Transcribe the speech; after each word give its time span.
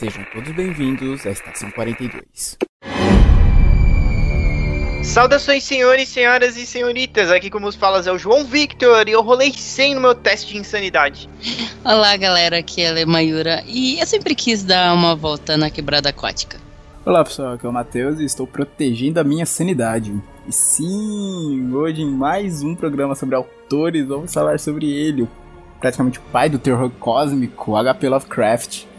Sejam 0.00 0.24
todos 0.32 0.50
bem-vindos 0.52 1.26
à 1.26 1.30
Estação 1.30 1.70
42. 1.72 2.56
Saudações, 5.04 5.62
senhores, 5.62 6.08
senhoras 6.08 6.56
e 6.56 6.64
senhoritas. 6.64 7.30
Aqui 7.30 7.50
como 7.50 7.66
os 7.66 7.74
falas 7.74 8.06
é 8.06 8.12
o 8.12 8.16
João 8.16 8.46
Victor 8.46 9.06
e 9.06 9.12
eu 9.12 9.20
rolei 9.20 9.52
100 9.52 9.96
no 9.96 10.00
meu 10.00 10.14
teste 10.14 10.54
de 10.54 10.58
insanidade. 10.58 11.28
Olá, 11.84 12.16
galera. 12.16 12.60
Aqui 12.60 12.80
é 12.80 13.02
a 13.02 13.06
Mayura 13.06 13.62
e 13.66 14.00
eu 14.00 14.06
sempre 14.06 14.34
quis 14.34 14.64
dar 14.64 14.94
uma 14.94 15.14
volta 15.14 15.58
na 15.58 15.68
quebrada 15.68 16.08
aquática. 16.08 16.56
Olá, 17.04 17.22
pessoal. 17.22 17.52
Aqui 17.52 17.66
é 17.66 17.68
o 17.68 17.72
Matheus 17.72 18.20
e 18.20 18.24
estou 18.24 18.46
protegendo 18.46 19.20
a 19.20 19.24
minha 19.24 19.44
sanidade. 19.44 20.18
E 20.48 20.52
sim, 20.52 21.74
hoje 21.74 22.00
em 22.00 22.10
mais 22.10 22.62
um 22.62 22.74
programa 22.74 23.14
sobre 23.14 23.34
autores, 23.34 24.06
vamos 24.06 24.32
falar 24.32 24.58
sobre 24.58 24.90
ele, 24.90 25.28
praticamente 25.78 26.20
o 26.20 26.22
pai 26.32 26.48
do 26.48 26.58
terror 26.58 26.90
cósmico, 26.98 27.76
H.P. 27.76 28.08
Lovecraft. 28.08 28.89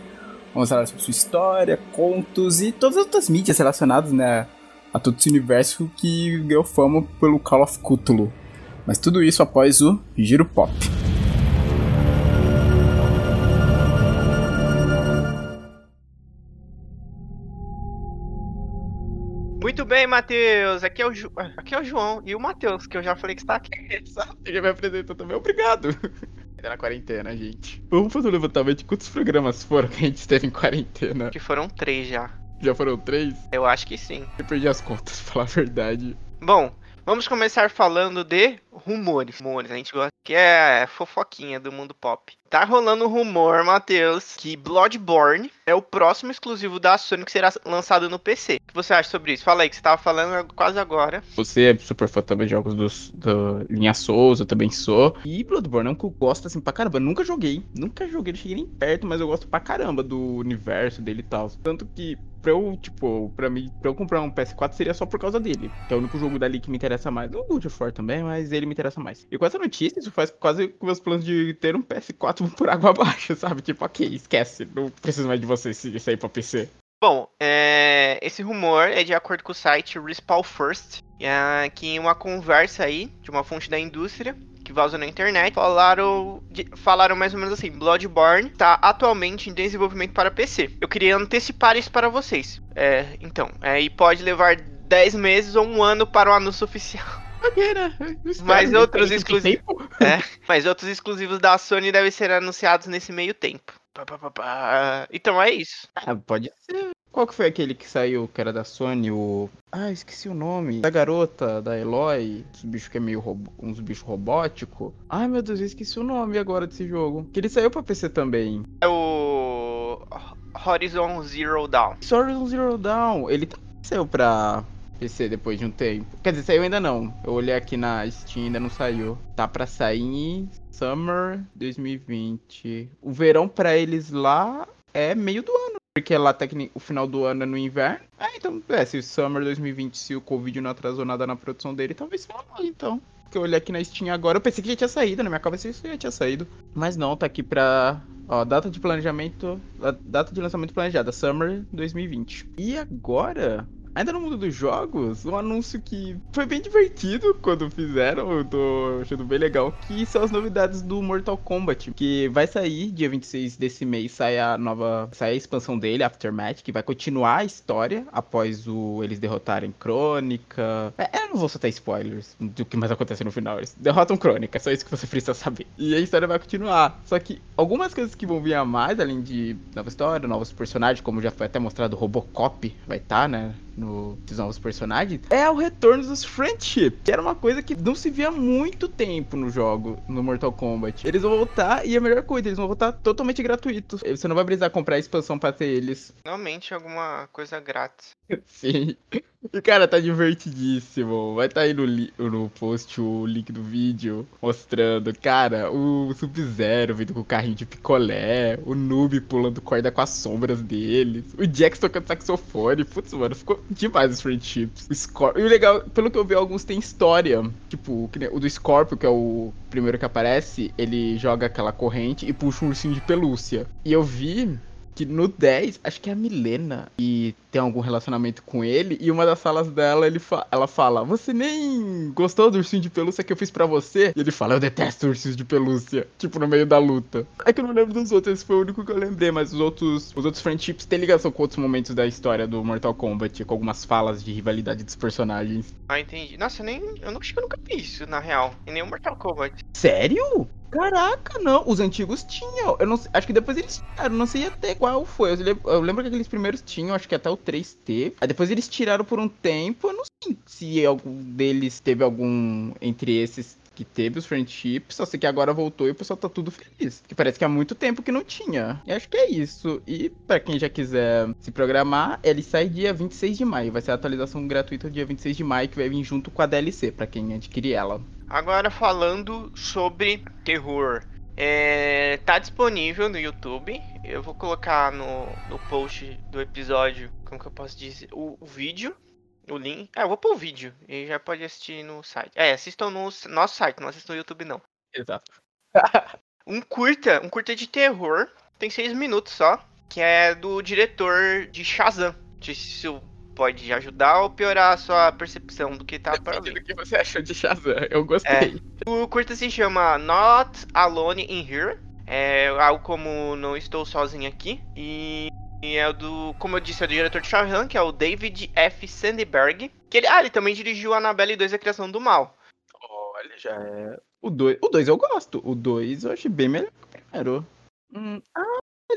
Vamos 0.53 0.67
falar 0.67 0.85
sobre 0.85 1.01
sua 1.01 1.11
história, 1.11 1.79
contos 1.93 2.61
e 2.61 2.73
todas 2.73 2.97
as 2.97 3.05
outras 3.05 3.29
mídias 3.29 3.57
relacionadas, 3.57 4.11
né, 4.11 4.47
a 4.93 4.99
todo 4.99 5.17
esse 5.17 5.29
universo 5.29 5.89
que 5.95 6.39
ganhou 6.39 6.63
fama 6.63 7.03
pelo 7.19 7.39
Call 7.39 7.63
of 7.63 7.79
Cthulhu. 7.79 8.31
Mas 8.85 8.97
tudo 8.97 9.23
isso 9.23 9.41
após 9.41 9.79
o 9.79 9.99
Giro 10.17 10.43
Pop. 10.43 10.71
Muito 19.61 19.85
bem, 19.85 20.05
Matheus. 20.05 20.83
Aqui, 20.83 21.01
é 21.01 21.07
o 21.07 21.13
Ju... 21.13 21.31
aqui 21.55 21.73
é 21.73 21.79
o 21.79 21.83
João 21.83 22.21
e 22.25 22.35
o 22.35 22.39
Matheus, 22.39 22.87
que 22.87 22.97
eu 22.97 23.03
já 23.03 23.15
falei 23.15 23.35
que 23.35 23.43
está 23.43 23.55
aqui. 23.55 23.71
Exato, 23.89 24.37
ele 24.43 24.55
já 24.57 24.61
me 24.61 24.69
apresentou 24.69 25.15
também. 25.15 25.37
Obrigado. 25.37 25.89
Ainda 26.61 26.69
na 26.69 26.77
quarentena, 26.77 27.35
gente. 27.35 27.83
Vamos 27.89 28.13
fazer 28.13 28.27
um 28.27 28.31
levantamento 28.31 28.77
de 28.77 28.85
quantos 28.85 29.09
programas 29.09 29.63
foram 29.63 29.89
que 29.89 29.95
a 29.95 30.07
gente 30.07 30.17
esteve 30.17 30.45
em 30.45 30.51
quarentena? 30.51 31.31
Que 31.31 31.39
foram 31.39 31.67
três 31.67 32.07
já. 32.07 32.29
Já 32.61 32.75
foram 32.75 32.95
três? 32.99 33.33
Eu 33.51 33.65
acho 33.65 33.87
que 33.87 33.97
sim. 33.97 34.27
Eu 34.37 34.45
perdi 34.45 34.67
as 34.67 34.79
contas, 34.79 35.19
pra 35.25 35.31
falar 35.31 35.45
a 35.45 35.47
verdade. 35.47 36.15
Bom, 36.39 36.71
vamos 37.03 37.27
começar 37.27 37.71
falando 37.71 38.23
de 38.23 38.59
rumores. 38.71 39.39
Rumores, 39.39 39.71
a 39.71 39.75
gente 39.75 39.91
gosta 39.91 40.11
que 40.23 40.35
é 40.35 40.85
fofoquinha 40.85 41.59
do 41.59 41.71
mundo 41.71 41.95
pop. 41.95 42.31
Tá 42.51 42.65
rolando 42.65 43.05
um 43.05 43.07
rumor, 43.07 43.63
Matheus, 43.63 44.35
que 44.35 44.57
Bloodborne 44.57 45.49
é 45.65 45.73
o 45.73 45.81
próximo 45.81 46.31
exclusivo 46.31 46.81
da 46.81 46.97
Sony 46.97 47.23
que 47.23 47.31
será 47.31 47.49
lançado 47.65 48.09
no 48.09 48.19
PC. 48.19 48.55
O 48.55 48.67
que 48.67 48.73
você 48.73 48.93
acha 48.93 49.09
sobre 49.09 49.31
isso? 49.31 49.45
Fala 49.45 49.63
aí, 49.63 49.69
que 49.69 49.75
você 49.77 49.81
tava 49.81 49.97
falando 49.97 50.53
quase 50.53 50.77
agora. 50.77 51.23
Você 51.37 51.71
é 51.71 51.77
super 51.77 52.09
fã 52.09 52.21
também 52.21 52.47
de 52.47 52.51
jogos 52.51 52.75
dos, 52.75 53.09
do 53.11 53.65
Linha 53.69 53.93
Souls, 53.93 54.41
eu 54.41 54.45
também 54.45 54.69
sou. 54.69 55.15
E 55.23 55.45
Bloodborne 55.45 55.87
é 55.87 55.91
um 55.93 55.95
que 55.95 56.03
eu 56.03 56.09
gosto 56.09 56.47
assim 56.47 56.59
pra 56.59 56.73
caramba. 56.73 56.99
Nunca 56.99 57.23
joguei, 57.23 57.63
nunca 57.73 58.05
joguei, 58.09 58.33
não 58.33 58.39
cheguei 58.39 58.55
nem 58.57 58.67
perto, 58.67 59.07
mas 59.07 59.21
eu 59.21 59.27
gosto 59.27 59.47
pra 59.47 59.61
caramba 59.61 60.03
do 60.03 60.19
universo 60.19 61.01
dele 61.01 61.21
e 61.21 61.23
tal. 61.23 61.49
Tanto 61.63 61.85
que 61.85 62.17
pra 62.41 62.51
eu, 62.51 62.77
tipo, 62.81 63.31
pra 63.35 63.49
mim, 63.49 63.71
pra 63.79 63.89
eu 63.89 63.95
comprar 63.95 64.21
um 64.21 64.31
PS4 64.31 64.73
seria 64.73 64.93
só 64.93 65.05
por 65.05 65.19
causa 65.19 65.39
dele. 65.39 65.71
Que 65.87 65.93
é 65.93 65.95
o 65.95 65.99
único 65.99 66.17
jogo 66.17 66.39
dali 66.39 66.59
que 66.59 66.69
me 66.69 66.77
interessa 66.77 67.11
mais. 67.11 67.31
O 67.31 67.43
God 67.43 67.65
of 67.65 67.77
War 67.79 67.91
também, 67.91 68.23
mas 68.23 68.51
ele 68.51 68.65
me 68.65 68.73
interessa 68.73 68.99
mais. 68.99 69.25
E 69.31 69.37
com 69.37 69.45
essa 69.45 69.57
notícia, 69.57 69.99
isso 69.99 70.11
faz 70.11 70.31
quase 70.31 70.67
com 70.67 70.85
meus 70.85 70.99
planos 70.99 71.23
de 71.23 71.53
ter 71.53 71.75
um 71.75 71.83
PS4 71.83 72.40
por 72.49 72.69
água 72.69 72.91
abaixo, 72.91 73.35
sabe? 73.35 73.61
Tipo, 73.61 73.85
ok, 73.85 74.07
esquece, 74.07 74.67
não 74.73 74.89
preciso 74.89 75.27
mais 75.27 75.39
de 75.39 75.45
você 75.45 75.73
se 75.73 75.99
sair 75.99 76.17
pra 76.17 76.29
PC. 76.29 76.69
Bom, 77.03 77.27
é, 77.39 78.19
esse 78.21 78.43
rumor 78.43 78.87
é 78.87 79.03
de 79.03 79.13
acordo 79.13 79.43
com 79.43 79.51
o 79.51 79.55
site 79.55 79.97
Respawn 79.97 80.43
First, 80.43 80.99
é, 81.19 81.69
que 81.69 81.87
em 81.87 81.99
uma 81.99 82.13
conversa 82.13 82.83
aí 82.83 83.07
de 83.21 83.31
uma 83.31 83.43
fonte 83.43 83.69
da 83.69 83.79
indústria 83.79 84.35
que 84.63 84.71
vazou 84.71 84.99
na 84.99 85.05
internet, 85.07 85.53
falaram, 85.53 86.43
de, 86.49 86.67
falaram 86.75 87.15
mais 87.15 87.33
ou 87.33 87.39
menos 87.39 87.53
assim: 87.53 87.71
Bloodborne 87.71 88.49
está 88.49 88.75
atualmente 88.75 89.49
em 89.49 89.53
desenvolvimento 89.53 90.13
para 90.13 90.31
PC. 90.31 90.77
Eu 90.79 90.87
queria 90.87 91.17
antecipar 91.17 91.75
isso 91.75 91.91
para 91.91 92.07
vocês. 92.07 92.61
É, 92.75 93.17
então, 93.19 93.49
é, 93.61 93.81
e 93.81 93.89
pode 93.89 94.23
levar 94.23 94.55
10 94.55 95.15
meses 95.15 95.55
ou 95.55 95.65
um 95.65 95.83
ano 95.83 96.07
para 96.07 96.29
o 96.29 96.33
anúncio 96.33 96.65
oficial. 96.65 97.20
Mas 98.43 98.73
outros 98.73 99.11
exclusivos. 99.11 99.61
É, 100.01 100.23
mas 100.47 100.65
outros 100.65 100.89
exclusivos 100.89 101.37
da 101.37 101.57
Sony 101.57 101.91
devem 101.91 102.09
ser 102.09 102.31
anunciados 102.31 102.87
nesse 102.87 103.11
meio 103.11 103.33
tempo. 103.33 103.73
Pá, 103.93 104.05
pá, 104.05 104.31
pá, 104.31 105.07
então 105.11 105.39
é 105.41 105.51
isso. 105.51 105.87
Ah, 105.95 106.15
pode 106.15 106.51
ser. 106.59 106.89
Qual 107.11 107.27
que 107.27 107.35
foi 107.35 107.45
aquele 107.45 107.75
que 107.75 107.87
saiu, 107.87 108.29
que 108.33 108.39
era 108.39 108.53
da 108.53 108.63
Sony, 108.63 109.11
o. 109.11 109.49
Ah, 109.71 109.91
esqueci 109.91 110.29
o 110.29 110.33
nome. 110.33 110.79
Da 110.79 110.89
garota, 110.89 111.61
da 111.61 111.77
Eloy, 111.77 112.45
os 112.53 112.63
bichos 112.63 112.87
que 112.87 112.97
é 112.97 113.01
meio 113.01 113.19
robô, 113.19 113.51
uns 113.61 113.79
bichos 113.81 114.03
robóticos. 114.03 114.93
Ai 115.09 115.27
meu 115.27 115.41
Deus, 115.41 115.59
eu 115.59 115.65
esqueci 115.65 115.99
o 115.99 116.03
nome 116.03 116.37
agora 116.37 116.65
desse 116.65 116.87
jogo. 116.87 117.29
Que 117.33 117.39
ele 117.41 117.49
saiu 117.49 117.69
pra 117.69 117.83
PC 117.83 118.09
também. 118.09 118.63
É 118.79 118.87
o. 118.87 120.01
Horizon 120.65 121.21
Zero 121.23 121.67
Dawn. 121.67 121.95
Horizon 122.09 122.47
Zero 122.47 122.77
Dawn. 122.77 123.29
Ele 123.29 123.49
saiu 123.83 124.07
pra 124.07 124.63
PC 125.01 125.27
depois 125.27 125.57
de 125.57 125.65
um 125.65 125.71
tempo. 125.71 126.05
Quer 126.21 126.31
dizer, 126.31 126.43
saiu 126.43 126.61
ainda 126.61 126.79
não. 126.79 127.11
Eu 127.23 127.33
olhei 127.33 127.55
aqui 127.55 127.75
na 127.75 128.09
Steam, 128.09 128.45
ainda 128.45 128.59
não 128.59 128.69
saiu. 128.69 129.17
Tá 129.35 129.47
pra 129.47 129.65
sair 129.65 129.99
em 129.99 130.47
Summer 130.69 131.41
2020. 131.55 132.87
O 133.01 133.11
verão 133.11 133.47
pra 133.47 133.75
eles 133.75 134.11
lá 134.11 134.67
é 134.93 135.15
meio 135.15 135.41
do 135.41 135.51
ano. 135.51 135.77
Porque 135.95 136.15
lá 136.15 136.37
o 136.75 136.79
final 136.79 137.07
do 137.07 137.25
ano 137.25 137.43
é 137.43 137.45
no 137.47 137.57
inverno. 137.57 138.05
É, 138.19 138.37
então, 138.37 138.61
é, 138.69 138.85
se 138.85 138.99
o 138.99 139.03
Summer 139.03 139.43
2020, 139.43 139.97
se 139.97 140.15
o 140.15 140.21
Covid 140.21 140.61
não 140.61 140.69
atrasou 140.69 141.03
nada 141.03 141.25
na 141.25 141.35
produção 141.35 141.73
dele, 141.73 141.95
talvez 141.95 142.21
seja 142.21 142.37
lá, 142.37 142.63
então. 142.63 143.01
Porque 143.23 143.37
eu 143.37 143.41
olhei 143.41 143.57
aqui 143.57 143.71
na 143.71 143.83
Steam 143.83 144.13
agora, 144.13 144.37
eu 144.37 144.41
pensei 144.41 144.61
que 144.61 144.69
já 144.69 144.75
tinha 144.75 144.87
saído, 144.87 145.23
na 145.23 145.29
minha 145.29 145.39
cabeça 145.39 145.67
isso 145.67 145.85
já 145.85 145.97
tinha 145.97 146.11
saído. 146.11 146.47
Mas 146.75 146.95
não, 146.95 147.17
tá 147.17 147.25
aqui 147.25 147.41
pra. 147.41 147.99
Ó, 148.27 148.45
data 148.45 148.69
de 148.69 148.79
planejamento. 148.79 149.59
Data 150.01 150.33
de 150.33 150.39
lançamento 150.39 150.73
planejada, 150.73 151.11
Summer 151.11 151.65
2020. 151.73 152.47
E 152.57 152.77
agora, 152.77 153.67
Ainda 153.93 154.13
no 154.13 154.21
mundo 154.21 154.37
dos 154.37 154.55
jogos, 154.55 155.25
um 155.25 155.35
anúncio 155.35 155.81
que 155.81 156.15
foi 156.31 156.45
bem 156.45 156.61
divertido 156.61 157.35
quando 157.41 157.69
fizeram, 157.69 158.31
eu 158.31 158.45
tô 158.45 158.99
achando 159.01 159.25
bem 159.25 159.37
legal, 159.37 159.73
que 159.85 160.05
são 160.05 160.23
as 160.23 160.31
novidades 160.31 160.81
do 160.81 161.01
Mortal 161.01 161.37
Kombat, 161.37 161.91
que 161.91 162.29
vai 162.29 162.47
sair 162.47 162.89
dia 162.89 163.09
26 163.09 163.57
desse 163.57 163.83
mês, 163.83 164.13
sai 164.13 164.39
a 164.39 164.57
nova, 164.57 165.09
sai 165.11 165.31
a 165.31 165.35
expansão 165.35 165.77
dele, 165.77 166.03
Aftermath, 166.03 166.61
que 166.63 166.71
vai 166.71 166.81
continuar 166.81 167.39
a 167.39 167.43
história 167.43 168.07
após 168.13 168.65
o 168.65 169.03
eles 169.03 169.19
derrotarem 169.19 169.73
Crônica. 169.77 170.93
É, 170.97 171.23
eu 171.23 171.29
não 171.29 171.35
vou 171.35 171.49
soltar 171.49 171.69
spoilers 171.69 172.35
do 172.39 172.63
que 172.63 172.77
mais 172.77 172.93
acontece 172.93 173.25
no 173.25 173.31
final, 173.31 173.57
eles 173.57 173.75
derrotam 173.77 174.15
Crônica, 174.15 174.57
é 174.57 174.61
só 174.61 174.71
isso 174.71 174.85
que 174.85 174.91
você 174.91 175.05
precisa 175.07 175.33
saber. 175.33 175.67
E 175.77 175.93
a 175.93 175.99
história 175.99 176.29
vai 176.29 176.39
continuar, 176.39 177.01
só 177.03 177.19
que 177.19 177.41
algumas 177.57 177.93
coisas 177.93 178.15
que 178.15 178.25
vão 178.25 178.41
vir 178.41 178.53
a 178.53 178.63
mais, 178.63 179.01
além 179.01 179.21
de 179.21 179.57
nova 179.75 179.89
história, 179.89 180.29
novos 180.29 180.53
personagens, 180.53 181.01
como 181.01 181.21
já 181.21 181.29
foi 181.29 181.47
até 181.47 181.59
mostrado, 181.59 181.97
Robocop 181.97 182.73
vai 182.87 182.97
estar, 182.97 183.23
tá, 183.23 183.27
né? 183.27 183.53
No, 183.75 184.17
dos 184.27 184.37
novos 184.37 184.59
personagens, 184.59 185.21
é 185.29 185.49
o 185.49 185.55
retorno 185.55 186.05
dos 186.05 186.23
friendship, 186.23 186.91
que 187.03 187.11
era 187.11 187.21
uma 187.21 187.35
coisa 187.35 187.61
que 187.61 187.75
não 187.75 187.95
se 187.95 188.09
via 188.09 188.29
há 188.29 188.31
muito 188.31 188.87
tempo 188.87 189.35
no 189.37 189.49
jogo, 189.49 189.97
no 190.07 190.23
Mortal 190.23 190.51
Kombat. 190.51 191.07
Eles 191.07 191.21
vão 191.21 191.37
voltar 191.37 191.85
e 191.85 191.95
a 191.95 192.01
melhor 192.01 192.23
coisa, 192.23 192.47
eles 192.47 192.57
vão 192.57 192.67
voltar 192.67 192.91
totalmente 192.91 193.41
gratuitos. 193.41 194.01
Você 194.01 194.27
não 194.27 194.35
vai 194.35 194.45
precisar 194.45 194.69
comprar 194.69 194.95
a 194.95 194.99
expansão 194.99 195.37
pra 195.37 195.51
ter 195.51 195.65
eles. 195.65 196.13
Realmente 196.25 196.73
alguma 196.73 197.27
coisa 197.31 197.59
grátis. 197.59 198.15
Sim. 198.45 198.95
E 199.53 199.61
cara, 199.61 199.87
tá 199.87 199.99
divertidíssimo. 199.99 201.35
Vai 201.35 201.49
tá 201.49 201.61
aí 201.61 201.73
no, 201.73 201.85
no 202.17 202.49
post 202.49 203.01
o 203.01 203.25
link 203.25 203.51
do 203.51 203.63
vídeo 203.63 204.27
mostrando, 204.41 205.13
cara, 205.19 205.71
o 205.71 206.13
Sub-Zero 206.13 206.95
vindo 206.95 207.13
com 207.13 207.21
o 207.21 207.25
carrinho 207.25 207.55
de 207.55 207.65
picolé, 207.65 208.59
o 208.65 208.75
Noob 208.75 209.19
pulando 209.21 209.61
corda 209.61 209.91
com 209.91 210.01
as 210.01 210.09
sombras 210.11 210.61
deles, 210.61 211.25
o 211.37 211.43
Jax 211.43 211.79
tocando 211.79 212.07
saxofone. 212.07 212.85
Putz, 212.85 213.13
mano, 213.13 213.35
ficou 213.35 213.59
demais 213.69 214.11
os 214.11 214.21
friendships. 214.21 214.87
O 214.89 214.95
Scor 214.95 215.33
e 215.35 215.41
o 215.41 215.47
legal, 215.47 215.81
pelo 215.89 216.11
que 216.11 216.17
eu 216.17 216.25
vi, 216.25 216.35
alguns 216.35 216.63
tem 216.63 216.79
história. 216.79 217.43
Tipo, 217.69 218.09
o 218.31 218.39
do 218.39 218.49
Scorpio, 218.49 218.97
que 218.97 219.05
é 219.05 219.09
o 219.09 219.51
primeiro 219.69 219.97
que 219.97 220.05
aparece, 220.05 220.73
ele 220.77 221.17
joga 221.17 221.47
aquela 221.47 221.71
corrente 221.71 222.27
e 222.27 222.33
puxa 222.33 222.65
um 222.65 222.69
ursinho 222.69 222.93
de 222.93 223.01
pelúcia. 223.01 223.65
E 223.83 223.91
eu 223.91 224.03
vi 224.03 224.57
que 224.95 225.05
no 225.05 225.27
10, 225.27 225.79
acho 225.83 226.01
que 226.01 226.09
é 226.09 226.13
a 226.13 226.15
Milena 226.15 226.91
e 226.97 227.33
tem 227.51 227.61
algum 227.61 227.81
relacionamento 227.81 228.41
com 228.43 228.63
ele, 228.63 228.97
e 229.01 229.11
uma 229.11 229.25
das 229.25 229.39
salas 229.39 229.69
dela, 229.69 230.07
ele 230.07 230.19
fa 230.19 230.47
ela 230.49 230.67
fala: 230.67 231.03
Você 231.03 231.33
nem 231.33 232.11
gostou 232.13 232.49
do 232.49 232.57
ursinho 232.57 232.81
de 232.81 232.89
pelúcia 232.89 233.23
que 233.23 233.33
eu 233.33 233.37
fiz 233.37 233.51
para 233.51 233.65
você? 233.65 234.13
E 234.15 234.19
ele 234.19 234.31
fala: 234.31 234.55
Eu 234.55 234.59
detesto 234.59 235.07
ursinhos 235.07 235.35
de 235.35 235.43
pelúcia, 235.43 236.07
tipo, 236.17 236.39
no 236.39 236.47
meio 236.47 236.65
da 236.65 236.77
luta. 236.77 237.27
É 237.45 237.51
que 237.51 237.59
eu 237.59 237.67
não 237.67 237.73
lembro 237.73 237.93
dos 237.93 238.11
outros, 238.11 238.33
esse 238.33 238.45
foi 238.45 238.55
o 238.55 238.61
único 238.61 238.85
que 238.85 238.91
eu 238.91 238.97
lembrei, 238.97 239.31
mas 239.31 239.53
os 239.53 239.59
outros, 239.59 240.13
os 240.15 240.25
outros 240.25 240.41
friendships 240.41 240.85
têm 240.85 240.99
ligação 240.99 241.31
com 241.31 241.41
outros 241.41 241.57
momentos 241.57 241.93
da 241.93 242.07
história 242.07 242.47
do 242.47 242.63
Mortal 242.63 242.93
Kombat, 242.93 243.43
com 243.43 243.53
algumas 243.53 243.83
falas 243.83 244.23
de 244.23 244.31
rivalidade 244.31 244.83
dos 244.83 244.95
personagens. 244.95 245.75
Ah, 245.89 245.99
entendi. 245.99 246.37
Nossa, 246.37 246.61
eu 246.61 246.65
nem. 246.65 246.81
Eu 247.01 247.11
não, 247.11 247.19
acho 247.19 247.33
que 247.33 247.39
eu 247.39 247.43
nunca 247.43 247.57
vi 247.63 247.81
isso, 247.81 248.07
na 248.07 248.19
real. 248.19 248.53
Em 248.65 248.71
nenhum 248.71 248.87
Mortal 248.87 249.15
Kombat. 249.17 249.53
Sério? 249.73 250.47
Caraca, 250.71 251.37
não. 251.39 251.63
Os 251.67 251.79
antigos 251.81 252.23
tinham. 252.23 252.77
Eu 252.79 252.87
não 252.87 252.99
acho 253.13 253.27
que 253.27 253.33
depois 253.33 253.57
eles 253.57 253.77
tiraram. 253.77 254.15
Não 254.15 254.25
sei 254.25 254.47
até 254.47 254.73
qual 254.73 255.05
foi. 255.05 255.31
Eu 255.31 255.35
lembro, 255.35 255.69
eu 255.69 255.81
lembro 255.81 256.01
que 256.01 256.07
aqueles 256.07 256.27
primeiros 256.27 256.61
tinham, 256.61 256.95
acho 256.95 257.09
que 257.09 257.15
até 257.15 257.29
o 257.29 257.35
3T. 257.41 258.13
Aí 258.21 258.27
depois 258.27 258.49
eles 258.51 258.67
tiraram 258.67 259.03
por 259.03 259.19
um 259.19 259.27
tempo. 259.27 259.89
Eu 259.89 259.93
não 259.93 260.03
sei 260.23 260.37
se 260.45 260.85
algum 260.85 261.21
deles 261.21 261.79
teve 261.79 262.03
algum. 262.03 262.71
Entre 262.81 263.17
esses. 263.17 263.59
que 263.73 263.85
teve 263.85 264.19
os 264.19 264.25
friendships, 264.25 264.95
só 264.97 265.05
sei 265.05 265.19
que 265.19 265.25
agora 265.25 265.53
voltou 265.53 265.87
e 265.87 265.91
o 265.91 265.95
pessoal 265.95 266.17
tá 266.17 266.29
tudo 266.29 266.51
feliz. 266.51 267.01
Que 267.07 267.15
parece 267.15 267.39
que 267.39 267.45
há 267.45 267.49
muito 267.49 267.73
tempo 267.73 268.03
que 268.03 268.11
não 268.11 268.23
tinha. 268.23 268.81
E 268.85 268.91
acho 268.91 269.09
que 269.09 269.17
é 269.17 269.29
isso. 269.29 269.81
E 269.87 270.09
para 270.09 270.39
quem 270.39 270.59
já 270.59 270.69
quiser 270.69 271.29
se 271.39 271.51
programar, 271.51 272.19
ele 272.21 272.43
sai 272.43 272.67
dia 272.69 272.93
26 272.93 273.37
de 273.37 273.45
maio. 273.45 273.71
Vai 273.71 273.81
ser 273.81 273.91
a 273.91 273.95
atualização 273.95 274.47
gratuita 274.47 274.89
dia 274.89 275.05
26 275.05 275.37
de 275.37 275.43
maio, 275.43 275.69
que 275.69 275.77
vai 275.77 275.89
vir 275.89 276.03
junto 276.03 276.29
com 276.29 276.41
a 276.41 276.45
DLC, 276.45 276.91
para 276.91 277.07
quem 277.07 277.33
adquirir 277.33 277.73
ela. 277.73 278.01
Agora 278.29 278.69
falando 278.69 279.51
sobre 279.55 280.23
terror. 280.43 281.03
É, 281.35 282.17
tá 282.25 282.39
disponível 282.39 283.09
no 283.09 283.19
YouTube. 283.19 283.81
Eu 284.03 284.21
vou 284.21 284.33
colocar 284.33 284.91
no, 284.91 285.25
no 285.49 285.59
post 285.69 286.05
do 286.29 286.41
episódio, 286.41 287.11
como 287.25 287.39
que 287.39 287.47
eu 287.47 287.51
posso 287.51 287.77
dizer, 287.77 288.09
o, 288.11 288.37
o 288.39 288.45
vídeo 288.45 288.95
o 289.49 289.57
link. 289.57 289.89
É, 289.95 290.03
eu 290.03 290.07
vou 290.07 290.17
pôr 290.17 290.33
o 290.33 290.37
vídeo. 290.37 290.73
E 290.87 291.05
já 291.07 291.19
pode 291.19 291.43
assistir 291.43 291.83
no 291.83 292.03
site. 292.03 292.31
É, 292.35 292.51
assistam 292.51 292.89
no 292.89 293.09
nosso 293.29 293.55
site, 293.55 293.79
não 293.79 293.87
assistam 293.87 294.13
no 294.13 294.17
YouTube, 294.17 294.45
não. 294.45 294.61
Exato. 294.93 295.31
um 296.45 296.61
curta, 296.61 297.21
um 297.23 297.29
curta 297.29 297.55
de 297.55 297.67
terror. 297.67 298.29
Tem 298.57 298.69
seis 298.69 298.93
minutos 298.93 299.33
só. 299.33 299.63
Que 299.89 299.99
é 299.99 300.33
do 300.33 300.61
diretor 300.61 301.47
de 301.47 301.65
Shazam. 301.65 302.13
Não 302.13 302.41
sei 302.41 302.55
se 302.55 302.61
isso 302.61 303.01
pode 303.41 303.73
ajudar 303.73 304.21
ou 304.21 304.29
piorar 304.29 304.73
a 304.73 304.77
sua 304.77 305.11
percepção 305.11 305.75
do 305.75 305.83
que 305.83 305.97
tá 305.97 306.15
para 306.21 306.37
ali. 306.37 306.51
O 306.51 306.63
que 306.63 306.75
você 306.75 306.95
achou 306.95 307.23
de 307.23 307.33
Shazam? 307.33 307.73
Eu 307.89 308.05
gostei. 308.05 308.61
É. 308.85 308.87
O 308.87 309.07
curta 309.07 309.35
se 309.35 309.49
chama 309.49 309.97
Not 309.97 310.67
Alone 310.75 311.23
in 311.23 311.51
Here. 311.51 311.79
É 312.05 312.49
algo 312.49 312.83
como 312.83 313.35
Não 313.35 313.57
Estou 313.57 313.83
Sozinho 313.83 314.29
Aqui. 314.29 314.61
E 314.77 315.29
e 315.63 315.75
é 315.75 315.91
do, 315.91 316.35
como 316.37 316.57
eu 316.57 316.59
disse, 316.59 316.83
é 316.83 316.87
do 316.87 316.93
diretor 316.93 317.19
de 317.19 317.27
Shazam, 317.27 317.67
que 317.67 317.75
é 317.75 317.81
o 317.81 317.91
David 317.91 318.51
F. 318.55 318.87
Sandberg. 318.87 319.71
Que 319.89 319.97
ele, 319.97 320.07
ah, 320.07 320.19
ele 320.19 320.29
também 320.29 320.53
dirigiu 320.53 320.93
Annabelle 320.93 321.35
2 321.35 321.51
A 321.51 321.57
Criação 321.57 321.89
do 321.89 321.99
Mal. 321.99 322.37
Olha, 323.15 323.39
já 323.39 323.55
é. 323.55 323.99
O 324.21 324.29
2 324.29 324.59
o 324.61 324.69
dois 324.69 324.87
eu 324.87 324.97
gosto. 324.97 325.41
O 325.43 325.55
2 325.55 326.03
eu 326.03 326.11
achei 326.11 326.29
bem 326.29 326.47
melhor. 326.47 326.71
Hum, 327.91 328.21
ah, 328.35 328.50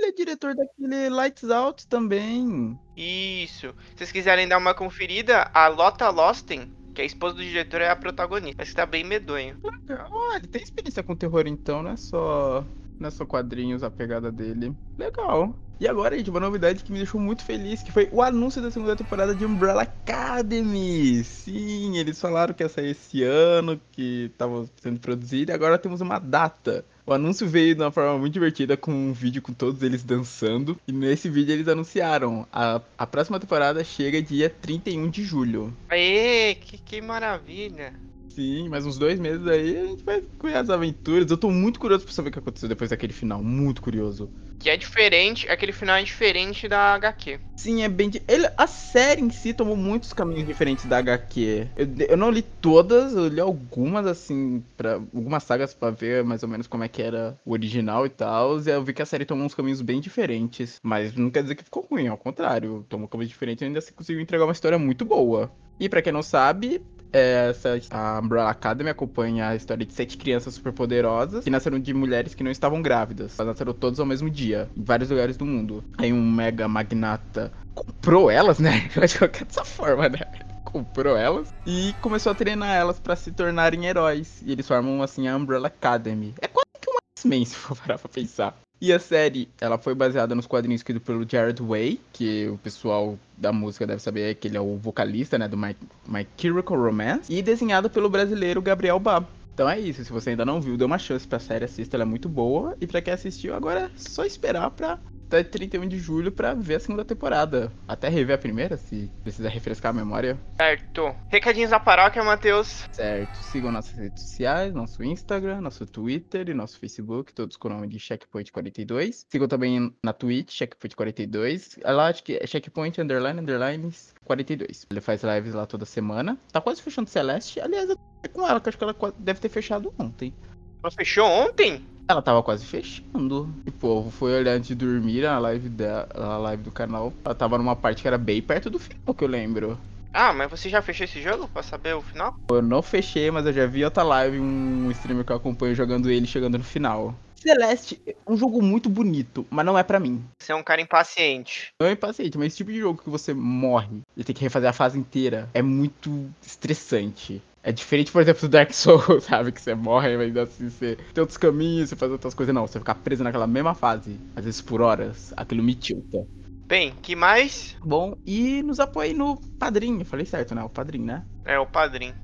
ele 0.04 0.10
é 0.10 0.12
diretor 0.12 0.54
daquele 0.54 1.08
Lights 1.08 1.50
Out 1.50 1.86
também. 1.86 2.78
Isso. 2.96 3.74
Se 3.90 3.96
vocês 3.96 4.12
quiserem 4.12 4.46
dar 4.46 4.58
uma 4.58 4.74
conferida, 4.74 5.50
a 5.54 5.68
Lotta 5.68 6.10
Losten, 6.10 6.70
que 6.94 7.00
é 7.00 7.04
a 7.04 7.06
esposa 7.06 7.36
do 7.36 7.42
diretor, 7.42 7.80
é 7.80 7.88
a 7.88 7.96
protagonista. 7.96 8.56
Mas 8.58 8.68
que 8.70 8.76
tá 8.76 8.86
bem 8.86 9.04
medonho. 9.04 9.56
Legal. 9.62 10.10
Ah, 10.30 10.36
ele 10.36 10.46
tem 10.46 10.62
experiência 10.62 11.02
com 11.02 11.16
terror 11.16 11.46
então, 11.46 11.82
não 11.82 11.90
é 11.90 11.96
só. 11.96 12.64
Não 12.98 13.08
é 13.08 13.10
só 13.10 13.26
quadrinhos 13.26 13.82
a 13.82 13.90
pegada 13.90 14.30
dele. 14.30 14.72
Legal. 14.96 15.54
E 15.80 15.88
agora, 15.88 16.16
gente, 16.16 16.30
uma 16.30 16.38
novidade 16.38 16.84
que 16.84 16.92
me 16.92 16.98
deixou 16.98 17.20
muito 17.20 17.44
feliz, 17.44 17.82
que 17.82 17.90
foi 17.90 18.08
o 18.12 18.22
anúncio 18.22 18.62
da 18.62 18.70
segunda 18.70 18.94
temporada 18.94 19.34
de 19.34 19.44
Umbrella 19.44 19.82
Academy. 19.82 21.24
Sim, 21.24 21.98
eles 21.98 22.20
falaram 22.20 22.54
que 22.54 22.62
ia 22.62 22.68
sair 22.68 22.90
esse 22.90 23.24
ano, 23.24 23.80
que 23.90 24.30
estava 24.32 24.64
sendo 24.80 25.00
produzido, 25.00 25.50
e 25.50 25.54
agora 25.54 25.76
temos 25.76 26.00
uma 26.00 26.20
data. 26.20 26.84
O 27.06 27.12
anúncio 27.12 27.46
veio 27.46 27.74
de 27.74 27.82
uma 27.82 27.90
forma 27.90 28.18
muito 28.18 28.32
divertida, 28.32 28.78
com 28.78 28.90
um 28.90 29.12
vídeo 29.12 29.42
com 29.42 29.52
todos 29.52 29.82
eles 29.82 30.02
dançando. 30.02 30.78
E 30.88 30.92
nesse 30.92 31.28
vídeo 31.28 31.52
eles 31.52 31.68
anunciaram, 31.68 32.46
a, 32.50 32.80
a 32.96 33.06
próxima 33.06 33.38
temporada 33.38 33.84
chega 33.84 34.22
dia 34.22 34.48
31 34.48 35.10
de 35.10 35.22
julho. 35.22 35.76
Aê, 35.90 36.54
que, 36.54 36.78
que 36.78 37.02
maravilha! 37.02 37.92
Sim, 38.28 38.68
mais 38.68 38.84
uns 38.84 38.98
dois 38.98 39.18
meses 39.18 39.46
aí 39.46 39.78
a 39.78 39.86
gente 39.86 40.04
vai 40.04 40.22
ver 40.42 40.56
as 40.56 40.70
aventuras. 40.70 41.30
Eu 41.30 41.38
tô 41.38 41.50
muito 41.50 41.78
curioso 41.78 42.04
pra 42.04 42.12
saber 42.12 42.30
o 42.30 42.32
que 42.32 42.38
aconteceu 42.38 42.68
depois 42.68 42.90
daquele 42.90 43.12
final. 43.12 43.42
Muito 43.42 43.80
curioso. 43.80 44.30
Que 44.58 44.70
é 44.70 44.76
diferente, 44.76 45.48
aquele 45.48 45.72
final 45.72 45.96
é 45.96 46.02
diferente 46.02 46.66
da 46.66 46.94
HQ. 46.94 47.38
Sim, 47.56 47.82
é 47.82 47.88
bem. 47.88 48.10
Ele, 48.26 48.48
a 48.56 48.66
série 48.66 49.20
em 49.20 49.30
si 49.30 49.52
tomou 49.52 49.76
muitos 49.76 50.12
caminhos 50.12 50.46
diferentes 50.46 50.86
da 50.86 50.98
HQ. 50.98 51.68
Eu, 51.76 51.88
eu 52.08 52.16
não 52.16 52.30
li 52.30 52.42
todas, 52.42 53.14
eu 53.14 53.28
li 53.28 53.40
algumas, 53.40 54.06
assim, 54.06 54.64
para 54.76 54.94
algumas 54.94 55.42
sagas 55.42 55.74
para 55.74 55.90
ver 55.90 56.24
mais 56.24 56.42
ou 56.42 56.48
menos 56.48 56.66
como 56.66 56.82
é 56.82 56.88
que 56.88 57.02
era 57.02 57.38
o 57.44 57.52
original 57.52 58.06
e 58.06 58.10
tal. 58.10 58.58
E 58.60 58.70
eu 58.70 58.82
vi 58.82 58.94
que 58.94 59.02
a 59.02 59.06
série 59.06 59.26
tomou 59.26 59.44
uns 59.44 59.54
caminhos 59.54 59.82
bem 59.82 60.00
diferentes. 60.00 60.80
Mas 60.82 61.14
não 61.14 61.30
quer 61.30 61.42
dizer 61.42 61.56
que 61.56 61.64
ficou 61.64 61.86
ruim, 61.90 62.06
ao 62.06 62.16
contrário. 62.16 62.86
Tomou 62.88 63.06
caminhos 63.06 63.30
diferentes 63.30 63.62
e 63.62 63.66
ainda 63.66 63.80
se 63.80 63.92
conseguiu 63.92 64.22
entregar 64.22 64.44
uma 64.44 64.52
história 64.52 64.78
muito 64.78 65.04
boa. 65.04 65.52
E 65.78 65.88
para 65.88 66.00
quem 66.00 66.12
não 66.12 66.22
sabe, 66.22 66.80
essa, 67.14 67.78
a 67.90 68.18
Umbrella 68.18 68.50
Academy 68.50 68.90
acompanha 68.90 69.48
a 69.48 69.56
história 69.56 69.86
de 69.86 69.92
sete 69.92 70.16
crianças 70.16 70.54
superpoderosas 70.54 71.44
que 71.44 71.50
nasceram 71.50 71.78
de 71.78 71.94
mulheres 71.94 72.34
que 72.34 72.42
não 72.42 72.50
estavam 72.50 72.82
grávidas. 72.82 73.38
Elas 73.38 73.54
nasceram 73.54 73.72
todas 73.72 74.00
ao 74.00 74.06
mesmo 74.06 74.28
dia, 74.28 74.68
em 74.76 74.82
vários 74.82 75.10
lugares 75.10 75.36
do 75.36 75.46
mundo. 75.46 75.84
Aí 75.96 76.12
um 76.12 76.30
mega 76.30 76.66
magnata 76.66 77.52
comprou 77.74 78.30
elas, 78.30 78.58
né? 78.58 78.90
Eu 78.96 79.04
acho 79.04 79.28
que 79.28 79.42
é 79.42 79.46
dessa 79.46 79.64
forma, 79.64 80.08
né? 80.08 80.20
comprou 80.64 81.16
elas 81.16 81.54
e 81.64 81.94
começou 82.00 82.32
a 82.32 82.34
treinar 82.34 82.74
elas 82.74 82.98
para 82.98 83.14
se 83.14 83.30
tornarem 83.30 83.86
heróis. 83.86 84.42
E 84.44 84.50
eles 84.50 84.66
formam 84.66 85.00
assim 85.02 85.28
a 85.28 85.36
Umbrella 85.36 85.68
Academy. 85.68 86.34
É 86.40 86.48
quase 86.48 86.66
que 86.80 86.90
um 86.90 86.96
X-Men, 87.16 87.44
se 87.44 87.54
for 87.54 87.76
parar 87.76 87.96
pra 87.96 88.08
pensar. 88.08 88.56
E 88.84 88.92
a 88.92 88.98
série, 88.98 89.48
ela 89.58 89.78
foi 89.78 89.94
baseada 89.94 90.34
nos 90.34 90.46
quadrinhos 90.46 90.80
escritos 90.80 91.02
pelo 91.02 91.26
Jared 91.26 91.62
Way, 91.62 91.98
que 92.12 92.48
o 92.48 92.58
pessoal 92.58 93.18
da 93.34 93.50
música 93.50 93.86
deve 93.86 94.02
saber 94.02 94.34
que 94.34 94.46
ele 94.46 94.58
é 94.58 94.60
o 94.60 94.76
vocalista, 94.76 95.38
né, 95.38 95.48
do 95.48 95.56
My, 95.56 95.74
My 96.06 96.26
Chemical 96.36 96.78
Romance, 96.78 97.32
e 97.32 97.40
desenhado 97.40 97.88
pelo 97.88 98.10
brasileiro 98.10 98.60
Gabriel 98.60 99.00
Bab. 99.00 99.26
Então 99.54 99.66
é 99.70 99.80
isso, 99.80 100.04
se 100.04 100.12
você 100.12 100.30
ainda 100.30 100.44
não 100.44 100.60
viu, 100.60 100.76
dê 100.76 100.84
uma 100.84 100.98
chance 100.98 101.26
pra 101.26 101.38
série, 101.38 101.64
assista, 101.64 101.96
ela 101.96 102.02
é 102.02 102.06
muito 102.06 102.28
boa. 102.28 102.76
E 102.78 102.86
pra 102.86 103.00
quem 103.00 103.14
assistiu, 103.14 103.54
agora 103.54 103.84
é 103.84 103.90
só 103.96 104.22
esperar 104.22 104.70
pra 104.72 104.98
até 105.26 105.42
31 105.42 105.88
de 105.88 105.98
julho 105.98 106.30
para 106.30 106.54
ver 106.54 106.76
a 106.76 106.80
segunda 106.80 107.04
temporada. 107.04 107.72
Até 107.86 108.08
rever 108.08 108.36
a 108.36 108.38
primeira, 108.38 108.76
se 108.76 109.10
precisar 109.22 109.48
refrescar 109.48 109.90
a 109.90 109.92
memória. 109.92 110.38
Certo. 110.56 111.14
Recadinhos 111.28 111.70
da 111.70 111.80
paróquia, 111.80 112.22
Matheus. 112.22 112.88
Certo. 112.92 113.36
Sigam 113.38 113.72
nossas 113.72 113.96
redes 113.96 114.22
sociais, 114.22 114.72
nosso 114.72 115.02
Instagram, 115.02 115.60
nosso 115.60 115.86
Twitter 115.86 116.48
e 116.48 116.54
nosso 116.54 116.78
Facebook, 116.78 117.32
todos 117.32 117.56
com 117.56 117.68
o 117.68 117.72
nome 117.72 117.88
de 117.88 117.98
Checkpoint42. 117.98 119.24
Sigam 119.28 119.48
também 119.48 119.94
na 120.02 120.12
Twitch, 120.12 120.60
Checkpoint42. 120.60 121.80
Lá 121.84 122.08
acho 122.08 122.22
que 122.22 122.38
é 122.40 122.46
Checkpoint 122.46 123.00
Underline 123.00 123.40
Underline 123.40 123.92
42. 124.24 124.86
Ele 124.90 125.00
faz 125.00 125.22
lives 125.22 125.54
lá 125.54 125.66
toda 125.66 125.84
semana. 125.84 126.38
Tá 126.52 126.60
quase 126.60 126.82
fechando 126.82 127.10
Celeste. 127.10 127.60
Aliás, 127.60 127.88
eu 127.88 127.96
tô 127.96 128.28
com 128.32 128.46
ela, 128.46 128.60
que 128.60 128.68
acho 128.68 128.78
que 128.78 128.84
ela 128.84 128.96
deve 129.18 129.40
ter 129.40 129.48
fechado 129.48 129.92
ontem. 129.98 130.34
Ela 130.82 130.90
fechou 130.90 131.26
ontem? 131.26 131.84
Ela 132.08 132.20
tava 132.20 132.42
quase 132.42 132.66
fechando. 132.66 133.48
E 133.66 133.70
o 133.70 133.72
povo 133.72 134.10
foi 134.10 134.34
olhar 134.34 134.52
antes 134.52 134.68
de 134.68 134.74
dormir 134.74 135.24
a 135.24 135.38
live, 135.38 135.68
da, 135.70 136.06
a 136.14 136.36
live 136.38 136.62
do 136.62 136.70
canal. 136.70 137.12
Ela 137.24 137.34
tava 137.34 137.56
numa 137.56 137.74
parte 137.74 138.02
que 138.02 138.08
era 138.08 138.18
bem 138.18 138.42
perto 138.42 138.68
do 138.68 138.78
final, 138.78 139.14
que 139.16 139.24
eu 139.24 139.28
lembro. 139.28 139.78
Ah, 140.12 140.32
mas 140.32 140.50
você 140.50 140.68
já 140.68 140.80
fechou 140.80 141.04
esse 141.04 141.20
jogo 141.20 141.48
pra 141.48 141.62
saber 141.62 141.94
o 141.94 142.02
final? 142.02 142.34
Eu 142.48 142.62
não 142.62 142.82
fechei, 142.82 143.30
mas 143.30 143.46
eu 143.46 143.52
já 143.52 143.66
vi 143.66 143.84
outra 143.84 144.02
live, 144.04 144.38
um 144.38 144.90
streamer 144.92 145.24
que 145.24 145.32
eu 145.32 145.36
acompanho 145.36 145.74
jogando 145.74 146.10
ele 146.10 146.26
chegando 146.26 146.58
no 146.58 146.62
final. 146.62 147.14
Celeste 147.34 148.00
é 148.06 148.14
um 148.26 148.36
jogo 148.36 148.62
muito 148.62 148.88
bonito, 148.88 149.46
mas 149.50 149.66
não 149.66 149.76
é 149.76 149.82
para 149.82 150.00
mim. 150.00 150.24
Você 150.40 150.52
é 150.52 150.54
um 150.54 150.62
cara 150.62 150.80
impaciente. 150.80 151.68
Não 151.80 151.88
é 151.88 151.92
impaciente, 151.92 152.38
mas 152.38 152.48
esse 152.48 152.58
tipo 152.58 152.70
de 152.70 152.78
jogo 152.78 153.02
que 153.02 153.10
você 153.10 153.34
morre 153.34 154.00
e 154.16 154.24
tem 154.24 154.34
que 154.34 154.42
refazer 154.42 154.70
a 154.70 154.72
fase 154.72 154.98
inteira 154.98 155.50
é 155.52 155.60
muito 155.60 156.30
estressante. 156.40 157.42
É 157.66 157.72
diferente, 157.72 158.12
por 158.12 158.20
exemplo, 158.20 158.42
do 158.42 158.48
Dark 158.50 158.74
Souls, 158.74 159.24
sabe? 159.24 159.50
Que 159.50 159.58
você 159.58 159.74
morre, 159.74 160.18
mas 160.18 160.26
ainda 160.26 160.42
assim 160.42 160.68
você 160.68 160.96
tem 161.14 161.22
outros 161.22 161.38
caminhos, 161.38 161.88
você 161.88 161.96
faz 161.96 162.12
outras 162.12 162.34
coisas. 162.34 162.54
Não, 162.54 162.66
você 162.66 162.78
ficar 162.78 162.94
preso 162.96 163.24
naquela 163.24 163.46
mesma 163.46 163.74
fase, 163.74 164.20
às 164.36 164.44
vezes 164.44 164.60
por 164.60 164.82
horas, 164.82 165.32
aquilo 165.34 165.62
me 165.62 165.74
tilta. 165.74 166.26
Bem, 166.66 166.92
que 167.00 167.16
mais? 167.16 167.74
Bom, 167.82 168.18
e 168.26 168.62
nos 168.62 168.78
apoie 168.80 169.14
no 169.14 169.38
Padrinho. 169.58 170.04
Falei 170.04 170.26
certo, 170.26 170.54
né? 170.54 170.62
O 170.62 170.68
Padrinho, 170.68 171.06
né? 171.06 171.24
É, 171.42 171.58
o 171.58 171.66
Padrinho. 171.66 172.14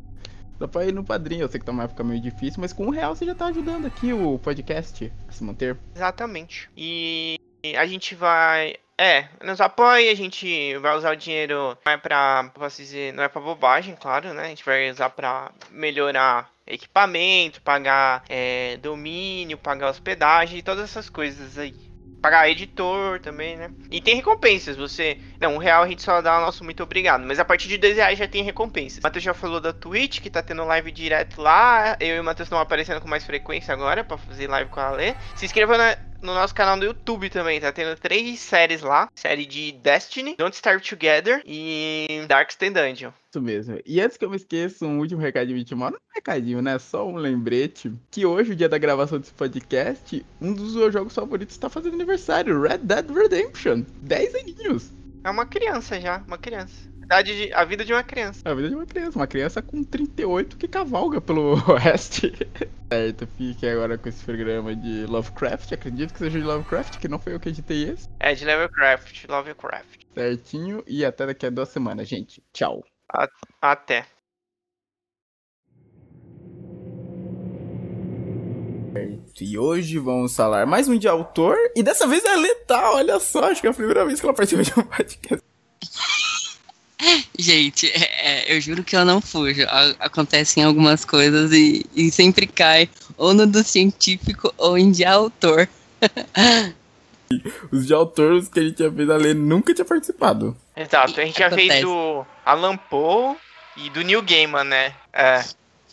Dá 0.59 0.69
pra 0.69 0.85
ir 0.85 0.93
no 0.93 1.03
Padrinho. 1.03 1.41
Eu 1.41 1.49
sei 1.49 1.59
que 1.59 1.65
tá 1.65 1.73
uma 1.73 1.85
época 1.85 2.05
meio 2.05 2.21
difícil, 2.21 2.61
mas 2.61 2.75
com 2.75 2.87
um 2.87 2.91
real 2.91 3.17
você 3.17 3.25
já 3.25 3.35
tá 3.35 3.47
ajudando 3.47 3.87
aqui 3.87 4.13
o 4.13 4.39
podcast 4.39 5.11
a 5.27 5.33
se 5.33 5.43
manter. 5.43 5.75
Exatamente. 5.97 6.69
E 6.77 7.39
a 7.79 7.87
gente 7.87 8.15
vai 8.15 8.77
é, 9.01 9.29
nos 9.43 9.63
apoia, 9.63 10.13
a 10.13 10.15
gente 10.15 10.77
vai 10.77 10.95
usar 10.95 11.13
o 11.13 11.17
dinheiro, 11.17 11.75
não 11.87 11.93
é 11.93 11.97
pra, 11.97 12.51
posso 12.53 12.83
dizer, 12.83 13.15
não 13.15 13.23
é 13.23 13.29
pra 13.29 13.41
bobagem, 13.41 13.97
claro, 13.99 14.35
né? 14.35 14.43
A 14.45 14.49
gente 14.49 14.63
vai 14.63 14.91
usar 14.91 15.09
pra 15.09 15.51
melhorar 15.71 16.51
equipamento, 16.67 17.63
pagar 17.63 18.23
é, 18.29 18.77
domínio, 18.77 19.57
pagar 19.57 19.89
hospedagem 19.89 20.63
todas 20.63 20.85
essas 20.85 21.09
coisas 21.09 21.57
aí. 21.57 21.75
Pagar 22.21 22.51
editor 22.51 23.19
também, 23.21 23.57
né? 23.57 23.71
E 23.91 24.03
tem 24.03 24.17
recompensas, 24.17 24.77
você... 24.77 25.17
Não, 25.41 25.55
um 25.55 25.59
real 25.59 25.83
a 25.83 25.89
gente 25.89 26.03
só 26.03 26.21
dá 26.21 26.37
o 26.37 26.43
nosso 26.43 26.63
muito 26.63 26.83
obrigado, 26.83 27.25
mas 27.25 27.39
a 27.39 27.45
partir 27.47 27.69
de 27.69 27.79
dois 27.79 27.97
reais 27.97 28.19
já 28.19 28.29
tem 28.29 28.45
recompensas. 28.45 28.99
O 28.99 29.03
Matheus 29.03 29.25
já 29.25 29.33
falou 29.33 29.63
da 29.63 29.73
Twitch, 29.73 30.21
que 30.21 30.29
tá 30.29 30.43
tendo 30.43 30.63
live 30.67 30.93
direto 30.93 31.41
lá. 31.41 31.97
Eu 31.99 32.17
e 32.17 32.21
o 32.21 32.25
Matheus 32.25 32.49
estão 32.49 32.61
aparecendo 32.61 33.01
com 33.01 33.09
mais 33.09 33.25
frequência 33.25 33.73
agora 33.73 34.05
pra 34.05 34.19
fazer 34.19 34.47
live 34.47 34.71
com 34.71 34.79
a 34.79 34.89
Ale. 34.89 35.17
Se 35.35 35.47
inscreva 35.47 35.79
na 35.79 35.97
no 36.23 36.35
nosso 36.35 36.55
canal 36.55 36.79
do 36.79 36.85
YouTube 36.85 37.31
também. 37.31 37.61
Tá 37.61 37.73
tendo 37.73 37.99
três 37.99 38.41
séries 38.41 38.83
lá: 38.83 39.09
série 39.15 39.47
de 39.47 39.73
Destiny, 39.73 40.37
Don't 40.37 40.55
Starve 40.55 40.83
Together 40.83 41.43
e 41.45 42.25
Darkest 42.29 42.61
Dungeon. 42.61 43.13
Isso 43.31 43.41
mesmo. 43.41 43.79
E 43.87 44.01
antes 44.01 44.17
que 44.17 44.25
eu 44.25 44.31
me 44.31 44.37
esqueça, 44.37 44.85
um 44.85 44.99
último 44.99 45.21
recadinho 45.21 45.63
de 45.63 45.75
Não 45.75 45.87
é 45.87 45.91
um 45.91 46.15
recadinho, 46.15 46.61
né? 46.61 46.79
Só 46.79 47.07
um 47.07 47.17
lembrete. 47.17 47.93
Que 48.11 48.27
hoje, 48.27 48.53
o 48.53 48.57
dia 48.57 48.69
da 48.69 48.79
gravação 48.79 49.19
desse 49.19 49.33
podcast, 49.33 50.25
um 50.41 50.53
dos 50.53 50.75
meus 50.75 50.93
jogos 50.93 51.15
favoritos 51.15 51.55
está 51.55 51.69
fazendo 51.69 51.95
aniversário: 51.95 52.61
Red 52.61 52.79
Dead 52.79 53.11
Redemption. 53.11 53.85
10 54.03 54.35
aninhos. 54.35 54.91
É 55.23 55.31
uma 55.31 55.47
criança 55.47 56.01
já, 56.01 56.19
uma 56.27 56.39
criança. 56.39 56.91
Idade 57.11 57.35
de, 57.35 57.53
a 57.53 57.65
vida 57.65 57.85
de 57.85 57.93
uma 57.93 58.05
criança. 58.05 58.41
A 58.45 58.55
vida 58.55 58.69
de 58.69 58.75
uma 58.77 58.87
criança, 58.87 59.19
uma 59.19 59.27
criança 59.27 59.61
com 59.61 59.83
38 59.83 60.57
que 60.57 60.69
cavalga 60.69 61.21
pelo 61.21 61.55
oeste. 61.75 62.33
certo, 62.89 63.27
fique 63.37 63.69
agora 63.69 63.99
com 63.99 64.09
esse 64.09 64.25
programa 64.25 64.77
de 64.77 65.07
Lovecraft. 65.07 65.73
Acredito 65.73 66.13
que 66.13 66.21
seja 66.21 66.39
de 66.39 66.45
Lovecraft, 66.45 66.99
que 66.99 67.09
não 67.09 67.19
foi 67.19 67.35
eu 67.35 67.41
que 67.41 67.49
editei 67.49 67.91
esse. 67.91 68.09
É, 68.21 68.33
de 68.33 68.45
Lovecraft, 68.45 69.27
Lovecraft. 69.29 70.01
Certinho, 70.15 70.85
e 70.87 71.05
até 71.05 71.27
daqui 71.27 71.47
a 71.47 71.51
duas 71.51 71.69
semanas, 71.69 72.09
gente. 72.09 72.41
Tchau. 72.53 72.85
Até. 73.61 74.07
E 79.41 79.59
hoje 79.59 79.99
vamos 79.99 80.37
falar 80.37 80.67
mais 80.67 80.87
um 80.87 80.97
de 80.97 81.09
autor. 81.09 81.57
E 81.75 81.83
dessa 81.83 82.07
vez 82.07 82.25
é 82.25 82.37
letal, 82.37 82.97
olha 82.97 83.19
só. 83.19 83.45
Acho 83.45 83.61
que 83.61 83.67
é 83.67 83.71
a 83.71 83.75
primeira 83.75 84.05
vez 84.05 84.21
que 84.21 84.27
ela 84.27 84.35
participa 84.35 84.63
de 84.63 84.79
um 84.79 84.83
podcast. 84.83 85.51
Gente, 87.39 87.87
é, 87.89 88.49
é, 88.51 88.57
eu 88.57 88.61
juro 88.61 88.85
que 88.85 88.97
eu 88.97 89.05
não 89.05 89.21
fujo. 89.21 89.63
A, 89.69 89.95
acontecem 90.01 90.63
algumas 90.63 91.05
coisas 91.05 91.53
e, 91.53 91.87
e, 91.95 92.11
sempre 92.11 92.47
cai 92.47 92.89
ou 93.17 93.35
no 93.35 93.47
do 93.47 93.63
científico 93.65 94.53
ou 94.57 94.77
em 94.77 94.91
de 94.91 95.05
autor. 95.05 95.69
Os 97.71 97.87
de 97.87 97.95
autores 97.95 98.49
que 98.49 98.59
a 98.59 98.63
gente 98.63 98.83
já 98.83 98.91
fez 98.91 99.09
a 99.09 99.17
ler 99.17 99.35
nunca 99.35 99.73
tinha 99.73 99.85
participado. 99.85 100.57
Exato, 100.77 101.21
a 101.21 101.25
gente 101.25 101.39
já 101.39 101.51
fez 101.51 101.81
do 101.81 102.27
Alan 102.45 102.77
Poe 102.77 103.37
e 103.77 103.89
do 103.91 104.03
Neil 104.03 104.23
Gaiman, 104.23 104.65
né? 104.65 104.95
É. 105.13 105.45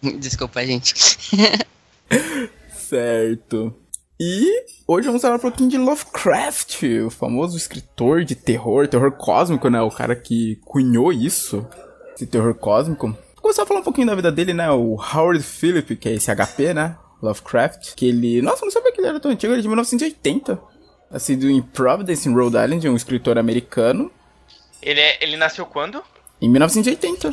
Desculpa, 0.01 0.65
gente. 0.65 0.95
certo. 2.73 3.75
E 4.19 4.65
hoje 4.87 5.05
vamos 5.05 5.21
falar 5.21 5.35
um 5.35 5.39
pouquinho 5.39 5.69
de 5.69 5.77
Lovecraft, 5.77 6.81
o 7.05 7.09
famoso 7.11 7.55
escritor 7.55 8.23
de 8.23 8.33
terror, 8.33 8.87
terror 8.87 9.11
cósmico, 9.11 9.69
né? 9.69 9.79
O 9.79 9.91
cara 9.91 10.15
que 10.15 10.55
cunhou 10.65 11.13
isso, 11.13 11.67
esse 12.15 12.25
terror 12.25 12.55
cósmico. 12.55 13.09
Vou 13.09 13.41
começar 13.43 13.61
a 13.61 13.65
falar 13.67 13.81
um 13.81 13.83
pouquinho 13.83 14.07
da 14.07 14.15
vida 14.15 14.31
dele, 14.31 14.55
né? 14.55 14.71
O 14.71 14.95
Howard 14.95 15.43
Phillip, 15.43 15.95
que 15.95 16.09
é 16.09 16.13
esse 16.13 16.35
HP, 16.35 16.73
né? 16.73 16.97
Lovecraft, 17.21 17.93
que 17.93 18.07
ele... 18.07 18.41
Nossa, 18.41 18.65
não 18.65 18.71
sabia 18.71 18.91
que 18.91 18.99
ele 18.99 19.07
era 19.07 19.19
tão 19.19 19.29
antigo, 19.29 19.53
ele 19.53 19.59
é 19.59 19.61
de 19.61 19.67
1980. 19.67 20.59
Nascido 21.11 21.47
em 21.47 21.61
Providence, 21.61 22.27
em 22.27 22.33
Rhode 22.33 22.57
Island, 22.57 22.89
um 22.89 22.95
escritor 22.95 23.37
americano. 23.37 24.11
Ele, 24.81 24.99
é, 24.99 25.23
ele 25.23 25.37
nasceu 25.37 25.65
quando? 25.67 26.01
Em 26.39 26.49
1980. 26.49 27.31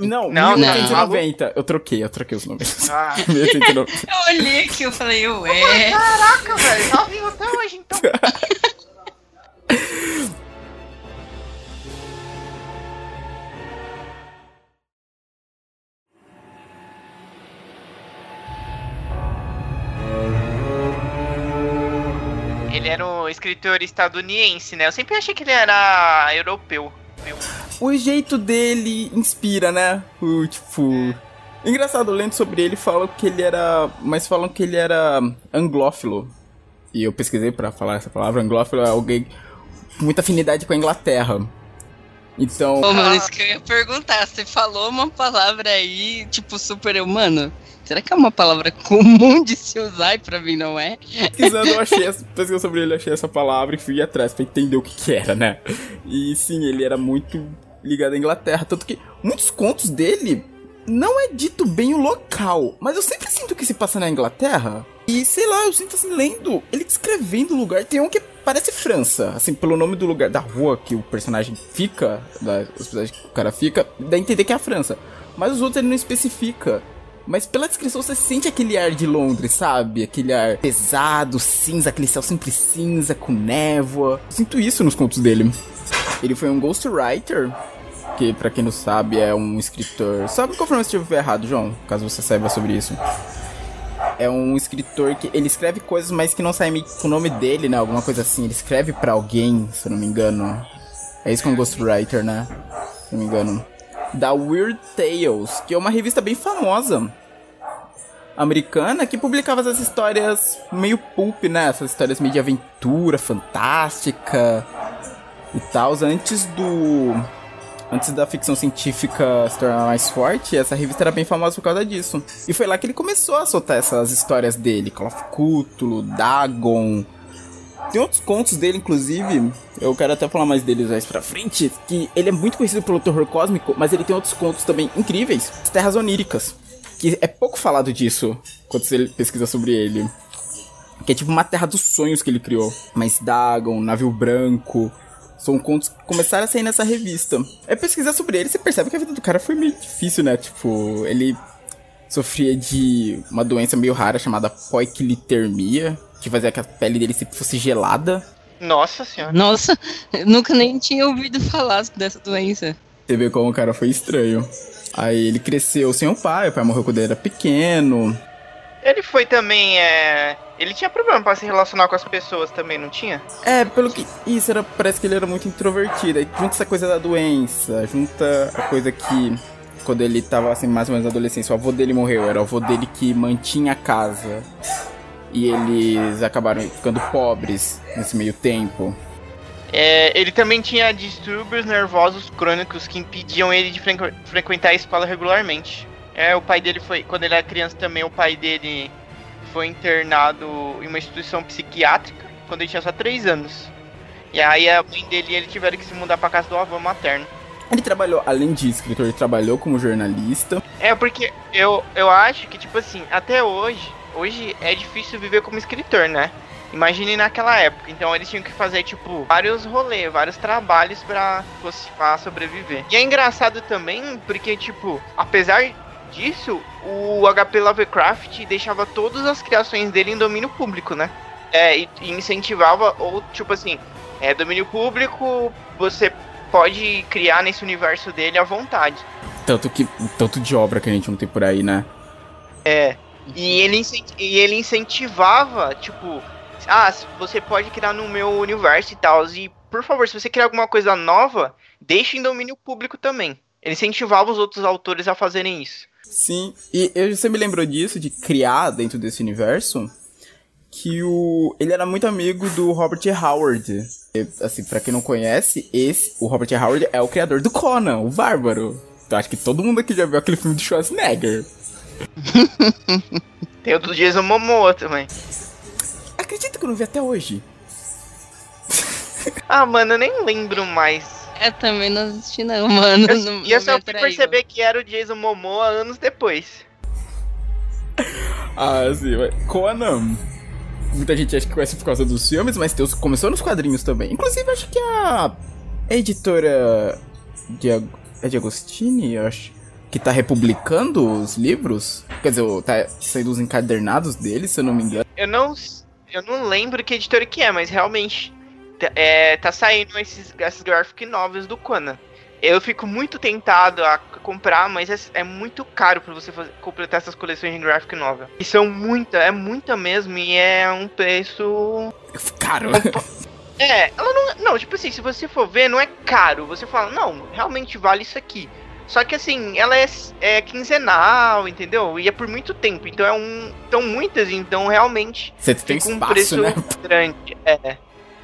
Não, 0.00 0.30
não, 0.30 0.56
1990. 0.56 1.44
Não. 1.44 1.52
Eu 1.56 1.64
troquei, 1.64 2.04
eu 2.04 2.08
troquei 2.08 2.38
os 2.38 2.46
números. 2.46 2.88
Ah. 2.88 3.16
1990. 3.26 3.90
eu 3.90 4.34
olhei 4.34 4.64
aqui, 4.64 4.84
eu 4.84 4.92
falei, 4.92 5.26
ué. 5.26 5.90
Caraca, 5.90 6.56
velho, 6.56 6.90
tá 6.90 7.04
vivo 7.04 7.26
até 7.26 7.48
hoje, 7.48 7.76
então. 7.76 8.00
ele 22.84 22.88
era 22.88 23.06
um 23.06 23.28
escritor 23.28 23.82
estadunidense, 23.82 24.76
né? 24.76 24.86
Eu 24.86 24.92
sempre 24.92 25.16
achei 25.16 25.34
que 25.34 25.42
ele 25.42 25.50
era 25.50 26.30
europeu. 26.34 26.92
O 27.80 27.94
jeito 27.96 28.38
dele 28.38 29.10
inspira, 29.14 29.72
né? 29.72 30.02
O 30.20 30.46
tipo. 30.46 31.14
Engraçado, 31.64 32.12
lendo 32.12 32.34
sobre 32.34 32.62
ele, 32.62 32.76
falam 32.76 33.08
que 33.08 33.26
ele 33.26 33.42
era. 33.42 33.90
Mas 34.00 34.26
falam 34.26 34.48
que 34.48 34.62
ele 34.62 34.76
era 34.76 35.20
anglófilo. 35.52 36.28
E 36.92 37.02
eu 37.02 37.12
pesquisei 37.12 37.50
para 37.50 37.72
falar 37.72 37.96
essa 37.96 38.10
palavra. 38.10 38.42
Anglófilo 38.42 38.82
é 38.82 38.88
alguém 38.88 39.26
com 39.98 40.04
muita 40.04 40.20
afinidade 40.20 40.66
com 40.66 40.72
a 40.72 40.76
Inglaterra. 40.76 41.40
Então. 42.38 42.80
Ô, 42.80 42.92
mano, 42.92 43.14
isso 43.14 43.30
que 43.30 43.42
eu 43.42 43.46
ia 43.46 43.60
perguntar. 43.60 44.26
Você 44.26 44.44
falou 44.44 44.88
uma 44.88 45.08
palavra 45.08 45.70
aí, 45.70 46.26
tipo, 46.30 46.58
super 46.58 47.00
humano. 47.00 47.52
Será 47.84 48.00
que 48.00 48.12
é 48.12 48.16
uma 48.16 48.30
palavra 48.30 48.70
comum 48.70 49.44
de 49.44 49.54
se 49.54 49.78
usar 49.78 50.14
e 50.14 50.18
pra 50.18 50.40
mim 50.40 50.56
não 50.56 50.80
é? 50.80 50.96
Pesquisando, 50.96 51.68
eu 51.68 51.80
achei, 51.80 51.98
pesquisando 52.34 52.60
sobre 52.60 52.80
ele, 52.80 52.94
achei 52.94 53.12
essa 53.12 53.28
palavra 53.28 53.74
e 53.74 53.78
fui 53.78 54.00
atrás 54.00 54.32
pra 54.32 54.42
entender 54.42 54.76
o 54.76 54.82
que 54.82 54.94
que 54.94 55.14
era, 55.14 55.34
né? 55.34 55.58
E 56.06 56.34
sim, 56.34 56.64
ele 56.64 56.82
era 56.82 56.96
muito 56.96 57.46
ligado 57.84 58.14
à 58.14 58.18
Inglaterra, 58.18 58.64
tanto 58.64 58.86
que 58.86 58.98
muitos 59.22 59.50
contos 59.50 59.90
dele 59.90 60.44
não 60.86 61.20
é 61.20 61.28
dito 61.28 61.64
bem 61.66 61.94
o 61.94 61.98
local, 61.98 62.76
mas 62.80 62.96
eu 62.96 63.02
sempre 63.02 63.30
sinto 63.30 63.54
que 63.54 63.64
se 63.64 63.74
passa 63.74 64.00
na 64.00 64.08
Inglaterra. 64.08 64.84
E 65.06 65.24
sei 65.24 65.46
lá, 65.46 65.66
eu 65.66 65.72
sinto 65.72 65.96
assim, 65.96 66.10
lendo, 66.10 66.62
ele 66.72 66.84
descrevendo 66.84 67.54
o 67.54 67.56
lugar. 67.56 67.84
Tem 67.84 68.00
um 68.00 68.08
que 68.08 68.20
parece 68.20 68.72
França, 68.72 69.30
assim, 69.30 69.52
pelo 69.54 69.76
nome 69.76 69.96
do 69.96 70.06
lugar, 70.06 70.30
da 70.30 70.40
rua 70.40 70.76
que 70.76 70.94
o 70.94 71.02
personagem 71.02 71.54
fica, 71.54 72.22
da 72.40 72.66
hospedagem 72.78 73.14
que 73.14 73.26
o 73.26 73.30
cara 73.30 73.52
fica, 73.52 73.86
dá 73.98 74.16
a 74.16 74.20
entender 74.20 74.44
que 74.44 74.52
é 74.52 74.56
a 74.56 74.58
França. 74.58 74.98
Mas 75.36 75.52
os 75.52 75.60
outros 75.60 75.76
ele 75.78 75.88
não 75.88 75.94
especifica. 75.94 76.82
Mas 77.26 77.46
pela 77.46 77.66
descrição 77.66 78.02
você 78.02 78.14
sente 78.14 78.46
aquele 78.46 78.76
ar 78.76 78.90
de 78.90 79.06
Londres, 79.06 79.52
sabe? 79.52 80.02
Aquele 80.02 80.32
ar 80.32 80.58
pesado, 80.58 81.38
cinza, 81.38 81.88
aquele 81.88 82.06
céu 82.06 82.20
sempre 82.20 82.50
cinza, 82.50 83.14
com 83.14 83.32
névoa. 83.32 84.20
Eu 84.26 84.32
sinto 84.32 84.60
isso 84.60 84.84
nos 84.84 84.94
contos 84.94 85.18
dele. 85.18 85.50
Ele 86.22 86.34
foi 86.34 86.50
um 86.50 86.60
ghostwriter, 86.60 87.50
que 88.16 88.32
para 88.32 88.50
quem 88.50 88.64
não 88.64 88.72
sabe 88.72 89.18
é 89.18 89.34
um 89.34 89.58
escritor. 89.58 90.28
Sabe 90.28 90.54
se 90.54 90.62
eu 90.62 90.80
estiver 90.80 91.18
errado, 91.18 91.46
João? 91.46 91.74
Caso 91.88 92.08
você 92.08 92.22
saiba 92.22 92.48
sobre 92.48 92.72
isso. 92.72 92.96
É 94.18 94.28
um 94.28 94.56
escritor 94.56 95.14
que 95.16 95.30
ele 95.34 95.46
escreve 95.46 95.80
coisas, 95.80 96.10
mas 96.10 96.34
que 96.34 96.42
não 96.42 96.52
sai 96.52 96.70
com 97.00 97.08
o 97.08 97.10
nome 97.10 97.30
dele, 97.30 97.68
né? 97.68 97.76
Alguma 97.76 98.02
coisa 98.02 98.22
assim. 98.22 98.44
Ele 98.44 98.52
escreve 98.52 98.92
para 98.92 99.12
alguém, 99.12 99.68
se 99.72 99.86
eu 99.86 99.90
não 99.90 99.98
me 99.98 100.06
engano. 100.06 100.64
É 101.24 101.32
isso 101.32 101.42
que 101.42 101.48
é 101.48 101.52
um 101.52 101.56
ghostwriter, 101.56 102.22
né? 102.22 102.46
Se 103.08 103.14
eu 103.14 103.18
não 103.18 103.18
me 103.18 103.24
engano 103.24 103.64
da 104.14 104.32
Weird 104.32 104.78
Tales, 104.96 105.60
que 105.66 105.74
é 105.74 105.78
uma 105.78 105.90
revista 105.90 106.20
bem 106.20 106.34
famosa 106.34 107.10
americana 108.36 109.06
que 109.06 109.16
publicava 109.16 109.60
essas 109.60 109.78
histórias 109.78 110.58
meio 110.72 110.98
pulp, 110.98 111.44
né? 111.44 111.66
Essas 111.68 111.90
histórias 111.90 112.20
meio 112.20 112.32
de 112.32 112.38
aventura, 112.38 113.18
fantástica 113.18 114.66
e 115.54 115.60
tal, 115.60 115.92
antes 116.02 116.46
do 116.46 117.14
antes 117.94 118.10
da 118.12 118.26
ficção 118.26 118.54
científica 118.56 119.48
se 119.48 119.58
tornar 119.58 119.86
mais 119.86 120.10
forte, 120.10 120.56
essa 120.56 120.74
revista 120.74 121.04
era 121.04 121.12
bem 121.12 121.24
famosa 121.24 121.54
por 121.54 121.62
causa 121.62 121.84
disso. 121.84 122.22
E 122.48 122.52
foi 122.52 122.66
lá 122.66 122.76
que 122.76 122.86
ele 122.86 122.92
começou 122.92 123.36
a 123.36 123.46
soltar 123.46 123.78
essas 123.78 124.10
histórias 124.10 124.56
dele, 124.56 124.90
Call 124.90 125.64
Dagon, 126.16 127.04
tem 127.92 128.00
outros 128.00 128.20
contos 128.20 128.56
dele, 128.56 128.78
inclusive, 128.78 129.52
eu 129.80 129.94
quero 129.94 130.12
até 130.12 130.28
falar 130.28 130.46
mais 130.46 130.62
deles 130.62 130.88
mais 130.88 131.04
pra 131.04 131.22
frente, 131.22 131.70
que 131.86 132.10
ele 132.16 132.28
é 132.28 132.32
muito 132.32 132.56
conhecido 132.56 132.82
pelo 132.82 132.98
terror 132.98 133.24
cósmico, 133.26 133.74
mas 133.76 133.92
ele 133.92 134.04
tem 134.04 134.16
outros 134.16 134.32
contos 134.32 134.64
também 134.64 134.90
incríveis, 134.96 135.52
as 135.62 135.70
Terras 135.70 135.94
Oníricas, 135.94 136.56
que 136.98 137.16
é 137.20 137.26
pouco 137.26 137.58
falado 137.58 137.92
disso 137.92 138.36
quando 138.68 138.84
você 138.84 139.06
pesquisa 139.08 139.46
sobre 139.46 139.72
ele. 139.72 140.08
Que 141.06 141.12
é 141.12 141.14
tipo 141.14 141.30
uma 141.30 141.44
terra 141.44 141.66
dos 141.66 141.82
sonhos 141.82 142.22
que 142.22 142.30
ele 142.30 142.40
criou. 142.40 142.72
Mas 142.94 143.18
Dagon, 143.20 143.80
Navio 143.80 144.10
Branco, 144.10 144.90
são 145.44 145.58
contos 145.58 145.90
que 145.90 146.04
começaram 146.04 146.44
a 146.44 146.46
sair 146.46 146.62
nessa 146.62 146.82
revista. 146.82 147.38
É 147.66 147.76
pesquisar 147.76 148.14
sobre 148.14 148.38
ele, 148.38 148.48
você 148.48 148.58
percebe 148.58 148.88
que 148.88 148.96
a 148.96 148.98
vida 148.98 149.12
do 149.12 149.20
cara 149.20 149.38
foi 149.38 149.54
meio 149.54 149.74
difícil, 149.78 150.24
né? 150.24 150.38
Tipo, 150.38 151.04
ele 151.06 151.36
sofria 152.08 152.56
de 152.56 153.22
uma 153.30 153.44
doença 153.44 153.76
meio 153.76 153.92
rara 153.92 154.18
chamada 154.18 154.48
poikilitermia, 154.48 155.98
que 156.20 156.30
fazia 156.30 156.50
que 156.50 156.60
a 156.60 156.64
pele 156.64 156.98
dele 156.98 157.12
sempre 157.12 157.36
fosse 157.36 157.58
gelada. 157.58 158.24
Nossa 158.58 159.04
senhora. 159.04 159.32
Nossa, 159.32 159.78
nunca 160.26 160.54
nem 160.54 160.78
tinha 160.78 161.06
ouvido 161.06 161.38
falar 161.40 161.84
dessa 161.94 162.18
doença. 162.18 162.74
Você 163.06 163.16
vê 163.16 163.28
como 163.28 163.50
o 163.50 163.52
cara 163.52 163.74
foi 163.74 163.90
estranho. 163.90 164.48
Aí 164.94 165.26
ele 165.26 165.38
cresceu 165.38 165.92
sem 165.92 166.08
o 166.08 166.14
pai, 166.14 166.48
o 166.48 166.52
pai 166.52 166.64
morreu 166.64 166.84
quando 166.84 166.98
ele 166.98 167.06
era 167.06 167.16
pequeno. 167.16 168.18
Ele 168.84 169.02
foi 169.02 169.24
também, 169.24 169.78
é... 169.78 170.36
Ele 170.58 170.74
tinha 170.74 170.90
problema 170.90 171.22
para 171.22 171.34
se 171.34 171.46
relacionar 171.46 171.88
com 171.88 171.94
as 171.94 172.04
pessoas 172.04 172.50
também, 172.50 172.76
não 172.76 172.90
tinha? 172.90 173.22
É, 173.42 173.64
pelo 173.64 173.90
que... 173.90 174.06
Isso, 174.26 174.50
era... 174.50 174.62
parece 174.62 175.00
que 175.00 175.06
ele 175.06 175.14
era 175.14 175.26
muito 175.26 175.48
introvertido. 175.48 176.18
Aí 176.18 176.28
junta 176.38 176.54
essa 176.54 176.66
coisa 176.66 176.86
da 176.86 176.98
doença, 176.98 177.86
junta 177.86 178.52
a 178.54 178.62
coisa 178.62 178.92
que... 178.92 179.38
Quando 179.84 180.00
ele 180.02 180.22
tava, 180.22 180.50
assim, 180.50 180.66
mais 180.66 180.88
ou 180.88 180.92
menos 180.92 181.04
na 181.04 181.10
adolescência, 181.10 181.54
o 181.54 181.58
avô 181.58 181.72
dele 181.72 181.92
morreu. 181.92 182.28
Era 182.28 182.38
o 182.38 182.42
avô 182.42 182.60
dele 182.60 182.88
que 182.94 183.12
mantinha 183.12 183.72
a 183.72 183.74
casa 183.74 184.42
e 185.30 185.48
eles 185.48 186.22
acabaram 186.22 186.62
ficando 186.62 187.00
pobres 187.10 187.80
nesse 187.96 188.16
meio 188.16 188.32
tempo. 188.32 188.96
É, 189.72 190.18
ele 190.18 190.30
também 190.30 190.60
tinha 190.60 190.92
distúrbios 190.92 191.66
nervosos 191.66 192.30
crônicos 192.30 192.86
que 192.86 192.98
impediam 192.98 193.52
ele 193.52 193.70
de 193.70 193.80
frequ 193.80 194.14
frequentar 194.24 194.68
a 194.68 194.74
escola 194.74 195.04
regularmente. 195.04 195.88
É, 196.14 196.34
o 196.36 196.40
pai 196.40 196.60
dele 196.60 196.80
foi, 196.80 197.02
quando 197.02 197.24
ele 197.24 197.34
era 197.34 197.42
criança 197.42 197.76
também, 197.76 198.04
o 198.04 198.10
pai 198.10 198.36
dele 198.36 198.90
foi 199.52 199.66
internado 199.66 200.46
em 200.80 200.86
uma 200.86 200.98
instituição 200.98 201.42
psiquiátrica 201.42 202.24
quando 202.46 202.62
ele 202.62 202.70
tinha 202.70 202.82
só 202.82 202.92
3 202.92 203.26
anos. 203.26 203.68
E 204.32 204.40
aí 204.40 204.68
a 204.68 204.82
mãe 204.82 205.04
dele 205.06 205.32
e 205.32 205.34
ele 205.34 205.46
tiveram 205.46 205.76
que 205.76 205.84
se 205.84 205.94
mudar 205.94 206.18
para 206.18 206.30
casa 206.30 206.48
do 206.48 206.56
avô 206.56 206.78
materno. 206.78 207.26
Ele 207.70 207.82
trabalhou, 207.82 208.22
além 208.26 208.52
de 208.52 208.68
escritor, 208.68 209.06
ele 209.06 209.12
trabalhou 209.12 209.56
como 209.58 209.78
jornalista. 209.78 210.62
É, 210.78 210.94
porque 210.94 211.32
eu, 211.52 211.82
eu 211.94 212.10
acho 212.10 212.46
que, 212.48 212.58
tipo 212.58 212.76
assim, 212.76 213.02
até 213.10 213.42
hoje, 213.42 213.92
hoje 214.14 214.56
é 214.60 214.74
difícil 214.74 215.18
viver 215.18 215.42
como 215.42 215.58
escritor, 215.58 216.08
né? 216.08 216.30
Imagine 216.72 217.16
naquela 217.16 217.56
época. 217.58 217.90
Então 217.90 218.14
eles 218.14 218.28
tinham 218.28 218.42
que 218.42 218.52
fazer, 218.52 218.82
tipo, 218.82 219.24
vários 219.24 219.64
rolês, 219.64 220.12
vários 220.12 220.36
trabalhos 220.36 221.02
pra, 221.04 221.44
pra 221.96 222.18
sobreviver. 222.18 222.84
E 222.90 222.96
é 222.96 223.02
engraçado 223.02 223.60
também 223.62 224.20
porque, 224.26 224.56
tipo, 224.56 225.00
apesar 225.16 225.72
disso, 226.14 226.60
o 226.86 227.22
HP 227.32 227.60
Lovecraft 227.60 228.46
deixava 228.46 228.86
todas 228.86 229.26
as 229.26 229.42
criações 229.42 229.90
dele 229.90 230.12
em 230.12 230.18
domínio 230.18 230.48
público, 230.48 230.94
né? 230.94 231.10
É, 231.52 231.78
e, 231.78 231.88
e 232.00 232.10
incentivava, 232.10 232.94
ou 232.98 233.22
tipo 233.32 233.52
assim, 233.52 233.78
é 234.20 234.34
domínio 234.34 234.66
público, 234.66 235.52
você 235.78 236.12
pode 236.50 237.04
criar 237.10 237.42
nesse 237.42 237.62
universo 237.62 238.12
dele 238.12 238.38
à 238.38 238.44
vontade. 238.44 238.96
Tanto 239.46 239.68
que 239.68 239.86
tanto 240.16 240.40
de 240.40 240.54
obra 240.54 240.80
que 240.80 240.88
a 240.88 240.92
gente 240.92 241.10
não 241.10 241.16
tem 241.16 241.28
por 241.28 241.42
aí, 241.42 241.62
né? 241.62 241.84
É. 242.64 242.96
E 243.34 243.60
ele, 243.60 243.82
e 244.18 244.38
ele 244.38 244.54
incentivava, 244.54 245.74
tipo, 245.74 246.22
ah, 246.66 246.92
você 247.18 247.40
pode 247.40 247.70
criar 247.70 247.92
no 247.92 248.08
meu 248.08 248.30
universo 248.38 248.92
e 248.92 248.96
tal. 248.96 249.26
E, 249.26 249.50
por 249.70 249.82
favor, 249.82 250.06
se 250.06 250.18
você 250.18 250.28
criar 250.28 250.44
alguma 250.44 250.68
coisa 250.68 250.94
nova, 250.94 251.54
deixe 251.80 252.16
em 252.16 252.22
domínio 252.22 252.56
público 252.56 252.96
também. 252.96 253.38
Ele 253.62 253.72
incentivava 253.72 254.30
os 254.30 254.38
outros 254.38 254.64
autores 254.64 255.08
a 255.08 255.14
fazerem 255.14 255.62
isso. 255.62 255.86
Sim, 256.14 256.54
e 256.72 256.92
eu, 256.94 257.14
você 257.14 257.28
me 257.28 257.36
lembrou 257.36 257.66
disso, 257.66 257.98
de 257.98 258.08
criar 258.08 258.70
dentro 258.70 259.00
desse 259.00 259.20
universo, 259.20 259.90
que 260.70 261.02
o 261.02 261.56
ele 261.58 261.72
era 261.72 261.84
muito 261.84 262.06
amigo 262.06 262.48
do 262.50 262.70
Robert 262.70 263.00
Howard. 263.20 263.84
E, 264.14 264.26
assim, 264.40 264.62
para 264.62 264.78
quem 264.78 264.92
não 264.92 265.00
conhece, 265.00 265.68
esse, 265.72 266.14
o 266.20 266.28
Robert 266.28 266.48
Howard 266.52 266.86
é 266.92 267.02
o 267.02 267.08
criador 267.08 267.40
do 267.40 267.50
Conan, 267.50 267.98
o 267.98 268.10
Bárbaro. 268.10 268.80
Então 269.04 269.18
acho 269.18 269.28
que 269.28 269.36
todo 269.36 269.64
mundo 269.64 269.80
aqui 269.80 269.92
já 269.92 270.06
viu 270.06 270.16
aquele 270.16 270.36
filme 270.36 270.54
do 270.54 270.62
Schwarzenegger. 270.62 271.44
Tem 273.64 273.74
o 273.74 273.80
do 273.80 273.92
Jason 273.92 274.22
Momoa 274.22 274.72
também. 274.72 275.08
Acredita 276.16 276.60
que 276.60 276.64
eu 276.64 276.68
não 276.68 276.76
vi 276.76 276.84
até 276.84 277.02
hoje. 277.02 277.42
ah, 279.48 279.66
mano, 279.66 279.94
eu 279.94 279.98
nem 279.98 280.24
lembro 280.24 280.64
mais. 280.64 281.23
Eu 281.40 281.52
também 281.52 281.90
não 281.90 282.02
assisti 282.02 282.44
não, 282.44 282.68
mano. 282.68 283.06
Eu, 283.08 283.18
não, 283.18 283.44
e 283.44 283.52
eu 283.52 283.60
só 283.60 283.80
fui 283.80 283.92
perceber 283.92 284.44
que 284.44 284.60
era 284.60 284.78
o 284.78 284.84
Jason 284.84 285.14
Momoa 285.14 285.66
anos 285.66 285.98
depois. 285.98 286.64
ah, 288.56 288.84
sim, 288.94 289.16
mas 289.16 289.34
Conan. 289.46 290.16
Muita 290.92 291.16
gente 291.16 291.34
acha 291.34 291.46
que 291.46 291.52
conhece 291.52 291.74
por 291.74 291.84
causa 291.84 292.04
dos 292.04 292.28
filmes, 292.28 292.56
mas 292.56 292.72
Deus 292.72 292.94
começou 292.94 293.28
nos 293.28 293.40
quadrinhos 293.40 293.82
também. 293.82 294.12
Inclusive, 294.12 294.48
acho 294.50 294.68
que 294.68 294.78
a, 294.78 295.32
a 295.90 295.94
editora 295.94 296.96
de, 297.50 297.68
é 297.68 298.28
de 298.28 298.36
Agostini, 298.36 299.14
eu 299.14 299.26
acho, 299.26 299.50
que 299.90 299.98
tá 299.98 300.12
republicando 300.12 301.20
os 301.20 301.36
livros. 301.36 302.04
Quer 302.22 302.30
dizer, 302.30 302.62
tá 302.62 302.86
saindo 303.00 303.30
os 303.30 303.40
encadernados 303.40 304.14
deles, 304.14 304.52
se 304.52 304.60
eu 304.60 304.64
não 304.64 304.72
me 304.72 304.84
engano. 304.84 305.04
Eu 305.16 305.26
não 305.26 305.54
eu 306.14 306.22
não 306.22 306.48
lembro 306.48 306.84
que 306.84 306.94
editora 306.94 307.26
que 307.26 307.42
é, 307.42 307.50
mas 307.50 307.68
realmente 307.68 308.32
é, 308.94 309.36
tá 309.36 309.52
saindo 309.52 309.98
esses, 309.98 310.34
esses 310.38 310.62
graphic 310.62 311.06
novels 311.06 311.46
do 311.46 311.56
Conan. 311.56 311.98
Eu 312.42 312.60
fico 312.60 312.86
muito 312.86 313.18
tentado 313.18 313.82
a 313.82 313.96
comprar, 313.96 314.68
mas 314.68 314.90
é, 314.90 315.20
é 315.20 315.24
muito 315.24 315.64
caro 315.64 316.00
para 316.00 316.12
você 316.12 316.30
fazer, 316.30 316.52
completar 316.60 316.98
essas 316.98 317.14
coleções 317.14 317.54
de 317.54 317.58
graphic 317.58 317.96
novel. 317.96 318.28
E 318.38 318.44
são 318.44 318.68
muita, 318.68 319.16
é 319.18 319.30
muita 319.30 319.76
mesmo, 319.76 320.18
e 320.18 320.36
é 320.36 320.70
um 320.70 320.86
preço. 320.86 321.92
Caro. 322.38 322.70
É, 323.58 323.92
ela 323.96 324.12
não. 324.12 324.24
Não, 324.44 324.58
tipo 324.58 324.74
assim, 324.74 324.90
se 324.90 325.00
você 325.00 325.28
for 325.28 325.46
ver, 325.46 325.68
não 325.68 325.80
é 325.80 325.86
caro. 325.86 326.44
Você 326.46 326.66
fala, 326.66 326.90
não, 326.90 327.26
realmente 327.32 327.78
vale 327.78 328.02
isso 328.02 328.18
aqui. 328.18 328.48
Só 328.86 329.02
que 329.04 329.14
assim, 329.14 329.58
ela 329.58 329.76
é, 329.76 329.86
é 330.20 330.42
quinzenal, 330.42 331.48
entendeu? 331.48 331.98
E 331.98 332.08
é 332.08 332.12
por 332.12 332.28
muito 332.28 332.52
tempo. 332.52 332.86
Então 332.86 333.06
é 333.06 333.12
um. 333.12 333.52
Então 333.66 333.80
muitas, 333.80 334.28
então 334.30 334.66
realmente. 334.66 335.32
Você 335.38 335.54
tem 335.54 335.76
um 335.76 335.78
espaço, 335.78 336.12
preço 336.12 336.40
né? 336.40 336.54
grande. 336.82 337.36
É. 337.46 337.78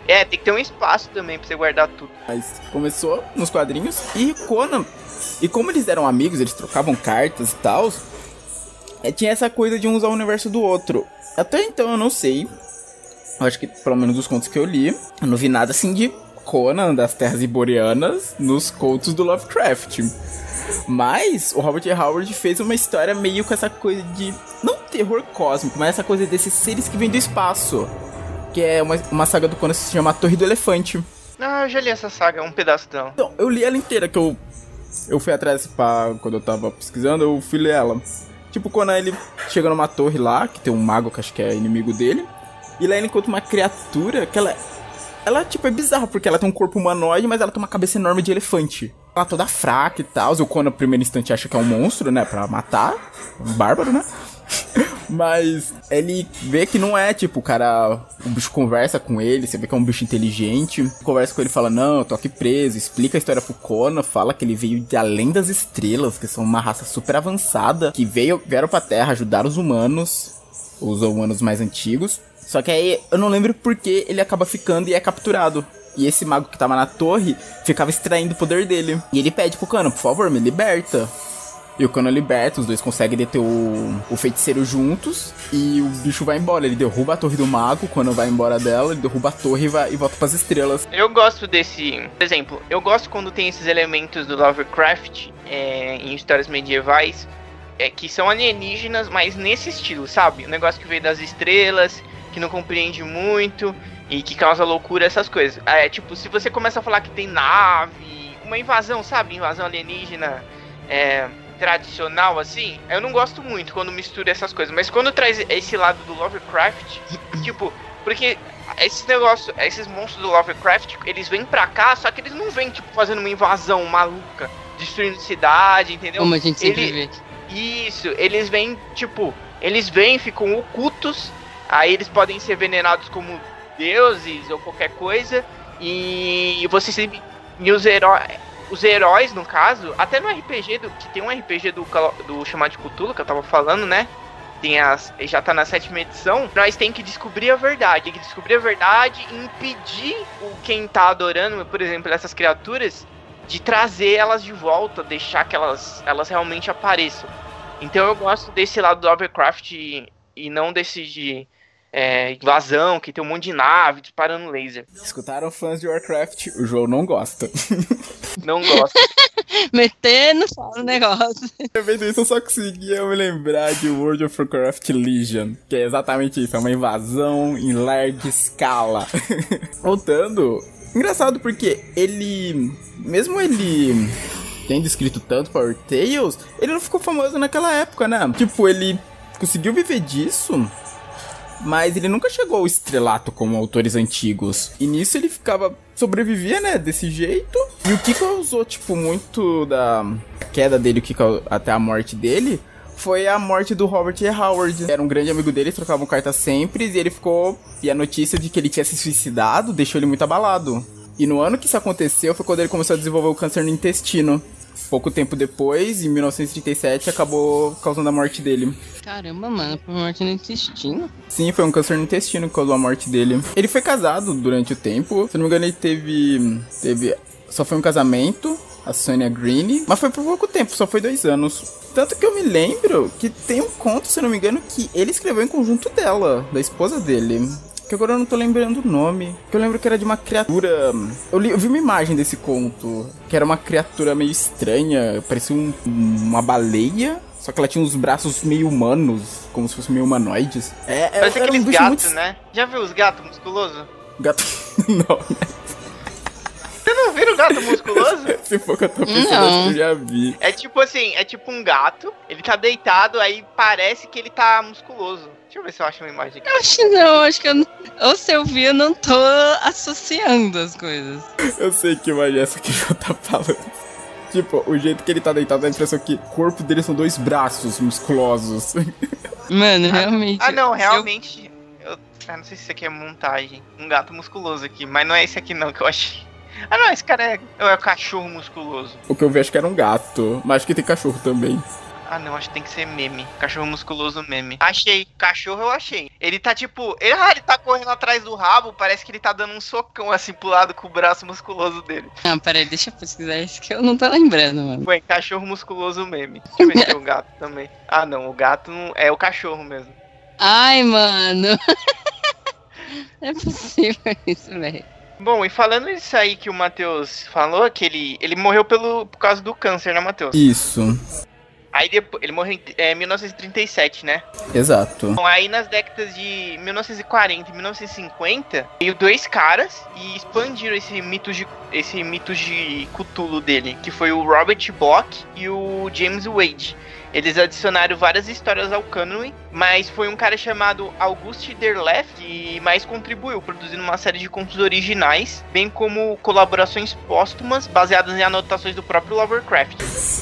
É, 0.09 0.25
tem 0.25 0.39
que 0.39 0.45
ter 0.45 0.53
um 0.53 0.59
espaço 0.59 1.09
também 1.11 1.39
pra 1.39 1.47
você 1.47 1.55
guardar 1.55 1.89
tudo. 1.89 2.11
Mas 2.27 2.61
começou 2.73 3.23
nos 3.37 3.51
quadrinhos 3.51 4.03
e 4.17 4.35
Conan. 4.47 4.85
E 5.41 5.49
como 5.49 5.71
eles 5.71 5.89
eram 5.89 6.07
amigos, 6.07 6.41
eles 6.41 6.53
trocavam 6.53 6.95
cartas 6.95 7.53
e 7.53 7.57
tal. 7.57 7.93
É, 9.03 9.13
tinha 9.13 9.31
essa 9.31 9.49
coisa 9.49 9.79
de 9.79 9.87
um 9.87 9.95
usar 9.97 10.09
o 10.09 10.13
universo 10.13 10.51
do 10.51 10.61
outro. 10.61 11.07
Até 11.37 11.63
então 11.63 11.91
eu 11.91 11.97
não 11.97 12.11
sei. 12.11 12.49
Eu 13.39 13.47
acho 13.47 13.59
que, 13.59 13.67
pelo 13.67 13.97
menos 13.97 14.17
dos 14.17 14.27
contos 14.27 14.49
que 14.49 14.59
eu 14.59 14.65
li, 14.65 14.89
eu 14.89 15.27
não 15.27 15.37
vi 15.37 15.49
nada 15.49 15.71
assim 15.71 15.95
de 15.95 16.13
Conan 16.45 16.95
das 16.95 17.15
Terras 17.15 17.41
Iborianas 17.41 18.35
nos 18.39 18.71
contos 18.71 19.15
do 19.15 19.23
Lovecraft. 19.23 20.01
Mas 20.87 21.53
o 21.53 21.61
Robert 21.61 21.85
Howard 21.99 22.33
fez 22.35 22.61
uma 22.61 22.75
história 22.75 23.15
meio 23.15 23.45
com 23.45 23.55
essa 23.55 23.71
coisa 23.71 24.03
de. 24.15 24.35
Não 24.63 24.75
terror 24.91 25.23
cósmico, 25.33 25.79
mas 25.79 25.91
essa 25.91 26.05
coisa 26.05 26.27
desses 26.27 26.53
seres 26.53 26.89
que 26.89 26.97
vêm 26.97 27.09
do 27.09 27.17
espaço. 27.17 27.89
Que 28.53 28.63
é 28.63 28.83
uma, 28.83 28.97
uma 29.11 29.27
saga 29.27 29.49
do 29.49 29.57
Conan 29.57 29.73
que 29.73 29.81
se 29.81 29.93
chama 29.93 30.13
Torre 30.13 30.37
do 30.37 30.45
Elefante. 30.45 31.03
Ah, 31.39 31.63
eu 31.63 31.69
já 31.69 31.81
li 31.81 31.89
essa 31.89 32.11
saga, 32.11 32.43
um 32.43 32.53
pedaço 32.53 32.89
dela. 32.89 33.11
Então, 33.15 33.33
eu 33.39 33.49
li 33.49 33.65
ela 33.65 33.77
inteira, 33.77 34.09
que 34.09 34.19
eu. 34.19 34.37
Eu 35.09 35.21
fui 35.21 35.33
atrás 35.33 35.67
pra. 35.67 36.15
Quando 36.21 36.35
eu 36.35 36.41
tava 36.41 36.71
pesquisando, 36.71 37.25
eu 37.25 37.41
fui 37.41 37.59
ler 37.59 37.75
ela. 37.75 38.01
Tipo, 38.51 38.69
quando 38.69 38.93
ele 38.93 39.15
chega 39.49 39.69
numa 39.69 39.87
torre 39.87 40.19
lá, 40.19 40.49
que 40.49 40.61
tem 40.61 40.73
um 40.73 40.77
mago 40.77 41.11
que 41.11 41.21
acho 41.21 41.33
que 41.33 41.41
é 41.41 41.55
inimigo 41.55 41.93
dele. 41.93 42.27
E 42.81 42.87
lá 42.87 42.97
ele 42.97 43.07
encontra 43.07 43.29
uma 43.29 43.41
criatura 43.41 44.27
que 44.27 44.39
ela. 44.39 44.55
Ela, 45.25 45.45
tipo, 45.45 45.67
é 45.67 45.71
bizarra, 45.71 46.07
porque 46.07 46.27
ela 46.29 46.39
tem 46.39 46.49
um 46.49 46.53
corpo 46.53 46.79
humanoide, 46.79 47.27
mas 47.27 47.41
ela 47.41 47.53
tem 47.53 47.61
uma 47.63 47.69
cabeça 47.69 47.99
enorme 47.99 48.23
de 48.23 48.31
elefante 48.31 48.93
ela 49.15 49.25
toda 49.25 49.47
fraca 49.47 50.01
e 50.01 50.05
tal. 50.05 50.33
O 50.35 50.47
Conan, 50.47 50.71
no 50.71 50.73
primeiro 50.73 51.03
instante, 51.03 51.33
acha 51.33 51.49
que 51.49 51.57
é 51.57 51.59
um 51.59 51.65
monstro, 51.65 52.11
né? 52.11 52.25
Pra 52.25 52.47
matar. 52.47 52.95
Um 53.41 53.53
bárbaro, 53.53 53.93
né? 53.93 54.05
Mas 55.11 55.75
ele 55.91 56.27
vê 56.43 56.65
que 56.65 56.79
não 56.79 56.97
é, 56.97 57.13
tipo, 57.13 57.41
o 57.41 57.43
cara. 57.43 58.01
O 58.25 58.29
bicho 58.29 58.51
conversa 58.51 59.01
com 59.01 59.21
ele, 59.21 59.47
você 59.47 59.59
vê 59.59 59.67
que 59.67 59.75
é 59.75 59.77
um 59.77 59.85
bicho 59.85 60.05
inteligente. 60.05 60.89
Conversa 61.03 61.35
com 61.35 61.41
ele 61.41 61.51
fala: 61.51 61.69
Não, 61.69 61.99
eu 61.99 62.05
tô 62.05 62.15
aqui 62.15 62.29
preso. 62.29 62.79
Explica 62.79 63.17
a 63.17 63.19
história 63.19 63.43
pro 63.43 63.55
Conan. 63.55 64.03
Fala 64.03 64.33
que 64.33 64.45
ele 64.45 64.55
veio 64.55 64.81
de 64.81 64.97
além 64.97 65.33
das 65.33 65.49
estrelas, 65.49 66.17
que 66.17 66.27
são 66.27 66.45
uma 66.45 66.61
raça 66.61 66.85
super 66.85 67.17
avançada. 67.17 67.91
Que 67.93 68.05
veio, 68.05 68.41
vieram 68.47 68.69
pra 68.69 68.81
Terra 68.81 69.13
ajudar 69.13 69.47
os 69.47 69.57
humanos. 69.57 70.35
Os 70.81 71.03
humanos 71.03 71.43
mais 71.43 71.61
antigos. 71.61 72.21
Só 72.41 72.63
que 72.63 72.71
aí 72.71 73.01
eu 73.11 73.19
não 73.19 73.29
lembro 73.29 73.53
porque 73.53 74.07
ele 74.09 74.21
acaba 74.21 74.45
ficando 74.45 74.89
e 74.89 74.95
é 74.95 75.01
capturado. 75.01 75.65
E 75.97 76.07
esse 76.07 76.25
mago 76.25 76.49
que 76.49 76.59
tava 76.59 76.77
na 76.77 76.87
torre 76.87 77.37
ficava 77.65 77.91
extraindo 77.91 78.33
o 78.33 78.37
poder 78.37 78.65
dele. 78.67 79.01
E 79.13 79.19
ele 79.19 79.31
pede 79.31 79.57
pro 79.57 79.67
Cano, 79.67 79.91
por 79.91 79.99
favor, 79.99 80.31
me 80.31 80.39
liberta. 80.39 81.09
E 81.81 81.85
o 81.87 81.89
Cano 81.89 82.11
liberta, 82.11 82.61
os 82.61 82.67
dois 82.67 82.79
conseguem 82.79 83.17
deter 83.17 83.41
o, 83.41 84.03
o 84.11 84.15
feiticeiro 84.15 84.63
juntos. 84.67 85.33
E 85.51 85.81
o 85.81 85.87
bicho 86.05 86.27
vai 86.27 86.37
embora. 86.37 86.67
Ele 86.67 86.77
derruba 86.77 87.15
a 87.15 87.17
torre 87.17 87.39
do 87.39 87.47
mago. 87.47 87.89
Quando 87.89 88.13
vai 88.13 88.29
embora 88.29 88.59
dela, 88.59 88.93
ele 88.93 89.01
derruba 89.01 89.31
a 89.31 89.33
torre 89.33 89.65
e, 89.65 89.69
vai, 89.69 89.91
e 89.91 89.97
volta 89.97 90.15
pras 90.15 90.35
estrelas. 90.35 90.87
Eu 90.93 91.09
gosto 91.09 91.47
desse. 91.47 92.07
Por 92.19 92.23
exemplo, 92.23 92.63
eu 92.69 92.83
gosto 92.83 93.09
quando 93.09 93.31
tem 93.31 93.49
esses 93.49 93.67
elementos 93.67 94.27
do 94.27 94.37
Lovecraft 94.37 95.29
é, 95.47 95.97
em 95.97 96.15
histórias 96.15 96.49
medievais. 96.49 97.27
É, 97.79 97.89
que 97.89 98.11
são 98.11 98.29
alienígenas, 98.29 99.09
mas 99.09 99.35
nesse 99.35 99.71
estilo, 99.71 100.07
sabe? 100.07 100.45
O 100.45 100.51
negócio 100.51 100.79
que 100.79 100.87
veio 100.87 101.01
das 101.01 101.19
estrelas, 101.19 102.03
que 102.31 102.39
não 102.39 102.51
compreende 102.51 103.03
muito 103.03 103.75
e 104.11 104.21
que 104.21 104.35
causa 104.35 104.65
loucura, 104.65 105.07
essas 105.07 105.31
coisas. 105.31 105.63
É 105.65 105.89
tipo, 105.89 106.15
se 106.15 106.29
você 106.29 106.51
começa 106.51 106.81
a 106.81 106.83
falar 106.83 107.01
que 107.01 107.09
tem 107.09 107.27
nave, 107.27 108.37
uma 108.45 108.59
invasão, 108.59 109.03
sabe? 109.03 109.37
Invasão 109.37 109.65
alienígena 109.65 110.45
é, 110.91 111.27
tradicional, 111.61 112.39
assim, 112.39 112.81
eu 112.89 113.03
não 113.03 113.13
gosto 113.13 113.43
muito 113.43 113.75
quando 113.75 113.93
mistura 113.93 114.31
essas 114.31 114.51
coisas. 114.51 114.75
Mas 114.75 114.89
quando 114.89 115.13
traz 115.13 115.39
esse 115.51 115.77
lado 115.77 116.03
do 116.07 116.15
Lovecraft, 116.15 116.99
tipo, 117.45 117.71
porque 118.03 118.39
esse 118.79 119.07
negócio, 119.07 119.53
esses 119.59 119.87
monstros 119.87 120.23
do 120.23 120.31
Lovecraft, 120.31 120.97
eles 121.05 121.29
vêm 121.29 121.45
pra 121.45 121.67
cá, 121.67 121.95
só 121.95 122.11
que 122.11 122.23
eles 122.23 122.33
não 122.33 122.51
vêm, 122.51 122.71
tipo, 122.71 122.89
fazendo 122.95 123.19
uma 123.19 123.29
invasão 123.29 123.85
maluca, 123.85 124.51
destruindo 124.79 125.21
cidade, 125.21 125.93
entendeu? 125.93 126.23
Como 126.23 126.35
a 126.35 126.39
gente 126.39 126.59
sempre 126.59 126.83
Ele... 126.83 127.07
vê. 127.07 127.31
Isso, 127.55 128.09
eles 128.17 128.49
vêm, 128.49 128.79
tipo, 128.95 129.35
eles 129.61 129.89
vêm, 129.89 130.19
ficam 130.19 130.57
ocultos, 130.57 131.31
aí 131.69 131.93
eles 131.93 132.09
podem 132.09 132.41
ser 132.41 132.57
venenados 132.57 133.09
como 133.11 133.39
deuses 133.77 134.49
ou 134.49 134.59
qualquer 134.61 134.91
coisa. 134.91 135.45
E 135.81 136.67
você 136.71 136.93
sempre. 136.93 137.21
E 137.59 137.73
os 137.73 137.85
heróis. 137.85 138.23
Os 138.71 138.85
heróis, 138.85 139.35
no 139.35 139.45
caso, 139.47 139.95
até 139.99 140.21
no 140.21 140.29
RPG 140.29 140.79
do. 140.79 140.93
Que 140.93 141.09
tem 141.09 141.23
um 141.23 141.31
RPG 141.31 141.73
do, 141.73 141.89
do 142.25 142.45
chamado 142.45 142.71
de 142.73 142.79
Cthulhu 142.79 143.15
que 143.15 143.21
eu 143.21 143.27
tava 143.27 143.43
falando, 143.43 143.87
né? 143.87 144.11
Tem 144.61 144.79
as, 144.81 145.13
já 145.23 145.43
tá 145.43 145.55
na 145.55 145.65
sétima 145.65 146.01
edição, 146.01 146.51
nós 146.55 146.77
tem 146.77 146.93
que 146.93 147.03
descobrir 147.03 147.51
a 147.51 147.57
verdade. 147.57 148.05
Tem 148.05 148.13
que 148.13 148.21
descobrir 148.21 148.57
a 148.57 148.59
verdade 148.61 149.23
e 149.29 149.35
impedir 149.35 150.15
o 150.39 150.57
quem 150.59 150.89
tá 150.89 151.09
adorando, 151.11 151.67
por 151.67 151.81
exemplo, 151.83 152.13
essas 152.13 152.35
criaturas, 152.35 153.09
de 153.47 153.61
trazer 153.61 154.15
elas 154.15 154.43
de 154.45 154.53
volta, 154.53 155.03
deixar 155.05 155.45
que 155.47 155.57
elas, 155.57 156.03
elas 156.07 156.29
realmente 156.29 156.71
apareçam. 156.71 157.35
Então 157.81 158.07
eu 158.07 158.15
gosto 158.17 158.53
desse 158.53 158.81
lado 158.81 159.01
do 159.01 159.09
Lovecraft 159.09 159.73
e, 159.73 160.13
e 160.37 160.51
não 160.51 160.73
desse 160.73 161.05
de 161.07 161.49
é, 161.93 162.35
invasão, 162.35 163.01
que 163.01 163.13
tem 163.13 163.23
um 163.23 163.27
monte 163.27 163.45
de 163.45 163.53
nave 163.53 164.01
disparando 164.01 164.51
laser. 164.51 164.87
Escutaram 164.95 165.51
fãs 165.51 165.81
de 165.81 165.89
Warcraft? 165.89 166.49
O 166.59 166.67
João 166.67 166.87
não 166.87 167.05
gosta. 167.05 167.51
Não 168.45 168.63
gosto. 168.63 168.95
Metendo 169.73 170.47
só 170.49 170.71
no 170.77 170.85
negócio. 170.85 171.51
Eu 171.75 171.83
vendo 171.83 172.05
isso, 172.05 172.21
eu 172.21 172.25
só 172.25 172.41
conseguia 172.41 173.05
me 173.05 173.17
lembrar 173.17 173.75
de 173.75 173.89
World 173.89 174.25
of 174.25 174.41
Warcraft 174.41 174.89
Legion, 174.91 175.55
que 175.69 175.75
é 175.75 175.85
exatamente 175.85 176.43
isso, 176.43 176.55
é 176.55 176.59
uma 176.59 176.71
invasão 176.71 177.59
em 177.59 177.73
larga 177.73 178.29
escala. 178.29 179.07
Voltando, 179.83 180.61
engraçado 180.95 181.41
porque 181.41 181.85
ele, 181.97 182.73
mesmo 182.99 183.41
ele 183.41 184.09
tendo 184.69 184.87
escrito 184.87 185.19
tanto 185.19 185.51
Power 185.51 185.75
Tales, 185.89 186.39
ele 186.61 186.73
não 186.73 186.81
ficou 186.81 187.01
famoso 187.01 187.37
naquela 187.37 187.73
época, 187.73 188.07
né? 188.07 188.21
Tipo, 188.39 188.69
ele 188.69 188.97
conseguiu 189.41 189.73
viver 189.75 189.99
disso 189.99 190.71
mas 191.61 191.97
ele 191.97 192.09
nunca 192.09 192.29
chegou 192.31 192.59
ao 192.59 192.67
estrelato 192.67 193.31
como 193.31 193.57
autores 193.57 193.95
antigos. 193.95 194.73
E 194.81 194.87
nisso 194.87 195.17
ele 195.17 195.29
ficava. 195.29 195.77
sobrevivia, 195.95 196.61
né? 196.61 196.79
Desse 196.79 197.11
jeito. 197.11 197.59
E 197.89 197.93
o 197.93 197.99
que 197.99 198.15
causou, 198.15 198.65
tipo, 198.65 198.97
muito 198.97 199.67
da 199.67 200.05
queda 200.53 200.79
dele, 200.79 201.01
o 201.01 201.03
que 201.03 201.15
até 201.51 201.73
a 201.73 201.79
morte 201.79 202.17
dele. 202.17 202.61
Foi 202.97 203.27
a 203.27 203.39
morte 203.39 203.75
do 203.75 203.87
Robert 203.87 204.17
E. 204.21 204.29
Howard. 204.29 204.91
Era 204.91 205.03
um 205.03 205.09
grande 205.09 205.31
amigo 205.31 205.51
dele, 205.51 205.73
trocavam 205.73 206.07
cartas 206.07 206.37
sempre. 206.37 206.87
E 206.87 206.99
ele 206.99 207.11
ficou. 207.11 207.59
E 207.83 207.91
a 207.91 207.95
notícia 207.95 208.39
de 208.39 208.51
que 208.51 208.59
ele 208.59 208.69
tinha 208.69 208.85
se 208.85 208.97
suicidado 208.97 209.73
deixou 209.73 209.99
ele 209.99 210.07
muito 210.07 210.23
abalado. 210.23 210.85
E 211.19 211.27
no 211.27 211.41
ano 211.41 211.59
que 211.59 211.67
isso 211.67 211.77
aconteceu 211.77 212.35
foi 212.35 212.45
quando 212.45 212.61
ele 212.61 212.69
começou 212.69 212.95
a 212.95 212.97
desenvolver 212.97 213.29
o 213.29 213.35
câncer 213.35 213.63
no 213.63 213.69
intestino 213.71 214.43
pouco 214.89 215.11
tempo 215.11 215.37
depois, 215.37 216.05
em 216.05 216.09
1937, 216.09 217.11
acabou 217.11 217.75
causando 217.77 218.09
a 218.09 218.13
morte 218.13 218.43
dele. 218.43 218.75
Caramba, 219.03 219.49
mano, 219.49 219.79
foi 219.85 219.95
morte 219.95 220.25
no 220.25 220.31
intestino? 220.31 221.11
Sim, 221.29 221.53
foi 221.53 221.65
um 221.65 221.73
câncer 221.73 221.97
no 221.97 222.03
intestino 222.03 222.49
que 222.49 222.55
causou 222.55 222.75
a 222.75 222.79
morte 222.79 223.09
dele. 223.09 223.41
Ele 223.55 223.69
foi 223.69 223.81
casado 223.81 224.35
durante 224.35 224.73
o 224.73 224.77
tempo. 224.77 225.29
Se 225.31 225.39
não 225.39 225.45
me 225.45 225.49
engano, 225.49 225.65
ele 225.65 225.73
teve. 225.73 226.61
teve. 226.83 227.17
Só 227.49 227.65
foi 227.65 227.79
um 227.79 227.83
casamento, 227.83 228.57
a 228.87 228.93
Sonia 228.93 229.29
Green, 229.29 229.85
mas 229.87 229.99
foi 229.99 230.11
por 230.11 230.25
pouco 230.25 230.47
tempo, 230.47 230.75
só 230.75 230.87
foi 230.87 231.01
dois 231.01 231.25
anos. 231.25 231.81
Tanto 231.95 232.15
que 232.15 232.25
eu 232.25 232.35
me 232.35 232.43
lembro 232.43 233.11
que 233.19 233.29
tem 233.29 233.61
um 233.61 233.69
conto, 233.71 234.07
se 234.07 234.21
não 234.21 234.29
me 234.29 234.37
engano, 234.37 234.63
que 234.69 234.89
ele 234.95 235.11
escreveu 235.11 235.43
em 235.43 235.49
conjunto 235.49 235.89
dela, 235.91 236.47
da 236.53 236.61
esposa 236.61 237.01
dele 237.01 237.49
que 237.91 237.95
agora 237.97 238.13
eu 238.13 238.19
não 238.21 238.25
tô 238.25 238.37
lembrando 238.37 238.81
o 238.81 238.87
nome. 238.89 239.37
Que 239.51 239.57
eu 239.57 239.61
lembro 239.61 239.77
que 239.77 239.89
era 239.89 239.99
de 239.99 240.05
uma 240.05 240.17
criatura. 240.17 240.93
Eu, 241.33 241.41
li, 241.41 241.51
eu 241.51 241.59
vi 241.59 241.67
uma 241.67 241.77
imagem 241.77 242.15
desse 242.15 242.37
conto, 242.37 243.11
que 243.29 243.35
era 243.35 243.45
uma 243.45 243.57
criatura 243.57 244.15
meio 244.15 244.31
estranha, 244.31 245.21
parecia 245.29 245.57
um, 245.57 245.75
uma 245.85 246.41
baleia. 246.41 247.21
Só 247.41 247.51
que 247.51 247.59
ela 247.59 247.67
tinha 247.67 247.83
uns 247.83 247.97
braços 247.97 248.45
meio 248.45 248.69
humanos, 248.69 249.49
como 249.53 249.69
se 249.69 249.75
fossem 249.75 249.93
meio 249.93 250.05
humanoides. 250.05 250.73
É, 250.87 251.01
é 251.01 251.09
Parece 251.09 251.39
aqueles 251.41 251.67
um 251.67 251.71
gatos, 251.73 252.05
muito... 252.05 252.15
né? 252.15 252.37
Já 252.53 252.65
viu 252.65 252.81
os 252.81 252.93
gatos 252.93 253.27
musculosos? 253.27 253.85
Gato. 254.21 254.45
não, 254.87 255.17
né? 255.19 255.49
Você 256.85 256.95
não 256.95 257.13
viu 257.13 257.33
o 257.33 257.37
gato 257.37 257.61
musculoso? 257.61 258.27
Se 258.45 258.59
for 258.61 258.79
que 258.79 258.85
eu 258.85 258.89
tô 258.89 259.05
pensando, 259.05 259.65
que 259.65 259.69
eu 259.71 259.75
já 259.75 259.95
vi. 259.95 260.37
É 260.39 260.53
tipo 260.53 260.79
assim, 260.79 261.13
é 261.17 261.25
tipo 261.25 261.51
um 261.51 261.65
gato, 261.65 262.15
ele 262.29 262.41
tá 262.41 262.55
deitado, 262.55 263.19
aí 263.19 263.45
parece 263.57 264.07
que 264.07 264.17
ele 264.17 264.31
tá 264.31 264.63
musculoso. 264.63 265.40
Deixa 265.51 265.59
eu 265.59 265.65
ver 265.65 265.73
se 265.73 265.83
eu 265.83 265.87
acho 265.87 266.05
uma 266.05 266.11
imagem 266.11 266.41
aqui. 266.41 266.49
Eu 266.49 266.59
acho 266.59 266.77
que 266.77 266.85
não, 266.85 267.21
acho 267.23 267.41
que 267.41 267.49
eu 267.49 267.55
não... 267.57 267.67
Ou 268.03 268.17
se 268.17 268.33
eu 268.33 268.45
vi, 268.45 268.63
eu 268.63 268.73
não 268.73 268.95
tô 268.95 269.21
associando 269.65 270.57
as 270.57 270.77
coisas. 270.77 271.21
Eu 271.59 271.73
sei 271.73 271.97
que 271.97 272.13
imagem 272.13 272.39
é 272.39 272.43
essa 272.45 272.61
que 272.61 272.71
eu 272.71 272.95
tá 272.95 273.13
falando. 273.13 273.59
Tipo, 274.31 274.63
o 274.65 274.79
jeito 274.79 275.03
que 275.03 275.11
ele 275.11 275.21
tá 275.21 275.33
deitado 275.33 275.63
dá 275.63 275.67
a 275.67 275.71
impressão 275.71 275.99
que 275.99 276.15
o 276.15 276.19
corpo 276.19 276.63
dele 276.63 276.85
são 276.85 276.95
dois 276.95 277.19
braços 277.19 277.81
musculosos. 277.81 278.75
Mano, 279.51 279.91
realmente. 279.91 280.39
Ah, 280.41 280.53
não, 280.53 280.71
realmente. 280.71 281.51
Eu... 281.81 281.99
eu 282.29 282.37
não 282.37 282.45
sei 282.45 282.57
se 282.57 282.63
isso 282.63 282.71
aqui 282.71 282.87
é 282.87 282.89
montagem. 282.89 283.61
Um 283.77 283.89
gato 283.89 284.15
musculoso 284.15 284.65
aqui, 284.65 284.87
mas 284.87 285.05
não 285.05 285.17
é 285.17 285.25
esse 285.25 285.37
aqui 285.37 285.53
não 285.53 285.73
que 285.73 285.81
eu 285.81 285.89
achei. 285.89 286.23
Ah, 286.71 286.79
não, 286.79 286.93
esse 286.93 287.03
cara 287.03 287.25
é, 287.25 287.41
é 287.59 287.75
o 287.75 287.79
cachorro 287.79 288.29
musculoso. 288.29 288.97
O 289.09 289.17
que 289.17 289.25
eu 289.25 289.31
vi 289.31 289.41
acho 289.41 289.51
que 289.51 289.59
era 289.59 289.67
um 289.67 289.75
gato, 289.75 290.41
mas 290.45 290.59
acho 290.59 290.67
que 290.69 290.77
tem 290.77 290.85
cachorro 290.85 291.21
também. 291.25 291.61
Ah, 292.11 292.19
não, 292.19 292.35
acho 292.35 292.49
que 292.49 292.55
tem 292.55 292.63
que 292.65 292.71
ser 292.71 292.89
meme. 292.89 293.25
Cachorro 293.39 293.67
musculoso 293.67 294.21
meme. 294.29 294.57
Achei. 294.59 295.07
Cachorro 295.17 295.63
eu 295.63 295.71
achei. 295.71 296.11
Ele 296.21 296.41
tá 296.41 296.53
tipo. 296.53 296.97
Ele, 297.01 297.13
ah, 297.13 297.31
ele 297.31 297.41
tá 297.41 297.57
correndo 297.57 297.89
atrás 297.89 298.25
do 298.25 298.35
rabo. 298.35 298.73
Parece 298.73 299.05
que 299.05 299.13
ele 299.13 299.21
tá 299.21 299.33
dando 299.33 299.53
um 299.53 299.61
socão 299.61 300.11
assim 300.11 300.33
pro 300.33 300.49
lado 300.49 300.75
com 300.75 300.89
o 300.89 300.91
braço 300.91 301.25
musculoso 301.25 301.83
dele. 301.83 302.11
Ah, 302.25 302.37
peraí, 302.37 302.65
deixa 302.65 302.91
eu 302.91 302.95
pesquisar 302.95 303.39
isso 303.39 303.61
que 303.61 303.73
eu 303.73 303.81
não 303.81 303.97
tô 303.97 304.09
lembrando, 304.09 304.61
mano. 304.61 304.85
Foi 304.85 305.01
cachorro 305.01 305.47
musculoso 305.47 306.05
meme. 306.05 306.41
Deixa 306.41 306.63
eu 306.65 306.67
ver 306.67 306.79
se 306.79 306.91
é 306.91 306.97
o 306.97 307.01
gato 307.01 307.29
também. 307.39 307.71
Ah, 307.87 308.05
não. 308.05 308.29
O 308.29 308.33
gato 308.33 308.73
não... 308.73 308.93
é 308.97 309.13
o 309.13 309.17
cachorro 309.17 309.63
mesmo. 309.63 309.95
Ai, 310.37 310.83
mano. 310.83 311.57
é 313.23 313.33
possível 313.35 314.17
isso, 314.27 314.51
velho. 314.51 314.85
Bom, 315.21 315.45
e 315.45 315.49
falando 315.49 315.89
isso 315.89 316.17
aí 316.17 316.35
que 316.35 316.51
o 316.51 316.55
Matheus 316.55 317.25
falou, 317.29 317.71
que 317.71 317.85
ele, 317.85 318.19
ele 318.21 318.35
morreu 318.35 318.65
pelo, 318.65 319.07
por 319.07 319.19
causa 319.19 319.41
do 319.41 319.55
câncer, 319.55 319.95
né, 319.95 320.01
Matheus? 320.01 320.35
Isso. 320.35 320.99
Aí 321.73 321.89
depois, 321.89 322.23
ele 322.23 322.33
morreu 322.33 322.55
em 322.55 322.61
é, 322.77 322.95
1937, 322.95 324.05
né? 324.05 324.23
Exato. 324.55 325.13
Bom, 325.13 325.25
aí 325.25 325.49
nas 325.49 325.69
décadas 325.69 326.15
de 326.15 326.59
1940 326.61 327.51
e 327.51 327.53
1950, 327.53 328.69
veio 328.81 328.95
dois 328.95 329.27
caras 329.27 329.85
e 329.97 330.17
expandiram 330.17 330.75
esse 330.75 331.01
mito 331.01 331.33
de, 331.33 331.47
esse 331.73 332.03
mito 332.03 332.35
de 332.35 332.89
Cthulhu 332.93 333.41
dele, 333.41 333.79
que 333.83 333.91
foi 333.91 334.11
o 334.11 334.23
Robert 334.23 334.73
Bloch 334.73 335.25
e 335.37 335.49
o 335.49 335.89
James 335.93 336.25
Wade. 336.27 336.77
Eles 337.13 337.37
adicionaram 337.37 337.97
várias 337.97 338.29
histórias 338.29 338.73
ao 338.73 338.83
cânone, 338.83 339.35
mas 339.51 339.91
foi 339.91 340.09
um 340.09 340.17
cara 340.17 340.37
chamado 340.37 340.93
Auguste 340.99 341.55
Derleth 341.55 342.07
que 342.17 342.61
mais 342.61 342.85
contribuiu, 342.85 343.43
produzindo 343.43 343.83
uma 343.83 343.97
série 343.97 344.19
de 344.19 344.29
contos 344.29 344.59
originais, 344.59 345.45
bem 345.53 345.69
como 345.69 346.17
colaborações 346.23 346.95
póstumas 347.09 347.67
baseadas 347.67 348.17
em 348.17 348.23
anotações 348.23 348.75
do 348.75 348.83
próprio 348.83 349.17
Lovecraft. 349.17 349.77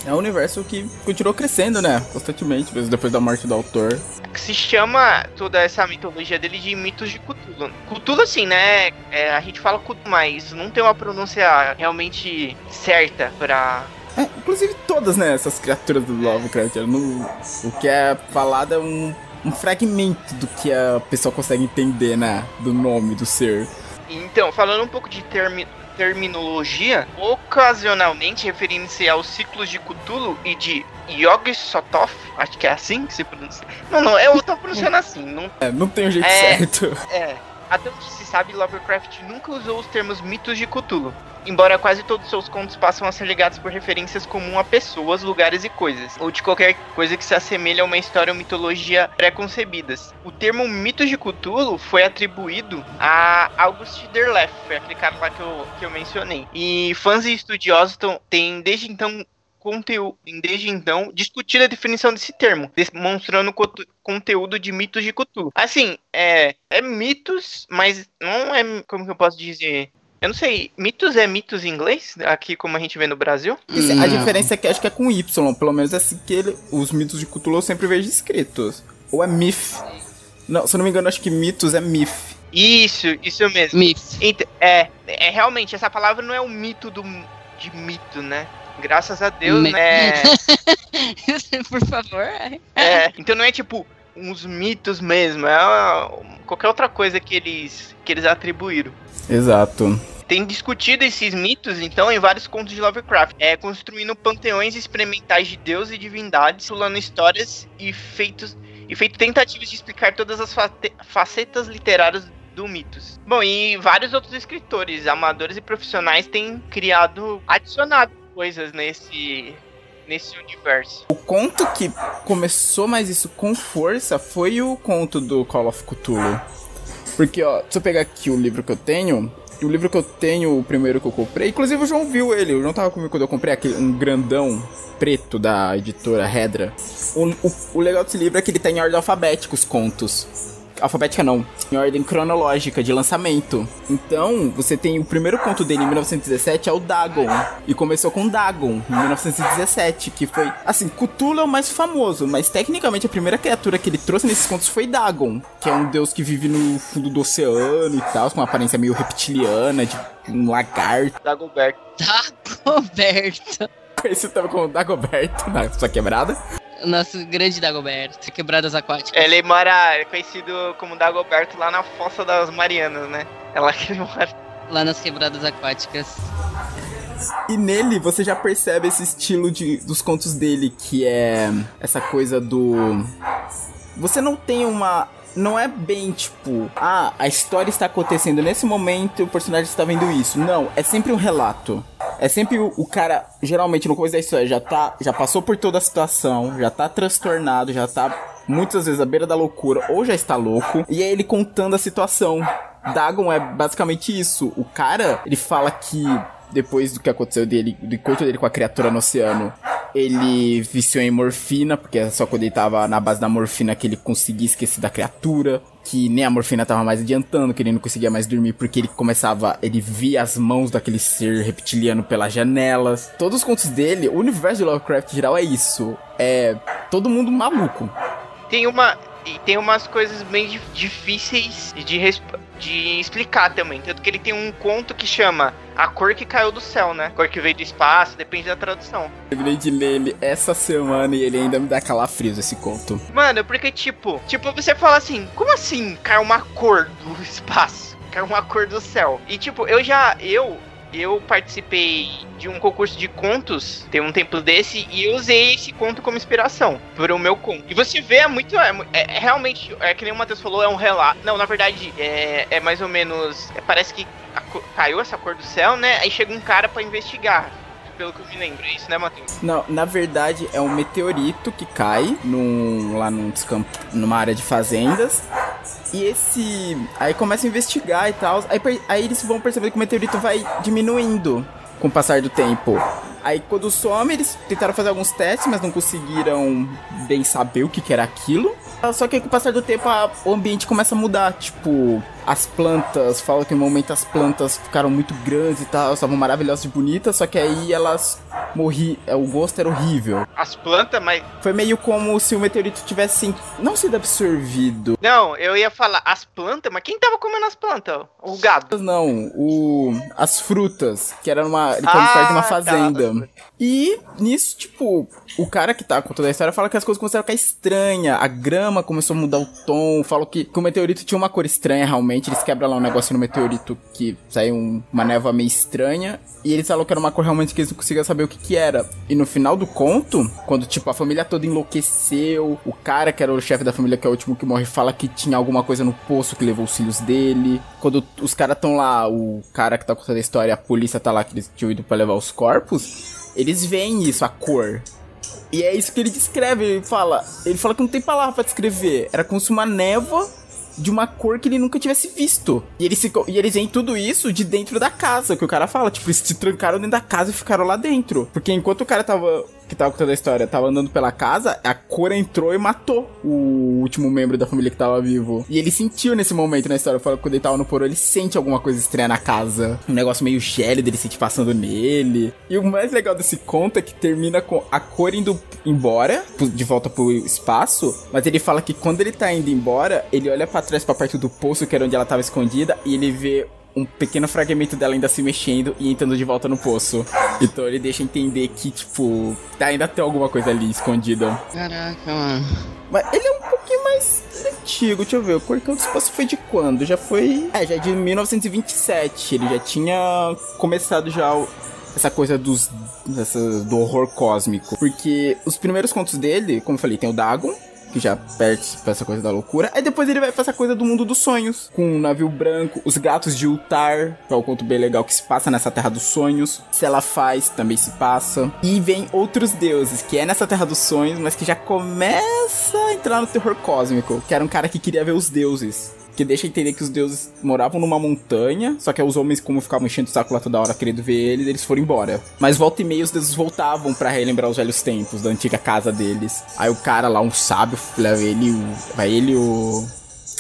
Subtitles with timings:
[0.07, 2.05] É um universo que continuou crescendo, né?
[2.12, 3.98] Constantemente, mesmo depois da morte do autor.
[4.35, 7.70] Se chama toda essa mitologia dele de mitos de Cthulhu.
[7.88, 8.90] Cthulhu, assim, né?
[9.11, 13.85] É, a gente fala Cthulhu, mas não tem uma pronúncia realmente certa para
[14.18, 16.74] é, inclusive todas, né, essas criaturas do Lovecraft.
[16.76, 17.24] No,
[17.62, 22.44] o que é falado é um, um fragmento do que a pessoa consegue entender, né?
[22.59, 23.68] Do nome do ser.
[24.11, 30.87] Então, falando um pouco de termi terminologia, ocasionalmente referindo-se aos ciclos de Cthulhu e de
[31.11, 33.66] Yog Sothoth, acho que é assim que se pronuncia.
[33.90, 35.26] Não, não, eu tô pronunciando assim.
[35.26, 36.96] Não, é, não tem um jeito é, certo.
[37.11, 37.37] É.
[37.68, 41.12] Até onde se sabe, Lovecraft nunca usou os termos mitos de Cthulhu
[41.48, 45.64] embora quase todos seus contos passam a ser ligados por referências comuns a pessoas, lugares
[45.64, 50.12] e coisas, ou de qualquer coisa que se assemelhe a uma história ou mitologia pré-concebidas.
[50.22, 55.40] O termo mito de Cthulhu foi atribuído a August Derleth, foi aquele cara lá que
[55.40, 56.46] eu, que eu mencionei.
[56.54, 59.24] E fãs e estudiosos têm desde então
[59.58, 63.54] conteúdo, desde então, discutido a definição desse termo, demonstrando o
[64.02, 65.50] conteúdo de mitos de Cthulhu.
[65.54, 70.70] Assim, é, é mitos, mas não é, como que eu posso dizer, eu não sei,
[70.76, 72.14] mitos é mitos em inglês?
[72.24, 73.57] Aqui como a gente vê no Brasil?
[73.68, 76.57] a diferença é que acho que é com Y, pelo menos é assim que ele,
[76.72, 78.83] os mitos de Cthulhu eu sempre vejo escritos.
[79.12, 79.76] Ou é myth.
[80.48, 82.37] Não, se eu não me engano, acho que mitos é myth.
[82.52, 83.78] Isso, isso mesmo.
[83.78, 84.16] Myth.
[84.20, 87.02] Então, é, é realmente, essa palavra não é o mito do,
[87.59, 88.46] de mito, né?
[88.81, 89.72] Graças a Deus, Me...
[89.72, 90.12] né?
[91.68, 92.22] Por favor.
[92.74, 93.87] É, então não é tipo
[94.20, 96.09] uns mitos mesmo, é uma,
[96.46, 98.92] qualquer outra coisa que eles, que eles atribuíram.
[99.28, 99.98] Exato.
[100.26, 105.57] Tem discutido esses mitos, então, em vários contos de Lovecraft, é, construindo panteões experimentais de
[105.57, 108.57] deuses e divindades, pulando histórias e feitos
[108.88, 110.54] e feito tentativas de explicar todas as
[111.04, 113.20] facetas literárias do Mitos.
[113.26, 119.54] Bom, e vários outros escritores, amadores e profissionais têm criado, adicionado coisas nesse
[120.09, 121.05] nesse universo.
[121.09, 121.92] O conto que
[122.25, 126.40] começou mais isso com força foi o conto do Call of Cthulhu.
[127.16, 129.31] Porque, ó, se eu pegar aqui o livro que eu tenho,
[129.62, 132.55] o livro que eu tenho, o primeiro que eu comprei, inclusive o João viu ele,
[132.55, 134.62] o João tava comigo quando eu comprei aquele, um grandão
[134.99, 136.73] preto da editora Redra.
[137.14, 140.58] O, o, o legal desse livro é que ele tá em ordem alfabética os contos
[140.80, 143.66] alfabética não, em ordem cronológica de lançamento.
[143.88, 147.26] Então, você tem o primeiro conto dele em 1917 é o Dagon,
[147.66, 152.48] e começou com Dagon em 1917, que foi, assim, Cthulhu é o mais famoso, mas
[152.48, 156.12] tecnicamente a primeira criatura que ele trouxe nesses contos foi Dagon, que é um deus
[156.12, 159.96] que vive no fundo do oceano e tal, com uma aparência meio reptiliana, de
[160.28, 161.20] um lagarto.
[161.22, 161.78] Dagoberto.
[162.64, 163.70] Dagoberto.
[164.04, 166.36] Esse tava com o Dagoberto na sua quebrada.
[166.84, 169.22] Nosso grande Dagoberto, quebradas aquáticas.
[169.22, 173.26] Ele mora, é conhecido como Dagoberto lá na Fossa das Marianas, né?
[173.54, 174.28] É lá que ele mora.
[174.70, 176.16] Lá nas quebradas aquáticas.
[177.48, 182.40] E nele você já percebe esse estilo de, dos contos dele, que é essa coisa
[182.40, 183.04] do.
[183.96, 185.08] Você não tem uma.
[185.38, 189.85] Não é bem tipo, ah, a história está acontecendo nesse momento e o personagem está
[189.85, 190.37] vendo isso.
[190.37, 191.85] Não, é sempre um relato.
[192.18, 194.96] É sempre o, o, cara, geralmente no começo da história, já tá.
[195.01, 198.12] Já passou por toda a situação, já tá transtornado, já tá
[198.48, 201.79] muitas vezes à beira da loucura, ou já está louco, e é ele contando a
[201.79, 202.40] situação.
[202.92, 204.53] Dagon é basicamente isso.
[204.57, 206.05] O cara, ele fala que
[206.51, 209.53] depois do que aconteceu dele, do encontro dele com a criatura no oceano,
[209.94, 213.87] ele viciou em morfina, porque é só quando ele tava na base da morfina que
[213.87, 215.62] ele conseguia esquecer da criatura.
[215.85, 218.88] Que nem a morfina tava mais adiantando, que ele não conseguia mais dormir porque ele
[218.88, 219.59] começava.
[219.62, 223.11] Ele via as mãos daquele ser reptiliano pelas janelas.
[223.18, 225.96] Todos os contos dele, o universo de Lovecraft em geral é isso.
[226.18, 226.57] É
[226.90, 227.88] todo mundo maluco.
[228.51, 228.98] Tem uma.
[229.44, 231.98] Tem umas coisas bem difíceis de,
[232.59, 233.81] de explicar também.
[233.81, 237.07] Tanto que ele tem um conto que chama A Cor que Caiu do Céu, né?
[237.07, 239.11] A cor que veio do espaço, depende da tradução.
[239.31, 243.01] Eu lembrei de ler ele essa semana e ele ainda me dá calafrios esse conto.
[243.14, 247.97] Mano, porque tipo, tipo, você fala assim, como assim caiu uma cor do espaço?
[248.11, 249.21] Caiu uma cor do céu.
[249.29, 250.16] E tipo, eu já.
[250.21, 250.59] Eu
[250.92, 255.72] eu participei de um concurso de contos, tem um tempo desse, e eu usei esse
[255.72, 257.64] conto como inspiração para o meu conto.
[257.68, 258.59] E você vê, é muito.
[258.59, 261.20] É, é, realmente, é que nem o Matheus falou, é um relato.
[261.24, 263.51] Não, na verdade, é, é mais ou menos.
[263.55, 264.40] É, parece que a,
[264.74, 265.98] caiu essa cor do céu, né?
[265.98, 267.51] Aí chega um cara para investigar
[267.98, 268.64] pelo que eu me lembro.
[268.64, 269.42] É isso, né, Matheus?
[269.42, 274.42] Não, na verdade é um meteorito que cai num, lá num descampo, numa área de
[274.42, 275.22] fazendas.
[275.92, 276.78] E esse.
[276.98, 278.44] Aí começa a investigar e tal.
[278.48, 281.46] Aí, aí eles vão perceber que o meteorito vai diminuindo
[281.80, 282.80] com o passar do tempo.
[283.28, 286.66] Aí quando some, eles tentaram fazer alguns testes, mas não conseguiram
[287.06, 288.56] bem saber o que, que era aquilo.
[288.94, 291.34] Só que com o passar do tempo, a, o ambiente começa a mudar.
[291.34, 296.16] Tipo, as plantas, fala que no momento as plantas ficaram muito grandes e tal, estavam
[296.16, 298.18] maravilhosas e bonitas, só que aí elas
[298.54, 300.26] morri, é, o gosto era horrível.
[300.36, 304.98] As plantas, mas foi meio como se o meteorito tivesse não sido absorvido.
[305.00, 308.02] Não, eu ia falar as plantas, mas quem tava comendo as plantas?
[308.22, 308.78] O gado.
[308.78, 312.48] Não, o as frutas, que era uma, ele ah, de uma tá.
[312.48, 313.14] fazenda.
[313.14, 313.17] Tá.
[313.22, 313.28] um,
[313.61, 317.21] E nisso, tipo, o cara que tá contando a história fala que as coisas começaram
[317.21, 321.05] a ficar estranhas, a grama começou a mudar o tom, falou que, que o meteorito
[321.05, 325.05] tinha uma cor estranha realmente eles quebram lá um negócio no meteorito que saiu uma
[325.05, 326.21] névoa meio estranha.
[326.44, 328.38] E eles falaram que era uma cor realmente que eles não conseguiam saber o que
[328.38, 328.88] que era.
[329.09, 333.33] E no final do conto, quando tipo a família toda enlouqueceu, o cara que era
[333.33, 335.83] o chefe da família, que é o último que morre, fala que tinha alguma coisa
[335.85, 337.61] no poço que levou os filhos dele.
[337.81, 341.11] Quando os caras estão lá, o cara que tá contando a história, a polícia tá
[341.11, 344.83] lá que eles tinham ido pra levar os corpos, eles veem isso, a cor.
[345.53, 347.24] E é isso que ele descreve, ele fala.
[347.46, 349.09] Ele fala que não tem palavra para descrever.
[349.12, 350.29] Era como se uma névoa
[350.77, 352.62] de uma cor que ele nunca tivesse visto.
[352.81, 355.68] E eles, ficam, e eles veem tudo isso de dentro da casa, que o cara
[355.68, 355.88] fala.
[355.88, 358.29] Tipo, eles se trancaram dentro da casa e ficaram lá dentro.
[358.33, 361.74] Porque enquanto o cara tava que tava contando a história, tava andando pela casa, a
[361.74, 365.44] cor entrou e matou o último membro da família que tava vivo.
[365.48, 368.37] E ele sentiu nesse momento na história, que quando ele tava no porão, ele sente
[368.37, 369.78] alguma coisa estranha na casa.
[369.88, 372.33] Um negócio meio gélido, ele sente passando nele.
[372.48, 376.64] E o mais legal desse conto é que termina com a cor indo embora, de
[376.64, 380.62] volta pro espaço, mas ele fala que quando ele tá indo embora, ele olha para
[380.62, 383.46] trás, pra perto do poço, que era onde ela tava escondida, e ele vê
[383.78, 387.06] um pequeno fragmento dela ainda se mexendo e entrando de volta no poço.
[387.40, 391.40] Então ele deixa entender que, tipo, ainda tem alguma coisa ali escondida.
[391.52, 392.46] Caraca, mano.
[392.90, 394.24] Mas ele é um pouquinho mais
[394.62, 395.34] antigo, deixa eu ver.
[395.36, 396.84] O Corcão do Espaço foi de quando?
[396.84, 397.48] Já foi.
[397.52, 399.34] É, já é de 1927.
[399.34, 401.32] Ele já tinha começado já
[401.94, 402.70] essa coisa dos.
[403.16, 404.76] Essa, do horror cósmico.
[404.78, 407.54] Porque os primeiros contos dele, como eu falei, tem o Dagon,
[407.92, 409.70] que já perde pra essa coisa da loucura.
[409.74, 412.81] Aí depois ele vai pra essa coisa do mundo dos sonhos, com o navio branco,
[412.85, 415.88] os gatos de Ultar, que é um conto bem legal que se passa nessa terra
[415.88, 416.62] dos sonhos.
[416.70, 418.53] Se ela faz, também se passa.
[418.62, 422.94] E vem outros deuses, que é nessa terra dos sonhos, mas que já começa a
[422.94, 426.48] entrar no terror cósmico, que era um cara que queria ver os deuses que deixa
[426.48, 430.12] entender que os deuses moravam numa montanha, só que os homens, como ficavam enchendo o
[430.12, 432.20] saco lá toda hora querendo ver eles, eles foram embora.
[432.40, 435.92] Mas volta e meia os deuses voltavam para relembrar os velhos tempos da antiga casa
[435.92, 436.42] deles.
[436.57, 438.50] Aí o cara lá, um sábio, leva ele,
[438.96, 439.87] vai ele o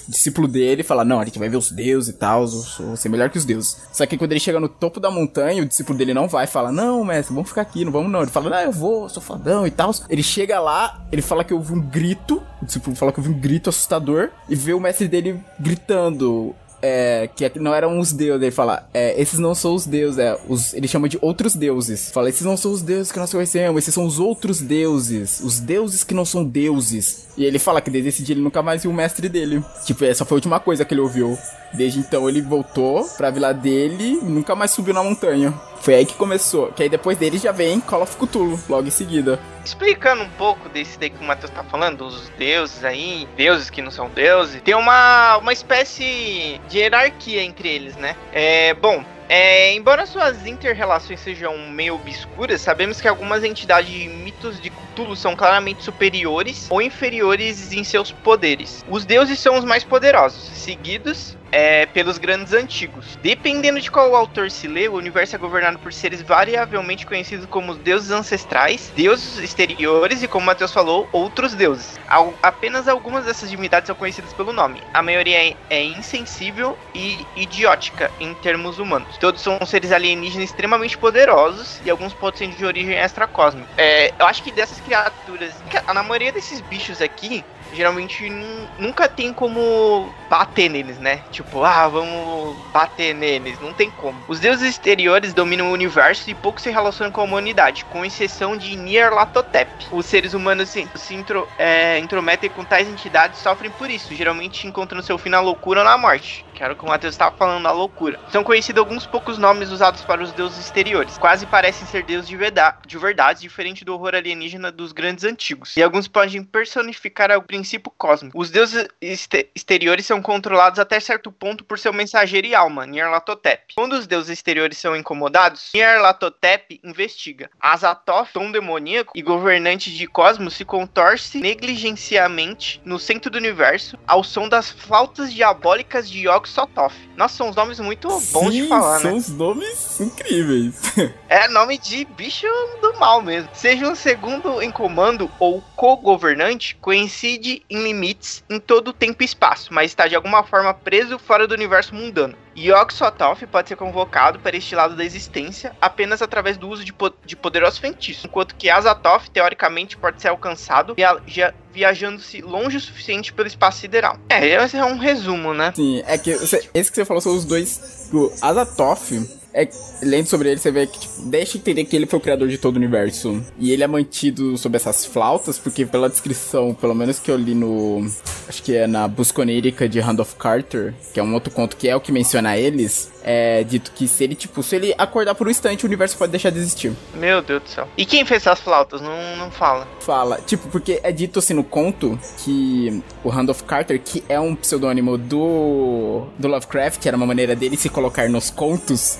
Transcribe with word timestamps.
discípulo 0.08 0.48
dele 0.48 0.82
fala: 0.82 1.04
Não, 1.04 1.20
a 1.20 1.24
gente 1.24 1.38
vai 1.38 1.48
ver 1.48 1.58
os 1.58 1.70
deuses 1.70 2.14
e 2.14 2.18
tal, 2.18 2.46
vou 2.46 2.96
ser 2.96 3.08
melhor 3.08 3.28
que 3.28 3.38
os 3.38 3.44
deuses. 3.44 3.76
Só 3.92 4.06
que 4.06 4.16
quando 4.16 4.32
ele 4.32 4.40
chega 4.40 4.58
no 4.58 4.68
topo 4.68 4.98
da 4.98 5.10
montanha, 5.10 5.62
o 5.62 5.66
discípulo 5.66 5.98
dele 5.98 6.14
não 6.14 6.26
vai, 6.26 6.46
fala: 6.46 6.72
Não, 6.72 7.04
mestre, 7.04 7.34
vamos 7.34 7.48
ficar 7.48 7.62
aqui, 7.62 7.84
não 7.84 7.92
vamos 7.92 8.10
não. 8.10 8.22
Ele 8.22 8.30
fala: 8.30 8.50
Não, 8.50 8.58
eu 8.58 8.72
vou, 8.72 9.08
sou 9.08 9.22
fodão 9.22 9.66
e 9.66 9.70
tal. 9.70 9.94
Ele 10.08 10.22
chega 10.22 10.58
lá, 10.58 11.06
ele 11.12 11.22
fala 11.22 11.44
que 11.44 11.52
houve 11.52 11.72
um 11.72 11.80
grito, 11.80 12.42
o 12.68 12.70
discípulo 12.70 12.94
fala 12.94 13.12
que 13.12 13.18
houve 13.18 13.30
um 13.30 13.38
grito 13.38 13.70
assustador, 13.70 14.28
e 14.48 14.54
vê 14.54 14.74
o 14.74 14.80
mestre 14.80 15.08
dele 15.08 15.40
gritando: 15.58 16.54
é, 16.82 17.28
que 17.34 17.58
não 17.58 17.74
eram 17.74 17.98
os 17.98 18.12
deuses. 18.12 18.42
Ele 18.42 18.50
fala, 18.50 18.86
é, 18.92 19.20
esses 19.20 19.38
não 19.38 19.54
são 19.54 19.74
os 19.74 19.86
deuses, 19.86 20.18
é, 20.18 20.38
os, 20.48 20.74
ele 20.74 20.86
chama 20.86 21.08
de 21.08 21.18
outros 21.20 21.54
deuses. 21.54 22.10
Fala, 22.10 22.28
esses 22.28 22.42
não 22.42 22.56
são 22.56 22.72
os 22.72 22.82
deuses 22.82 23.10
que 23.10 23.18
nós 23.18 23.32
conhecemos, 23.32 23.82
esses 23.82 23.94
são 23.94 24.04
os 24.04 24.20
outros 24.20 24.60
deuses, 24.60 25.40
os 25.40 25.58
deuses 25.58 26.04
que 26.04 26.14
não 26.14 26.24
são 26.24 26.44
deuses. 26.44 27.26
E 27.36 27.44
ele 27.44 27.58
fala 27.58 27.80
que 27.80 27.90
desde 27.90 28.10
esse 28.10 28.22
dia 28.22 28.34
ele 28.34 28.42
nunca 28.42 28.62
mais 28.62 28.82
viu 28.82 28.90
o 28.90 28.94
mestre 28.94 29.28
dele. 29.28 29.64
Tipo, 29.84 30.04
essa 30.04 30.24
foi 30.24 30.36
a 30.36 30.38
última 30.38 30.60
coisa 30.60 30.84
que 30.84 30.92
ele 30.92 31.00
ouviu. 31.00 31.38
Desde 31.72 32.00
então 32.00 32.28
ele 32.28 32.40
voltou 32.40 33.04
pra 33.16 33.30
vila 33.30 33.52
dele 33.52 34.18
e 34.22 34.24
nunca 34.24 34.54
mais 34.54 34.70
subiu 34.70 34.94
na 34.94 35.02
montanha. 35.02 35.52
Foi 35.80 35.94
aí 35.94 36.06
que 36.06 36.14
começou. 36.14 36.68
Que 36.72 36.82
aí 36.82 36.88
depois 36.88 37.16
dele 37.16 37.38
já 37.38 37.52
vem 37.52 37.80
Call 37.80 38.02
of 38.02 38.16
Cthulhu, 38.16 38.58
logo 38.68 38.88
em 38.88 38.90
seguida. 38.90 39.38
Explicando 39.68 40.22
um 40.22 40.30
pouco 40.30 40.66
desse 40.70 40.98
daí 40.98 41.10
que 41.10 41.22
o 41.22 41.26
Matheus 41.26 41.52
tá 41.52 41.62
falando, 41.62 41.98
dos 41.98 42.30
deuses 42.38 42.82
aí, 42.86 43.28
deuses 43.36 43.68
que 43.68 43.82
não 43.82 43.90
são 43.90 44.08
deuses, 44.08 44.62
tem 44.62 44.74
uma, 44.74 45.36
uma 45.36 45.52
espécie 45.52 46.58
de 46.70 46.78
hierarquia 46.78 47.42
entre 47.42 47.68
eles, 47.68 47.94
né? 47.94 48.16
É, 48.32 48.72
bom, 48.72 49.04
é, 49.28 49.74
embora 49.74 50.06
suas 50.06 50.46
interrelações 50.46 51.20
sejam 51.20 51.58
meio 51.68 51.96
obscuras, 51.96 52.62
sabemos 52.62 52.98
que 52.98 53.06
algumas 53.06 53.44
entidades 53.44 53.94
e 53.94 54.08
mitos 54.08 54.58
de 54.58 54.70
Cthulhu 54.70 55.14
são 55.14 55.36
claramente 55.36 55.84
superiores 55.84 56.66
ou 56.70 56.80
inferiores 56.80 57.70
em 57.70 57.84
seus 57.84 58.10
poderes. 58.10 58.82
Os 58.88 59.04
deuses 59.04 59.38
são 59.38 59.58
os 59.58 59.66
mais 59.66 59.84
poderosos, 59.84 60.48
seguidos 60.54 61.36
é, 61.52 61.86
pelos 61.86 62.18
grandes 62.18 62.52
antigos. 62.52 63.18
Dependendo 63.22 63.80
de 63.80 63.90
qual 63.90 64.14
autor 64.14 64.50
se 64.50 64.68
lê, 64.68 64.88
o 64.88 64.94
universo 64.94 65.34
é 65.34 65.38
governado 65.38 65.78
por 65.78 65.92
seres 65.92 66.22
variavelmente 66.22 67.06
conhecidos 67.06 67.46
como 67.46 67.74
deuses 67.74 68.10
ancestrais, 68.10 68.92
deuses 68.94 69.38
exteriores 69.38 70.22
e, 70.22 70.28
como 70.28 70.46
Mateus 70.46 70.72
falou, 70.72 71.08
outros 71.12 71.54
deuses. 71.54 71.98
Al 72.06 72.34
apenas 72.42 72.88
algumas 72.88 73.24
dessas 73.24 73.50
divindades 73.50 73.86
são 73.86 73.96
conhecidas 73.96 74.32
pelo 74.32 74.52
nome. 74.52 74.82
A 74.92 75.02
maioria 75.02 75.48
é, 75.48 75.56
é 75.70 75.84
insensível 75.84 76.78
e 76.94 77.26
idiótica 77.36 78.10
em 78.20 78.34
termos 78.34 78.78
humanos. 78.78 79.16
Todos 79.18 79.42
são 79.42 79.58
seres 79.66 79.92
alienígenas 79.92 80.50
extremamente 80.50 80.96
poderosos 80.96 81.80
e 81.84 81.90
alguns 81.90 82.14
podem 82.14 82.50
ser 82.50 82.56
de 82.56 82.64
origem 82.64 82.94
extracósmica. 82.94 83.68
É, 83.76 84.12
eu 84.18 84.26
acho 84.26 84.42
que 84.42 84.50
dessas 84.50 84.80
criaturas, 84.80 85.54
na 85.92 86.02
maioria 86.02 86.32
desses 86.32 86.60
bichos 86.60 87.00
aqui, 87.00 87.44
geralmente 87.72 88.30
nunca 88.78 89.08
tem 89.08 89.32
como 89.32 90.12
bater 90.28 90.68
neles, 90.68 90.98
né? 90.98 91.22
Tipo, 91.30 91.64
ah, 91.64 91.88
vamos 91.88 92.56
bater 92.72 93.14
neles. 93.14 93.58
Não 93.60 93.72
tem 93.72 93.90
como. 93.90 94.18
Os 94.28 94.40
deuses 94.40 94.68
exteriores 94.68 95.32
dominam 95.32 95.70
o 95.70 95.72
universo 95.72 96.28
e 96.30 96.34
pouco 96.34 96.60
se 96.60 96.70
relacionam 96.70 97.12
com 97.12 97.20
a 97.20 97.24
humanidade, 97.24 97.84
com 97.86 98.04
exceção 98.04 98.56
de 98.56 98.76
Nyarlathotep. 98.76 99.70
Os 99.90 100.06
seres 100.06 100.34
humanos 100.34 100.68
se, 100.68 100.88
se 100.94 101.14
intro, 101.14 101.48
é, 101.58 101.98
intrometem 101.98 102.50
com 102.50 102.64
tais 102.64 102.88
entidades 102.88 103.38
e 103.38 103.42
sofrem 103.42 103.70
por 103.70 103.90
isso, 103.90 104.14
geralmente 104.14 104.66
encontram 104.66 105.02
seu 105.02 105.18
fim 105.18 105.30
na 105.30 105.40
loucura 105.40 105.80
ou 105.80 105.84
na 105.84 105.96
morte. 105.96 106.44
Que 106.58 106.64
era 106.64 106.72
o 106.72 106.76
que 106.76 106.84
o 106.84 106.88
Matheus 106.88 107.14
estava 107.14 107.36
falando, 107.36 107.62
na 107.62 107.70
loucura. 107.70 108.18
São 108.32 108.42
conhecidos 108.42 108.80
alguns 108.80 109.06
poucos 109.06 109.38
nomes 109.38 109.70
usados 109.70 110.00
para 110.00 110.20
os 110.20 110.32
deuses 110.32 110.58
exteriores. 110.58 111.16
Quase 111.16 111.46
parecem 111.46 111.86
ser 111.86 112.02
deuses 112.02 112.28
de 112.28 112.36
verdade, 112.36 112.78
de 112.84 112.98
verdade 112.98 113.40
diferente 113.42 113.84
do 113.84 113.94
horror 113.94 114.16
alienígena 114.16 114.72
dos 114.72 114.90
grandes 114.90 115.22
antigos. 115.22 115.76
E 115.76 115.82
alguns 115.84 116.08
podem 116.08 116.42
personificar 116.42 117.30
o 117.38 117.42
princípio 117.42 117.92
cósmico. 117.96 118.36
Os 118.36 118.50
deuses 118.50 118.88
exteriores 119.00 120.04
são 120.04 120.20
controlados 120.20 120.80
até 120.80 120.98
certo 120.98 121.30
ponto 121.30 121.62
por 121.62 121.78
seu 121.78 121.92
mensageiro 121.92 122.48
e 122.48 122.56
alma, 122.56 122.84
Nyarlathotep. 122.88 123.74
Quando 123.76 123.92
os 123.92 124.08
deuses 124.08 124.30
exteriores 124.30 124.78
são 124.78 124.96
incomodados, 124.96 125.70
Nyarlathotep 125.72 126.80
investiga. 126.82 127.48
Azathoth, 127.60 128.32
tom 128.32 128.50
demoníaco 128.50 129.12
e 129.14 129.22
governante 129.22 129.96
de 129.96 130.08
cosmos, 130.08 130.54
se 130.54 130.64
contorce 130.64 131.38
negligenciamente 131.38 132.80
no 132.84 132.98
centro 132.98 133.30
do 133.30 133.38
universo 133.38 133.96
ao 134.08 134.24
som 134.24 134.48
das 134.48 134.72
flautas 134.72 135.32
diabólicas 135.32 136.10
de 136.10 136.26
Yog 136.26 136.47
Sothoth. 136.48 136.94
Nossa, 137.16 137.36
são 137.36 137.48
uns 137.48 137.56
nomes 137.56 137.80
muito 137.80 138.08
bons 138.08 138.22
Sim, 138.52 138.62
de 138.62 138.68
falar, 138.68 139.00
são 139.00 139.12
né? 139.12 139.16
uns 139.16 139.28
nomes 139.28 140.00
incríveis. 140.00 140.74
É 141.28 141.46
nome 141.48 141.76
de 141.76 142.04
bicho 142.04 142.46
do 142.80 142.98
mal 142.98 143.20
mesmo. 143.20 143.50
Seja 143.52 143.86
um 143.86 143.94
segundo 143.94 144.62
em 144.62 144.70
comando 144.70 145.30
ou 145.38 145.62
co-governante, 145.76 146.76
coincide 146.80 147.62
em 147.68 147.82
limites 147.82 148.42
em 148.48 148.58
todo 148.58 148.88
o 148.88 148.92
tempo 148.92 149.22
e 149.22 149.26
espaço, 149.26 149.72
mas 149.72 149.90
está 149.90 150.08
de 150.08 150.16
alguma 150.16 150.42
forma 150.42 150.72
preso 150.72 151.18
fora 151.18 151.46
do 151.46 151.54
universo 151.54 151.94
mundano. 151.94 152.34
Yog 152.58 152.92
Sothoth 152.92 153.46
pode 153.46 153.68
ser 153.68 153.76
convocado 153.76 154.38
para 154.38 154.56
este 154.56 154.74
lado 154.74 154.96
da 154.96 155.04
existência 155.04 155.72
apenas 155.80 156.20
através 156.22 156.56
do 156.56 156.68
uso 156.68 156.84
de, 156.84 156.92
po 156.92 157.12
de 157.24 157.36
poderosos 157.36 157.78
feitiços, 157.78 158.24
enquanto 158.24 158.54
que 158.54 158.68
Azathoth, 158.68 159.28
teoricamente, 159.32 159.96
pode 159.96 160.20
ser 160.20 160.28
alcançado 160.28 160.94
via 160.94 161.54
viajando-se 161.70 162.40
longe 162.40 162.76
o 162.76 162.80
suficiente 162.80 163.32
pelo 163.32 163.46
espaço 163.46 163.80
sideral. 163.80 164.18
É, 164.28 164.46
esse 164.46 164.76
é 164.76 164.84
um 164.84 164.98
resumo, 164.98 165.54
né? 165.54 165.72
Sim, 165.76 166.02
é 166.06 166.18
que 166.18 166.30
esse 166.30 166.90
que 166.90 166.94
você 166.96 167.04
falou 167.04 167.20
são 167.20 167.36
os 167.36 167.44
dois. 167.44 168.08
O 168.12 168.32
Azathoth, 168.42 169.12
é, 169.52 169.68
lendo 170.02 170.26
sobre 170.26 170.50
ele, 170.50 170.60
você 170.60 170.70
vê 170.70 170.86
que 170.86 171.00
tipo, 171.00 171.22
deixa 171.22 171.56
entender 171.56 171.84
que 171.84 171.96
ele 171.96 172.06
foi 172.06 172.18
o 172.18 172.22
criador 172.22 172.48
de 172.48 172.58
todo 172.58 172.74
o 172.74 172.78
universo. 172.78 173.42
E 173.58 173.72
ele 173.72 173.82
é 173.82 173.86
mantido 173.86 174.56
sob 174.58 174.76
essas 174.76 175.04
flautas, 175.04 175.58
porque 175.58 175.86
pela 175.86 176.08
descrição, 176.08 176.74
pelo 176.74 176.94
menos 176.94 177.18
que 177.18 177.30
eu 177.30 177.36
li 177.36 177.54
no. 177.54 178.06
Acho 178.48 178.62
que 178.62 178.76
é 178.76 178.86
na 178.86 179.08
Busca 179.08 179.40
Onírica 179.40 179.88
de 179.88 180.00
Randolph 180.00 180.34
Carter, 180.34 180.94
que 181.12 181.20
é 181.20 181.22
um 181.22 181.32
outro 181.34 181.50
conto 181.50 181.76
que 181.76 181.88
é 181.88 181.96
o 181.96 182.00
que 182.00 182.12
menciona 182.12 182.56
eles. 182.56 183.10
É 183.22 183.62
dito 183.64 183.92
que 183.92 184.06
se 184.08 184.24
ele, 184.24 184.34
tipo, 184.34 184.62
se 184.62 184.76
ele 184.76 184.94
acordar 184.96 185.34
por 185.34 185.46
um 185.46 185.50
instante, 185.50 185.84
o 185.84 185.86
universo 185.86 186.16
pode 186.16 186.30
deixar 186.30 186.50
de 186.50 186.58
existir. 186.58 186.92
Meu 187.14 187.42
Deus 187.42 187.62
do 187.62 187.68
céu. 187.68 187.88
E 187.96 188.06
quem 188.06 188.24
fez 188.24 188.42
essas 188.46 188.60
flautas? 188.60 189.00
Não, 189.00 189.36
não 189.36 189.50
fala. 189.50 189.86
Fala, 190.00 190.40
tipo, 190.46 190.68
porque 190.68 191.00
é 191.02 191.12
dito 191.12 191.38
assim 191.38 191.52
no 191.52 191.64
conto 191.64 192.18
que 192.38 193.02
o 193.28 193.30
Randolph 193.30 193.60
Carter, 193.62 194.00
que 194.02 194.24
é 194.26 194.40
um 194.40 194.54
pseudônimo 194.54 195.18
do, 195.18 196.24
do 196.38 196.48
Lovecraft, 196.48 197.04
era 197.04 197.14
uma 197.14 197.26
maneira 197.26 197.54
dele 197.54 197.76
se 197.76 197.90
colocar 197.90 198.26
nos 198.30 198.48
contos, 198.48 199.18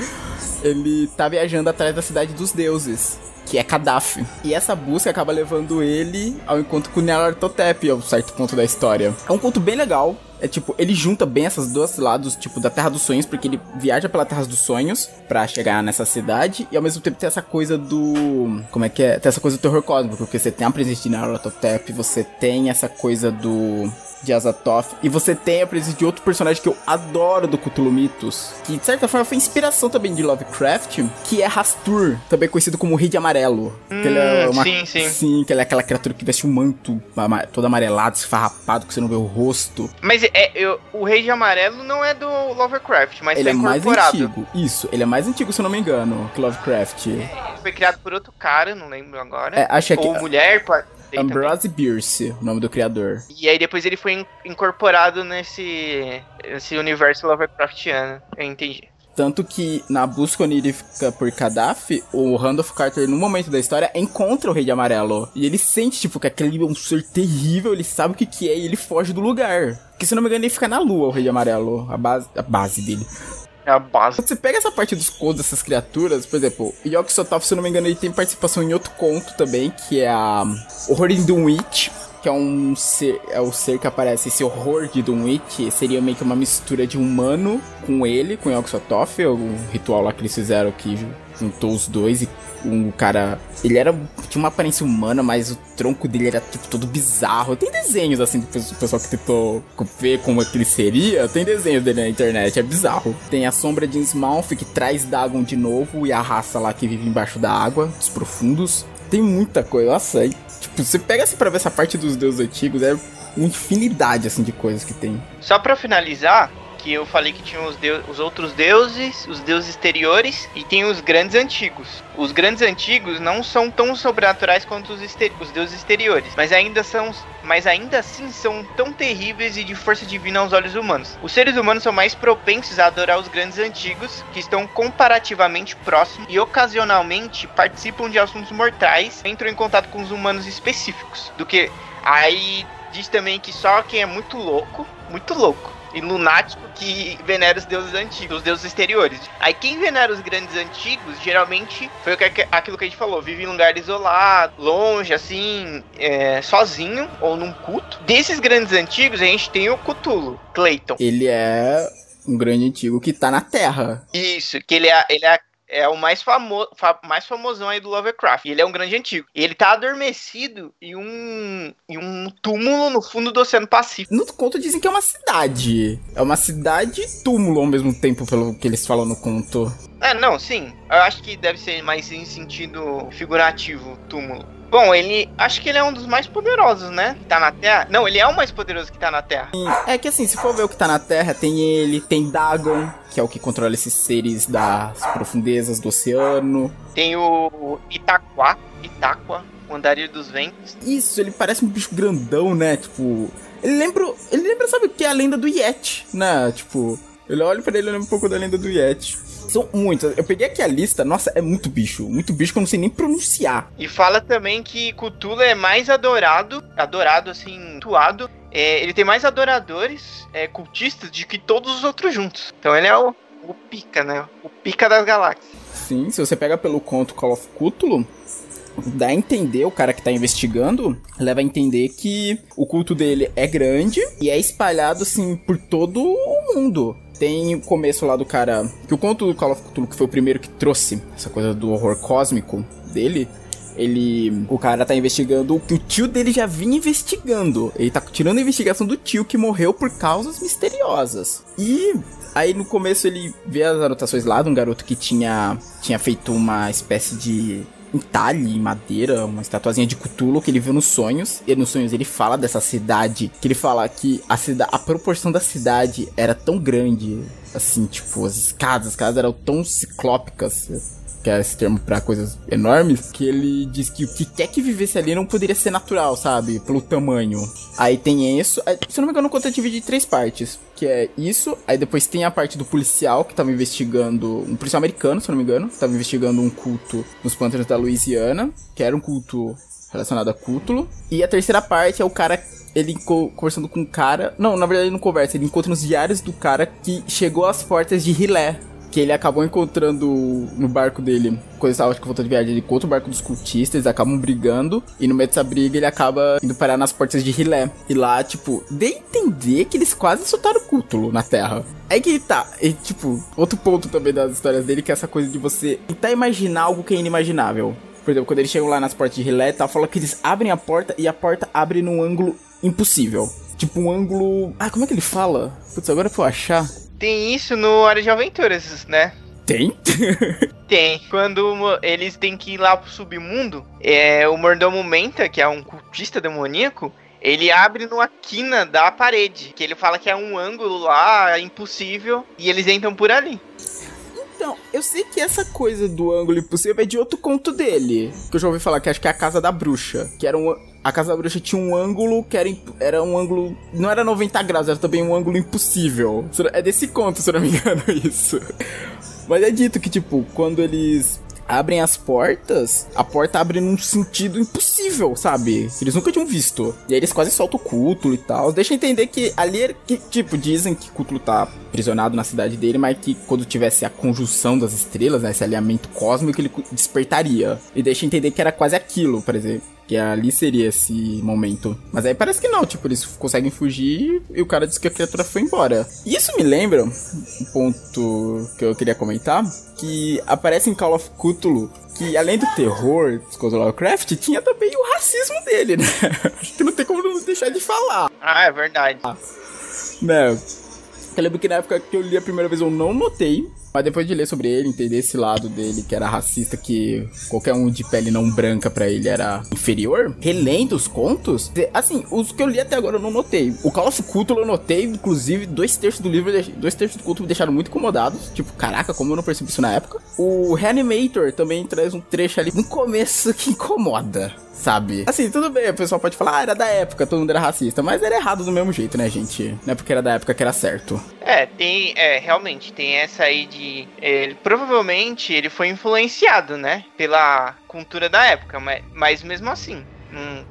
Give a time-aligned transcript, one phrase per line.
[0.64, 3.18] ele tá viajando atrás da cidade dos deuses.
[3.44, 4.24] Que é Kadaf.
[4.42, 8.64] E essa busca acaba levando ele ao encontro com Nyarlathotep, a um certo ponto da
[8.64, 9.14] história.
[9.28, 10.16] É um conto bem legal.
[10.40, 13.60] É tipo, ele junta bem esses dois lados, tipo, da Terra dos Sonhos, porque ele
[13.76, 17.40] viaja pela Terra dos Sonhos pra chegar nessa cidade, e ao mesmo tempo tem essa
[17.42, 18.62] coisa do.
[18.70, 19.18] Como é que é?
[19.18, 22.70] Tem essa coisa do terror cósmico, porque você tem a presença de Nyarlathotep, você tem
[22.70, 23.90] essa coisa do.
[24.24, 27.92] De Azathoth, e você tem a presença de outro personagem que eu adoro do Cthulhu
[27.92, 32.78] Mitos, que de certa forma foi inspiração também de Lovecraft, que é Rastur, também conhecido
[32.78, 33.78] como Rei de Amarelo.
[33.90, 35.08] que ele é Hum, uma- sim, sim.
[35.10, 37.00] Sim, que ele é aquela criatura que veste um manto
[37.52, 39.90] todo amarelado, esfarrapado, que você não vê o rosto.
[40.00, 43.84] Mas é, eu- o Rei de Amarelo não é do Lovecraft, mas ele é mais
[43.86, 44.46] antigo.
[44.54, 47.06] Isso, ele é mais antigo, se eu não me engano, que Lovecraft.
[47.62, 49.58] Foi criado por outro cara, não lembro agora.
[49.60, 50.84] É, acho que Ou é mulher, também.
[51.16, 53.22] Ambrose Bierce, o nome do criador.
[53.38, 58.20] E aí depois ele foi in- incorporado nesse, nesse universo Lovecraftiano.
[58.36, 58.88] Eu entendi.
[59.14, 64.50] Tanto que na busca onírica por Gaddafi, o Randolph Carter, no momento da história, encontra
[64.50, 65.28] o Rei de Amarelo.
[65.34, 68.48] E ele sente, tipo, que aquele é um ser terrível, ele sabe o que, que
[68.48, 69.78] é e ele foge do lugar.
[69.90, 72.28] Porque se não me engano, ele fica na lua, o Rei de Amarelo, a base,
[72.36, 73.06] a base dele.
[73.66, 74.18] É a base.
[74.18, 77.62] Quando você pega essa parte dos contos dessas criaturas, por exemplo, Yoki Sotov, se não
[77.62, 80.44] me engano, ele tem participação em outro conto também, que é a
[80.88, 81.90] Horror in Dunwich,
[82.24, 86.16] que é um ser, é o ser que aparece, esse horror de Dunwich, seria meio
[86.16, 90.34] que uma mistura de humano com ele, com Yoki Sotov, o ritual lá que eles
[90.34, 90.98] fizeram que
[91.38, 92.28] juntou os dois e
[92.64, 93.38] um cara.
[93.62, 93.92] Ele era.
[94.30, 97.56] tinha uma aparência humana, mas o tronco dele era tipo todo bizarro.
[97.56, 99.62] Tem desenhos assim do pessoal que tentou
[100.00, 101.28] ver como é que ele seria.
[101.28, 103.14] Tem desenhos dele na internet, é bizarro.
[103.28, 106.88] Tem a sombra de Innsmouth que traz Dagon de novo e a raça lá que
[106.88, 108.86] vive embaixo da água, dos profundos.
[109.10, 110.24] Tem muita coisa, nossa.
[110.24, 112.96] E, tipo, você pega assim pra ver essa parte dos deuses antigos, é
[113.36, 115.22] uma infinidade assim de coisas que tem.
[115.40, 116.50] Só pra finalizar,
[116.84, 120.84] que eu falei que tinha os, deus, os outros deuses, os deuses exteriores e tem
[120.84, 122.04] os grandes antigos.
[122.14, 127.10] Os grandes antigos não são tão sobrenaturais quanto os, os deuses exteriores, mas ainda são,
[127.42, 131.16] mas ainda assim são tão terríveis e de força divina aos olhos humanos.
[131.22, 136.26] Os seres humanos são mais propensos a adorar os grandes antigos, que estão comparativamente próximos
[136.28, 141.70] e ocasionalmente participam de assuntos mortais, entram em contato com os humanos específicos, do que
[142.02, 147.58] aí diz também que só quem é muito louco, muito louco, e lunático que venera
[147.58, 149.20] os deuses antigos, os deuses exteriores.
[149.40, 152.14] Aí quem venera os grandes antigos, geralmente, foi
[152.50, 157.52] aquilo que a gente falou, vive em lugar isolado, longe, assim, é, sozinho, ou num
[157.52, 158.00] culto.
[158.04, 160.96] Desses grandes antigos, a gente tem o Cthulhu, Clayton.
[160.98, 161.88] Ele é
[162.26, 164.06] um grande antigo que tá na Terra.
[164.12, 165.38] Isso, que ele é, ele é
[165.74, 168.46] é o mais, famo fa mais famosão aí do Lovecraft.
[168.46, 169.26] Ele é um grande antigo.
[169.34, 174.14] E ele tá adormecido em um, em um túmulo no fundo do Oceano Pacífico.
[174.14, 176.00] No conto dizem que é uma cidade.
[176.14, 179.72] É uma cidade túmulo ao mesmo tempo, pelo que eles falam no conto.
[180.00, 180.72] É, não, sim.
[180.90, 184.44] Eu acho que deve ser mais em sentido figurativo, túmulo.
[184.70, 185.28] Bom, ele.
[185.38, 187.14] Acho que ele é um dos mais poderosos, né?
[187.20, 187.86] Que tá na Terra.
[187.90, 189.52] Não, ele é o mais poderoso que tá na Terra.
[189.86, 192.90] É que assim, se for ver o que tá na Terra, tem ele, tem Dagon,
[193.12, 196.74] que é o que controla esses seres das profundezas do oceano.
[196.92, 200.76] Tem o Itaquá, Itaqua, o Andarilho dos Ventos.
[200.82, 202.76] Isso, ele parece um bicho grandão, né?
[202.76, 203.30] Tipo.
[203.62, 204.12] Ele lembra.
[204.32, 205.04] Ele lembra, sabe o que?
[205.04, 206.50] É a lenda do Yeti, né?
[206.50, 206.98] Tipo.
[207.28, 209.16] Eu olho pra ele e lembro um pouco da lenda do Yeti.
[209.48, 210.16] São muitos.
[210.16, 212.08] Eu peguei aqui a lista, nossa, é muito bicho.
[212.08, 213.70] Muito bicho que eu não sei nem pronunciar.
[213.78, 218.30] E fala também que Cthulhu é mais adorado, adorado assim, tuado.
[218.50, 222.54] É, ele tem mais adoradores, é, cultistas, de que todos os outros juntos.
[222.58, 224.24] Então ele é o, o pica, né?
[224.42, 225.44] O pica das galáxias.
[225.72, 228.06] Sim, se você pega pelo conto Call of Cthulhu,
[228.86, 233.30] dá a entender, o cara que tá investigando, leva a entender que o culto dele
[233.36, 236.96] é grande e é espalhado, assim, por todo o mundo.
[237.18, 238.68] Tem o começo lá do cara.
[238.86, 241.54] Que o conto do Call of Cthulhu, que foi o primeiro que trouxe essa coisa
[241.54, 243.28] do horror cósmico dele.
[243.76, 244.46] Ele.
[244.48, 247.72] O cara tá investigando o que o tio dele já vinha investigando.
[247.76, 251.42] Ele tá tirando a investigação do tio que morreu por causas misteriosas.
[251.58, 251.94] E
[252.34, 256.32] Aí no começo ele vê as anotações lá de um garoto que tinha, tinha feito
[256.32, 257.64] uma espécie de
[257.94, 261.42] entalhe em madeira, uma estatuazinha de Cthulhu que ele viu nos sonhos.
[261.46, 265.30] E nos sonhos ele fala dessa cidade, que ele fala que a cidade, a proporção
[265.30, 267.22] da cidade era tão grande,
[267.54, 270.68] assim, tipo, as escadas, as escadas eram tão ciclópicas,
[271.24, 274.60] que é esse termo para coisas enormes, que ele diz que o que quer que
[274.60, 276.60] vivesse ali não poderia ser natural, sabe?
[276.60, 277.40] Pelo tamanho.
[277.78, 278.60] Aí tem isso.
[278.90, 280.60] Se eu não me engano, o conto é dividido em três partes.
[280.76, 281.56] Que é isso.
[281.66, 284.44] Aí depois tem a parte do policial que tava investigando.
[284.46, 285.70] Um policial americano, se eu não me engano.
[285.70, 288.50] Que tava investigando um culto nos pântanos da Louisiana.
[288.74, 289.56] Que era um culto
[289.90, 290.86] relacionado a Cthulhu.
[291.10, 292.38] E a terceira parte é o cara
[292.74, 292.94] ele
[293.36, 294.34] conversando com um cara.
[294.36, 297.62] Não, na verdade ele não conversa, ele encontra nos diários do cara que chegou às
[297.62, 298.58] portas de Rilé,
[298.94, 300.06] que ele acabou encontrando
[300.56, 303.74] no barco dele, quando acho que voltando de viagem, ele encontra o barco dos cultistas,
[303.74, 307.32] eles acabam brigando, e no meio dessa briga ele acaba indo parar nas portas de
[307.32, 307.68] Rilé.
[307.88, 311.64] E lá, tipo, de entender que eles quase soltaram o Cútulo na Terra.
[311.90, 315.28] É que tá, e, tipo, outro ponto também das histórias dele, que é essa coisa
[315.28, 317.74] de você tentar imaginar algo que é inimaginável.
[318.04, 320.52] Por exemplo, quando eles chegam lá nas portas de Rilé, tá, fala que eles abrem
[320.52, 323.28] a porta e a porta abre num ângulo impossível.
[323.56, 324.54] Tipo um ângulo.
[324.56, 325.52] Ah, como é que ele fala?
[325.74, 326.64] Putz, agora eu vou achar.
[327.04, 329.12] Tem isso no Hora de Aventuras, né?
[329.44, 329.76] Tem?
[330.66, 330.98] Tem.
[331.10, 335.62] Quando eles têm que ir lá pro submundo, é, o mordomo Menta, que é um
[335.62, 336.90] cultista demoníaco,
[337.20, 342.24] ele abre numa quina da parede, que ele fala que é um ângulo lá impossível,
[342.38, 343.38] e eles entram por ali.
[344.34, 348.14] Então, eu sei que essa coisa do ângulo impossível é de outro conto dele.
[348.30, 350.10] Que eu já ouvi falar, que acho que é a Casa da Bruxa.
[350.18, 350.56] Que era um.
[350.84, 353.56] A Casa da Bruxa tinha um ângulo que era, era um ângulo.
[353.72, 356.26] Não era 90 graus, era também um ângulo impossível.
[356.52, 358.38] É desse conto, se eu não me engano, isso.
[359.26, 361.18] Mas é dito que, tipo, quando eles
[361.48, 365.70] abrem as portas, a porta abre num sentido impossível, sabe?
[365.80, 366.74] Eles nunca tinham visto.
[366.86, 368.52] E aí eles quase soltam o Cútulo e tal.
[368.52, 372.76] Deixa entender que ali, é que, tipo, dizem que Cútulo tá aprisionado na cidade dele,
[372.76, 377.58] mas que quando tivesse a conjunção das estrelas, né, esse alinhamento cósmico, ele despertaria.
[377.74, 379.73] E deixa entender que era quase aquilo, por exemplo.
[379.86, 381.76] Que ali seria esse momento.
[381.92, 384.90] Mas aí parece que não, tipo, eles conseguem fugir e o cara diz que a
[384.90, 385.86] criatura foi embora.
[386.06, 389.44] E isso me lembra um ponto que eu queria comentar,
[389.76, 394.94] que aparece em Call of Cthulhu que além do terror do Lovecraft, tinha também o
[394.94, 395.84] racismo dele, né?
[396.40, 398.98] Acho que não tem como não deixar de falar, Ah, é verdade.
[400.02, 400.36] né?
[401.16, 403.82] Eu lembro que na época que eu li a primeira vez eu não notei, mas
[403.82, 407.68] depois de ler sobre ele, entender esse lado dele que era racista, que qualquer um
[407.68, 412.46] de pele não branca pra ele era inferior, relendo os contos, assim, os que eu
[412.46, 413.52] li até agora eu não notei.
[413.64, 417.26] O of Cthulhu eu notei, inclusive, dois terços do livro, dois terços do conto me
[417.26, 418.30] deixaram muito incomodados.
[418.32, 420.00] Tipo, caraca, como eu não percebi isso na época.
[420.16, 424.32] O Reanimator também traz um trecho ali no começo que incomoda.
[424.54, 425.04] Sabe?
[425.06, 427.82] Assim, tudo bem, o pessoal pode falar, ah, era da época, todo mundo era racista,
[427.82, 429.58] mas era errado do mesmo jeito, né, gente?
[429.66, 431.00] Não é porque era da época que era certo.
[431.20, 433.88] É, tem, é, realmente, tem essa aí de.
[434.00, 436.84] Ele, provavelmente ele foi influenciado, né?
[436.96, 440.46] Pela cultura da época, mas, mas mesmo assim, não,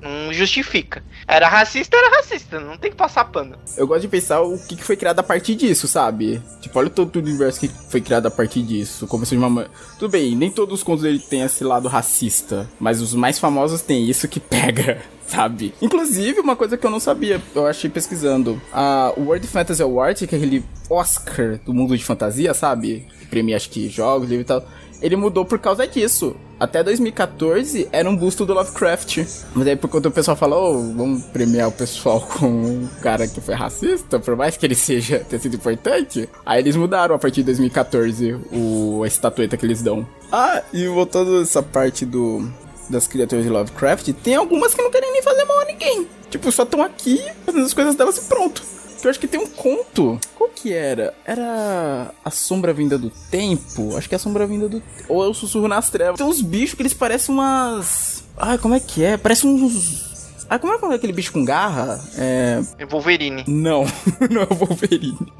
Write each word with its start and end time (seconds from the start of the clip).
não 0.00 0.32
justifica. 0.32 1.04
Era 1.26 1.48
racista, 1.48 1.96
era 1.96 2.16
racista, 2.16 2.60
não 2.60 2.76
tem 2.76 2.90
que 2.90 2.96
passar 2.96 3.24
pano. 3.26 3.56
Eu 3.76 3.86
gosto 3.86 4.02
de 4.02 4.08
pensar 4.08 4.40
o 4.42 4.58
que 4.58 4.76
foi 4.82 4.96
criado 4.96 5.18
a 5.20 5.22
partir 5.22 5.54
disso, 5.54 5.86
sabe? 5.88 6.42
Tipo, 6.60 6.78
olha 6.78 6.90
todo 6.90 7.16
o 7.16 7.18
universo 7.20 7.60
que 7.60 7.68
foi 7.88 8.00
criado 8.00 8.26
a 8.26 8.30
partir 8.30 8.62
disso. 8.62 9.06
Começou 9.06 9.36
de 9.38 9.42
uma. 9.44 9.48
ma- 9.50 9.66
Tudo 9.98 10.10
bem, 10.10 10.34
nem 10.36 10.50
todos 10.50 10.74
os 10.80 10.82
contos 10.82 11.02
dele 11.02 11.18
têm 11.18 11.42
esse 11.42 11.62
lado 11.64 11.88
racista, 11.88 12.68
mas 12.78 13.00
os 13.00 13.14
mais 13.14 13.38
famosos 13.38 13.80
têm 13.82 14.08
isso 14.08 14.26
que 14.28 14.40
pega. 14.40 15.00
Sabe? 15.26 15.72
Inclusive, 15.80 16.40
uma 16.40 16.54
coisa 16.54 16.76
que 16.76 16.84
eu 16.84 16.90
não 16.90 17.00
sabia, 17.00 17.40
eu 17.54 17.66
achei 17.66 17.88
pesquisando. 17.88 18.60
A 18.70 19.14
World 19.16 19.46
Fantasy 19.46 19.82
Award, 19.82 20.26
que 20.26 20.34
é 20.34 20.38
aquele 20.38 20.62
Oscar 20.90 21.58
do 21.64 21.72
mundo 21.72 21.96
de 21.96 22.04
fantasia, 22.04 22.52
sabe? 22.52 23.06
Premia, 23.30 23.56
acho 23.56 23.70
que 23.70 23.88
jogos, 23.88 24.28
livros 24.28 24.44
e 24.44 24.48
tal. 24.48 24.62
Ele 25.02 25.16
mudou 25.16 25.44
por 25.44 25.58
causa 25.58 25.86
disso. 25.86 26.36
Até 26.58 26.82
2014 26.82 27.88
era 27.90 28.08
um 28.08 28.16
busto 28.16 28.46
do 28.46 28.54
Lovecraft. 28.54 29.18
Mas 29.52 29.66
aí 29.66 29.76
por 29.76 29.90
conta 29.90 30.08
o 30.08 30.12
pessoal 30.12 30.36
falou, 30.36 30.76
oh, 30.76 30.94
vamos 30.94 31.24
premiar 31.24 31.68
o 31.68 31.72
pessoal 31.72 32.20
com 32.38 32.46
um 32.46 32.88
cara 33.02 33.26
que 33.26 33.40
foi 33.40 33.54
racista, 33.54 34.20
por 34.20 34.36
mais 34.36 34.56
que 34.56 34.64
ele 34.64 34.76
seja 34.76 35.18
ter 35.28 35.40
sido 35.40 35.56
importante. 35.56 36.28
Aí 36.46 36.60
eles 36.60 36.76
mudaram 36.76 37.14
a 37.14 37.18
partir 37.18 37.40
de 37.40 37.46
2014 37.46 38.38
o, 38.52 39.02
a 39.02 39.06
estatueta 39.08 39.56
que 39.56 39.66
eles 39.66 39.82
dão. 39.82 40.06
Ah, 40.30 40.62
e 40.72 40.86
voltando 40.86 41.42
essa 41.42 41.62
parte 41.62 42.06
do 42.06 42.48
das 42.88 43.06
criaturas 43.06 43.44
de 43.44 43.50
Lovecraft, 43.50 44.12
tem 44.22 44.34
algumas 44.34 44.74
que 44.74 44.82
não 44.82 44.90
querem 44.90 45.12
nem 45.12 45.22
fazer 45.22 45.44
mal 45.44 45.60
a 45.60 45.64
ninguém. 45.64 46.06
Tipo, 46.30 46.52
só 46.52 46.62
estão 46.62 46.82
aqui 46.82 47.20
fazendo 47.44 47.64
as 47.64 47.72
coisas 47.72 47.94
delas 47.94 48.18
e 48.18 48.22
pronto. 48.22 48.62
Eu 49.02 49.10
acho 49.10 49.18
que 49.18 49.26
tem 49.26 49.40
um 49.40 49.46
conto. 49.46 50.18
Qual 50.36 50.48
que 50.48 50.72
era? 50.72 51.12
Era 51.24 52.12
a 52.24 52.30
sombra 52.30 52.72
vinda 52.72 52.96
do 52.96 53.10
tempo? 53.30 53.96
Acho 53.96 54.08
que 54.08 54.14
é 54.14 54.16
a 54.16 54.18
sombra 54.18 54.46
vinda 54.46 54.68
do. 54.68 54.82
Ou 55.08 55.24
é 55.24 55.28
o 55.28 55.34
sussurro 55.34 55.66
nas 55.66 55.90
trevas. 55.90 56.18
Tem 56.18 56.26
uns 56.26 56.40
bichos 56.40 56.74
que 56.74 56.82
eles 56.82 56.94
parecem 56.94 57.34
umas. 57.34 58.24
Ai, 58.36 58.58
como 58.58 58.74
é 58.74 58.80
que 58.80 59.04
é? 59.04 59.16
Parece 59.16 59.46
uns. 59.46 60.12
Ah, 60.48 60.58
como 60.58 60.74
é 60.74 60.78
que 60.78 60.84
é 60.84 60.94
aquele 60.94 61.12
bicho 61.12 61.32
com 61.32 61.44
garra? 61.44 62.00
É. 62.16 62.60
Wolverine. 62.88 63.44
Não, 63.48 63.84
não 64.30 64.42
é 64.42 64.46
Wolverine. 64.46 65.32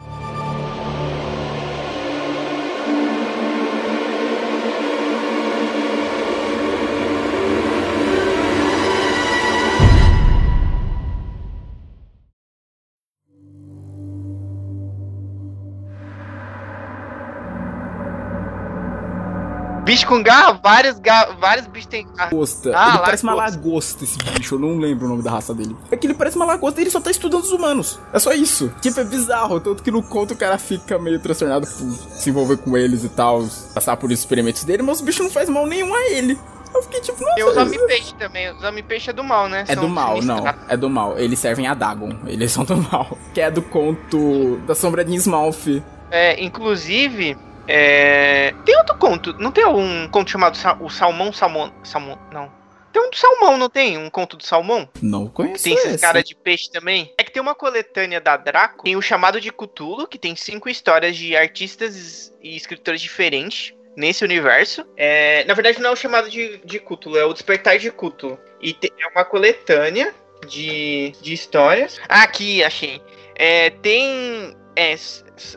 Bicho 19.93 20.07
com 20.07 20.23
garra, 20.23 20.53
vários, 20.53 20.99
ga 20.99 21.37
vários 21.39 21.67
bichos 21.67 21.85
têm 21.87 22.07
garra. 22.17 22.31
Lagosta. 22.33 22.73
Ah, 22.75 22.89
ele 22.95 22.99
parece 23.01 23.23
uma 23.25 23.35
lagosta. 23.35 23.59
lagosta 23.59 24.05
esse 24.05 24.19
bicho, 24.19 24.55
eu 24.55 24.59
não 24.59 24.79
lembro 24.79 25.05
o 25.05 25.09
nome 25.11 25.23
da 25.23 25.31
raça 25.31 25.53
dele. 25.53 25.77
É 25.91 25.97
que 25.99 26.07
ele 26.07 26.15
parece 26.15 26.35
uma 26.37 26.47
lagosta 26.47 26.81
e 26.81 26.85
ele 26.85 26.91
só 26.91 26.99
tá 26.99 27.11
estudando 27.11 27.43
os 27.43 27.53
humanos. 27.53 28.01
É 28.11 28.19
só 28.19 28.33
isso. 28.33 28.73
Tipo, 28.81 29.01
é 29.01 29.05
bizarro. 29.05 29.61
Tanto 29.61 29.83
que 29.83 29.91
no 29.91 30.03
conto 30.03 30.33
o 30.33 30.37
cara 30.37 30.57
fica 30.57 30.99
meio 30.99 31.21
transtornado 31.21 31.67
por 31.67 31.93
se 31.93 32.31
envolver 32.31 32.57
com 32.57 32.75
eles 32.75 33.05
e 33.05 33.11
tal, 33.11 33.47
passar 33.75 33.99
por 33.99 34.11
experimentos 34.11 34.65
dele, 34.65 34.83
mas 34.83 35.01
o 35.01 35.05
bicho 35.05 35.23
não 35.23 35.31
faz 35.31 35.51
mal 35.51 35.67
nenhum 35.67 35.95
a 35.95 36.11
ele. 36.11 36.39
Eu 36.75 36.83
fiquei 36.85 37.03
tipo, 37.03 37.23
nossa. 37.23 37.35
Tem 37.35 37.45
os 37.45 37.57
homem-peixe 37.59 38.15
também. 38.15 38.51
Os 38.51 38.65
homem-peixe 38.65 39.11
é 39.11 39.13
do 39.13 39.23
mal, 39.23 39.47
né? 39.47 39.65
É 39.69 39.75
São 39.75 39.85
do 39.85 39.91
mal, 39.91 40.23
não. 40.23 40.55
É 40.71 40.75
do 40.75 40.89
mal. 40.89 41.19
Eles 41.19 41.39
servem 41.39 41.67
a 41.67 41.75
Dagon. 41.75 42.17
Eles 42.27 42.51
são 42.51 42.65
do 42.65 42.79
mal. 42.79 43.19
Que 43.35 43.43
é 43.43 43.51
do 43.51 43.61
conto 43.61 44.57
da 44.67 44.75
Sombra 44.75 45.05
de 45.05 45.15
Smalf. 45.17 45.67
É, 46.11 46.43
inclusive, 46.43 47.37
é... 47.69 48.55
tem 48.65 48.77
outro 48.77 48.97
conto. 48.97 49.33
Não 49.35 49.51
tem 49.53 49.65
um 49.67 50.09
conto 50.09 50.31
chamado 50.31 50.57
Sa- 50.57 50.77
o 50.81 50.89
Salmão 50.91 51.33
Salmão. 51.33 51.73
Salmão. 51.83 52.19
Não. 52.33 52.51
Tem 52.93 53.01
um 53.01 53.09
do 53.09 53.17
salmão, 53.17 53.57
não 53.57 53.71
tem? 53.71 53.97
Um 53.97 54.11
conto 54.11 54.37
do 54.37 54.45
salmão? 54.45 54.87
Não 55.01 55.27
conheço 55.27 55.65
Tem 55.65 55.73
esses 55.73 55.95
esse. 55.95 55.99
caras 56.03 56.25
de 56.25 56.35
peixe 56.35 56.71
também. 56.71 57.11
É 57.17 57.25
que 57.25 57.33
tem 57.33 57.41
uma 57.41 57.55
coletânea 57.55 58.21
da 58.21 58.37
Draco, 58.37 58.85
tem 58.85 58.97
o 58.97 59.01
chamado 59.01 59.41
de 59.41 59.51
Cthulhu, 59.51 60.07
que 60.07 60.19
tem 60.19 60.37
cinco 60.37 60.69
histórias 60.69 61.17
de 61.17 61.35
artistas 61.35 62.35
e 62.43 62.55
escritores 62.55 63.01
diferentes 63.01 63.73
nesse 63.97 64.23
universo. 64.23 64.85
É, 64.95 65.43
na 65.47 65.55
verdade, 65.55 65.81
não 65.81 65.89
é 65.89 65.93
o 65.95 65.97
chamado 65.97 66.29
de, 66.29 66.59
de 66.67 66.79
Cthulhu, 66.79 67.17
é 67.17 67.25
o 67.25 67.33
Despertar 67.33 67.79
de 67.79 67.91
Cthulhu. 67.91 68.39
E 68.61 68.75
te- 68.75 68.93
é 69.01 69.07
uma 69.09 69.25
coletânea 69.25 70.15
de, 70.47 71.13
de 71.23 71.33
histórias. 71.33 71.99
Ah, 72.07 72.25
aqui, 72.25 72.63
achei. 72.63 73.01
É, 73.35 73.71
tem. 73.71 74.55
É, 74.75 74.95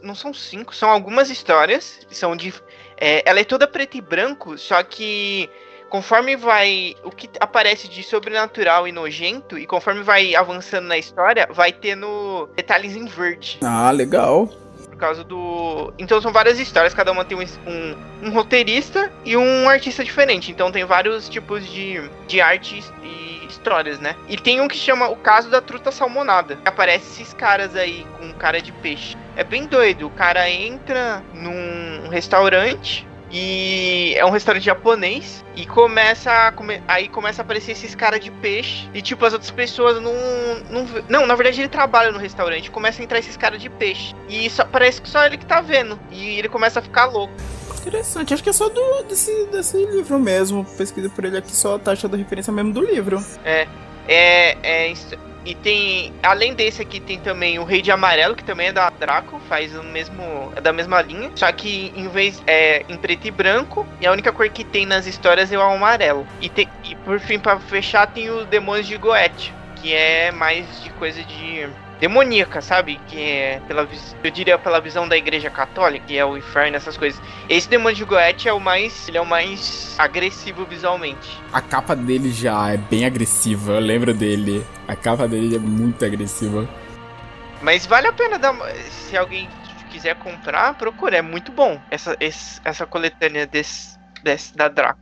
não 0.01 0.16
são 0.16 0.34
cinco, 0.34 0.76
são 0.76 0.89
algumas 0.89 1.30
histórias. 1.30 1.99
São 2.09 2.36
de. 2.36 2.53
é, 2.97 3.24
ela 3.26 3.39
é 3.39 3.43
toda 3.43 3.68
preto 3.68 3.97
e 3.97 4.01
branco, 4.01 4.57
só 4.57 4.82
que 4.84 5.49
conforme 5.89 6.36
vai. 6.36 6.95
O 7.03 7.11
que 7.11 7.30
aparece 7.39 7.88
de 7.88 8.03
sobrenatural 8.03 8.88
e 8.88 8.91
nojento, 8.91 9.57
e 9.57 9.66
conforme 9.66 10.01
vai 10.01 10.36
avançando 10.36 10.88
na 10.88 10.97
história, 10.97 11.47
vai 11.51 11.72
tendo 11.72 12.49
detalhes 12.55 12.95
em 12.95 13.05
verde. 13.05 13.57
Ah, 13.63 13.91
legal. 13.91 14.47
Por 14.89 14.97
causa 14.97 15.24
do. 15.24 15.93
Então 15.97 16.22
são 16.22 16.32
várias 16.32 16.59
histórias, 16.59 16.93
cada 16.93 17.11
uma 17.11 17.26
tem 17.26 17.38
um, 17.38 17.41
um, 17.41 18.28
um 18.28 18.32
roteirista 18.32 19.11
e 19.24 19.36
um 19.36 19.70
artista 19.70 20.03
diferente. 20.03 20.51
Então 20.51 20.72
tem 20.72 20.86
vários 20.86 21.30
tipos 21.30 21.66
de, 21.66 22.01
de 22.28 22.41
artes 22.41 22.91
e 23.03 23.35
né? 23.99 24.16
E 24.28 24.38
tem 24.38 24.61
um 24.61 24.68
que 24.68 24.78
chama 24.78 25.07
O 25.09 25.16
Caso 25.16 25.49
da 25.49 25.59
Truta 25.59 25.91
Salmonada. 25.91 26.57
Aparece 26.66 27.22
esses 27.22 27.34
caras 27.34 27.76
aí 27.76 28.05
com 28.18 28.32
cara 28.34 28.61
de 28.61 28.72
peixe. 28.72 29.18
É 29.36 29.43
bem 29.43 29.66
doido. 29.66 30.07
O 30.07 30.11
cara 30.11 30.49
entra 30.49 31.24
num 31.34 32.07
restaurante. 32.09 33.07
E 33.38 34.14
é 34.16 34.24
um 34.26 34.30
restaurante 34.30 34.64
japonês. 34.64 35.44
E 35.58 35.66
começa 35.66 36.32
a 36.32 36.52
come- 36.54 36.82
aí 36.88 37.10
começa 37.10 37.42
a 37.42 37.44
aparecer 37.44 37.74
esses 37.74 37.94
caras 37.94 38.22
de 38.22 38.32
peixe. 38.32 38.88
E 38.94 39.02
tipo, 39.02 39.26
as 39.26 39.34
outras 39.34 39.52
pessoas 39.52 40.02
não, 40.02 40.14
não. 40.70 40.88
Não, 41.10 41.28
na 41.28 41.36
verdade 41.36 41.60
ele 41.60 41.68
trabalha 41.68 42.14
no 42.14 42.18
restaurante. 42.18 42.72
Começa 42.72 43.02
a 43.02 43.04
entrar 43.04 43.20
esses 43.20 43.36
caras 43.36 43.62
de 43.62 43.70
peixe. 43.70 44.16
E 44.30 44.50
só, 44.50 44.64
parece 44.64 45.02
que 45.02 45.10
só 45.10 45.26
ele 45.26 45.38
que 45.38 45.46
tá 45.46 45.60
vendo. 45.60 46.00
E 46.12 46.40
ele 46.40 46.48
começa 46.48 46.80
a 46.80 46.82
ficar 46.82 47.06
louco. 47.08 47.34
Interessante, 47.82 48.34
acho 48.34 48.42
que 48.42 48.50
é 48.50 48.54
só 48.54 48.70
do, 48.70 49.04
desse, 49.04 49.46
desse 49.48 49.78
livro 49.86 50.18
mesmo. 50.18 50.64
Pesquisa 50.78 51.10
por 51.10 51.26
ele 51.26 51.38
aqui, 51.38 51.52
só 51.54 51.78
tá 51.78 51.92
achando 51.92 52.16
referência 52.16 52.54
mesmo 52.54 52.72
do 52.74 52.82
livro. 52.82 53.24
É, 53.44 53.68
é, 54.08 54.92
his- 54.92 55.14
E 55.46 55.54
tem, 55.54 56.12
além 56.24 56.56
desse 56.56 56.82
aqui, 56.82 57.00
tem 57.00 57.20
também 57.20 57.60
o 57.60 57.64
Rei 57.64 57.82
de 57.82 57.91
Amarelo, 57.91 58.36
que 58.36 58.43
também 58.43 58.68
é 58.68 58.72
da 58.72 58.89
Draco, 58.89 59.39
faz 59.48 59.76
o 59.78 59.84
mesmo, 59.84 60.52
é 60.56 60.62
da 60.62 60.74
mesma 60.74 61.02
linha, 61.02 61.32
só 61.36 61.52
que 61.52 61.93
em 61.96 62.08
vez 62.08 62.41
é 62.48 62.84
em 62.89 62.98
preto 62.98 63.28
e 63.28 63.32
branco, 63.32 63.86
e 64.02 64.08
a 64.08 64.12
única 64.12 64.32
cor 64.32 64.50
que 64.50 64.64
tem 64.64 64.86
nas 64.86 65.06
histórias 65.06 65.52
é 65.52 65.58
o 65.58 65.62
amarelo. 65.62 66.26
E, 66.41 66.50
tem, 66.50 66.68
e 66.84 66.96
por 66.96 67.20
fim, 67.20 67.38
para 67.38 67.60
fechar, 67.60 68.08
tem 68.08 68.30
os 68.30 68.48
Demônios 68.48 68.88
de 68.88 68.98
Goethe, 68.98 69.54
que 69.76 69.93
é 69.93 70.32
mais 70.32 70.66
de 70.82 70.89
coisa 70.91 71.24
de 71.24 71.70
demoníaca, 72.00 72.62
sabe? 72.62 73.00
Que 73.08 73.22
é 73.22 73.62
pela 73.68 73.88
eu 74.24 74.32
diria 74.32 74.58
pela 74.58 74.80
visão 74.80 75.08
da 75.08 75.18
Igreja 75.18 75.50
Católica, 75.50 76.06
que 76.06 76.18
é 76.18 76.26
o 76.26 76.38
inferno, 76.38 76.76
essas 76.76 76.98
coisas. 76.98 77.22
Esse 77.50 77.70
demônio 77.70 77.96
de 77.96 78.06
Goethe 78.06 78.48
é 78.48 78.54
o 78.54 78.60
mais, 78.60 79.08
ele 79.08 79.18
é 79.18 79.22
o 79.22 79.26
mais 79.26 79.96
agressivo 79.98 80.66
visualmente. 80.66 81.39
A 81.52 81.62
capa 81.62 81.96
dele 81.96 82.32
já 82.32 82.72
é 82.74 82.78
bem 82.78 83.06
agressiva, 83.06 83.74
eu 83.74 83.80
lembro 83.80 84.14
dele. 84.14 84.66
A 84.88 84.96
capa 84.96 85.28
dele 85.28 85.56
é 85.56 85.60
muito 85.60 86.04
agressiva. 86.04 86.68
Mas 87.62 87.86
vale 87.86 88.08
a 88.08 88.14
pena 88.14 88.38
dar 88.38 88.56
se 88.89 89.18
alguém 89.18 89.50
quiser 89.89 90.16
comprar, 90.16 90.74
procura, 90.78 91.18
é 91.18 91.22
muito 91.22 91.52
bom 91.52 91.80
essa 91.89 92.18
essa 92.20 92.86
coletânea 92.86 93.48
desse, 93.48 93.98
desse 94.22 94.56
da 94.56 94.68
Draco. 94.68 95.00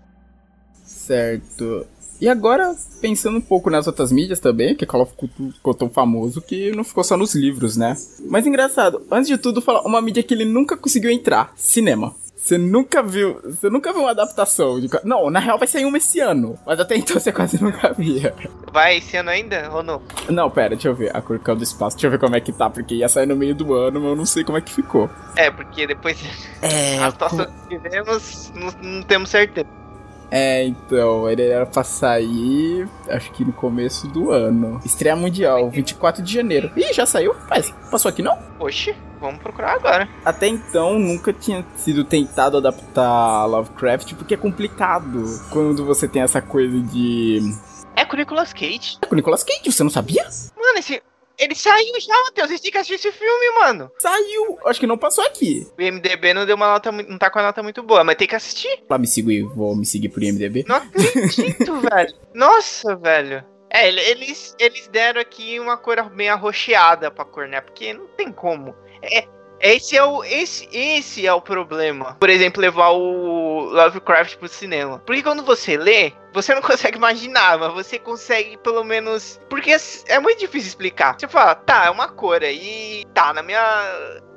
Certo. 0.83 1.87
E 2.21 2.29
agora, 2.29 2.75
pensando 3.01 3.37
um 3.37 3.41
pouco 3.41 3.69
nas 3.69 3.87
outras 3.87 4.11
mídias 4.11 4.39
também, 4.39 4.75
que 4.75 4.85
Call 4.85 5.01
of 5.01 5.13
Cthulhu 5.13 5.51
ficou 5.51 5.73
tão 5.73 5.89
famoso 5.89 6.41
que 6.41 6.71
não 6.71 6.83
ficou 6.83 7.03
só 7.03 7.17
nos 7.17 7.35
livros, 7.35 7.75
né? 7.75 7.95
Mas 8.27 8.47
engraçado, 8.47 9.01
antes 9.11 9.27
de 9.27 9.37
tudo, 9.37 9.61
falar 9.61 9.81
uma 9.81 10.01
mídia 10.01 10.23
que 10.23 10.33
ele 10.33 10.45
nunca 10.45 10.77
conseguiu 10.77 11.11
entrar: 11.11 11.51
cinema. 11.55 12.15
Você 12.43 12.57
nunca 12.57 13.01
viu. 13.01 13.39
Você 13.41 13.69
nunca 13.69 13.93
viu 13.93 14.01
uma 14.01 14.11
adaptação 14.11 14.77
de. 14.77 14.89
Não, 15.05 15.29
na 15.29 15.39
real 15.39 15.57
vai 15.57 15.65
sair 15.65 15.85
uma 15.85 15.97
esse 15.97 16.19
ano. 16.19 16.59
Mas 16.65 16.77
até 16.77 16.97
então 16.97 17.15
você 17.19 17.31
quase 17.31 17.61
nunca 17.63 17.93
via. 17.93 18.35
Vai 18.69 18.97
esse 18.97 19.15
ano 19.15 19.29
ainda 19.29 19.69
ou 19.71 19.81
não? 19.81 20.01
Não, 20.27 20.49
pera, 20.49 20.71
deixa 20.71 20.89
eu 20.89 20.95
ver. 20.95 21.15
A 21.15 21.21
Curcão 21.21 21.55
do 21.55 21.63
Espaço. 21.63 21.95
Deixa 21.95 22.07
eu 22.07 22.11
ver 22.11 22.19
como 22.19 22.35
é 22.35 22.41
que 22.41 22.51
tá, 22.51 22.69
porque 22.69 22.95
ia 22.95 23.07
sair 23.07 23.25
no 23.25 23.35
meio 23.37 23.55
do 23.55 23.73
ano, 23.73 24.01
mas 24.01 24.09
eu 24.09 24.15
não 24.17 24.25
sei 24.25 24.43
como 24.43 24.57
é 24.57 24.61
que 24.61 24.73
ficou. 24.73 25.09
É, 25.37 25.49
porque 25.49 25.87
depois. 25.87 26.21
É. 26.61 26.99
A 27.03 27.11
situação 27.11 27.45
que 27.45 27.77
tivemos, 27.77 28.51
não, 28.53 28.71
não 28.81 29.03
temos 29.03 29.29
certeza. 29.29 29.82
É, 30.35 30.65
então, 30.65 31.29
ele 31.29 31.43
era 31.43 31.63
pra 31.63 31.83
sair, 31.83 32.89
acho 33.07 33.31
que 33.33 33.45
no 33.45 33.53
começo 33.53 34.07
do 34.07 34.31
ano. 34.31 34.81
Estreia 34.83 35.15
mundial, 35.15 35.69
24 35.69 36.23
de 36.23 36.33
janeiro. 36.33 36.71
Ih, 36.75 36.91
já 36.91 37.05
saiu? 37.05 37.35
Mas 37.47 37.69
passou 37.91 38.09
aqui 38.09 38.23
não? 38.23 38.35
Oxi, 38.59 38.95
vamos 39.21 39.39
procurar 39.39 39.73
agora. 39.73 40.09
Até 40.25 40.47
então, 40.47 40.97
nunca 40.97 41.31
tinha 41.31 41.63
sido 41.75 42.03
tentado 42.03 42.57
adaptar 42.57 43.45
Lovecraft, 43.45 44.15
porque 44.15 44.33
é 44.33 44.37
complicado 44.37 45.23
quando 45.51 45.85
você 45.85 46.07
tem 46.07 46.23
essa 46.23 46.41
coisa 46.41 46.79
de... 46.79 47.55
É 47.95 48.03
com 48.03 48.15
o 48.15 48.17
Nicolas 48.17 48.51
Cage. 48.53 48.97
É 49.03 49.05
com 49.05 49.13
o 49.13 49.15
Nicolas 49.15 49.43
Cage, 49.43 49.71
você 49.71 49.83
não 49.83 49.91
sabia? 49.91 50.23
Mano, 50.57 50.79
esse... 50.79 50.99
Ele 51.37 51.55
saiu 51.55 51.99
já, 51.99 52.13
Matheus. 52.23 52.47
Vocês 52.47 52.61
têm 52.61 52.71
que 52.71 52.77
assistir 52.77 53.07
esse 53.07 53.11
filme, 53.11 53.59
mano. 53.59 53.91
Saiu. 53.99 54.59
Acho 54.65 54.79
que 54.79 54.87
não 54.87 54.97
passou 54.97 55.23
aqui. 55.25 55.67
O 55.77 55.81
IMDB 55.81 56.33
não 56.33 56.45
deu 56.45 56.55
uma 56.55 56.67
nota, 56.67 56.91
não 56.91 57.17
tá 57.17 57.29
com 57.29 57.39
a 57.39 57.43
nota 57.43 57.63
muito 57.63 57.81
boa, 57.81 58.03
mas 58.03 58.15
tem 58.15 58.27
que 58.27 58.35
assistir. 58.35 58.83
Lá 58.89 58.97
me 58.97 59.07
sigo 59.07 59.29
vou 59.55 59.75
me 59.75 59.85
seguir 59.85 60.09
por 60.09 60.23
IMDB. 60.23 60.65
Não 60.67 60.75
acredito, 60.75 61.75
velho. 61.81 62.13
Nossa, 62.33 62.95
velho. 62.95 63.43
É, 63.69 63.89
eles, 63.89 64.55
eles 64.59 64.87
deram 64.87 65.19
aqui 65.19 65.59
uma 65.59 65.75
cor 65.75 66.11
meio 66.11 66.33
arroxeada 66.33 67.09
pra 67.09 67.25
cor, 67.25 67.47
né? 67.47 67.59
Porque 67.59 67.93
não 67.93 68.05
tem 68.07 68.31
como. 68.31 68.75
É, 69.01 69.27
esse 69.63 69.95
é 69.95 70.03
o 70.03 70.23
esse, 70.25 70.67
esse 70.71 71.25
é 71.25 71.33
o 71.33 71.41
problema. 71.41 72.17
Por 72.19 72.29
exemplo, 72.29 72.61
levar 72.61 72.89
o 72.89 73.61
Lovecraft 73.71 74.35
pro 74.35 74.49
cinema. 74.49 74.99
Porque 75.05 75.23
quando 75.23 75.41
você 75.41 75.77
lê, 75.77 76.11
você 76.33 76.53
não 76.53 76.61
consegue 76.61 76.97
imaginar, 76.97 77.57
mas 77.57 77.73
você 77.73 77.97
consegue 77.97 78.57
pelo 78.57 78.83
menos. 78.83 79.39
Porque 79.49 79.73
é 80.07 80.19
muito 80.19 80.39
difícil 80.39 80.67
explicar. 80.67 81.17
Você 81.17 81.27
fala, 81.29 81.55
tá, 81.55 81.85
é 81.85 81.89
uma 81.89 82.09
cor 82.09 82.43
aí. 82.43 83.05
Tá, 83.13 83.33
na 83.33 83.41
minha. 83.41 83.61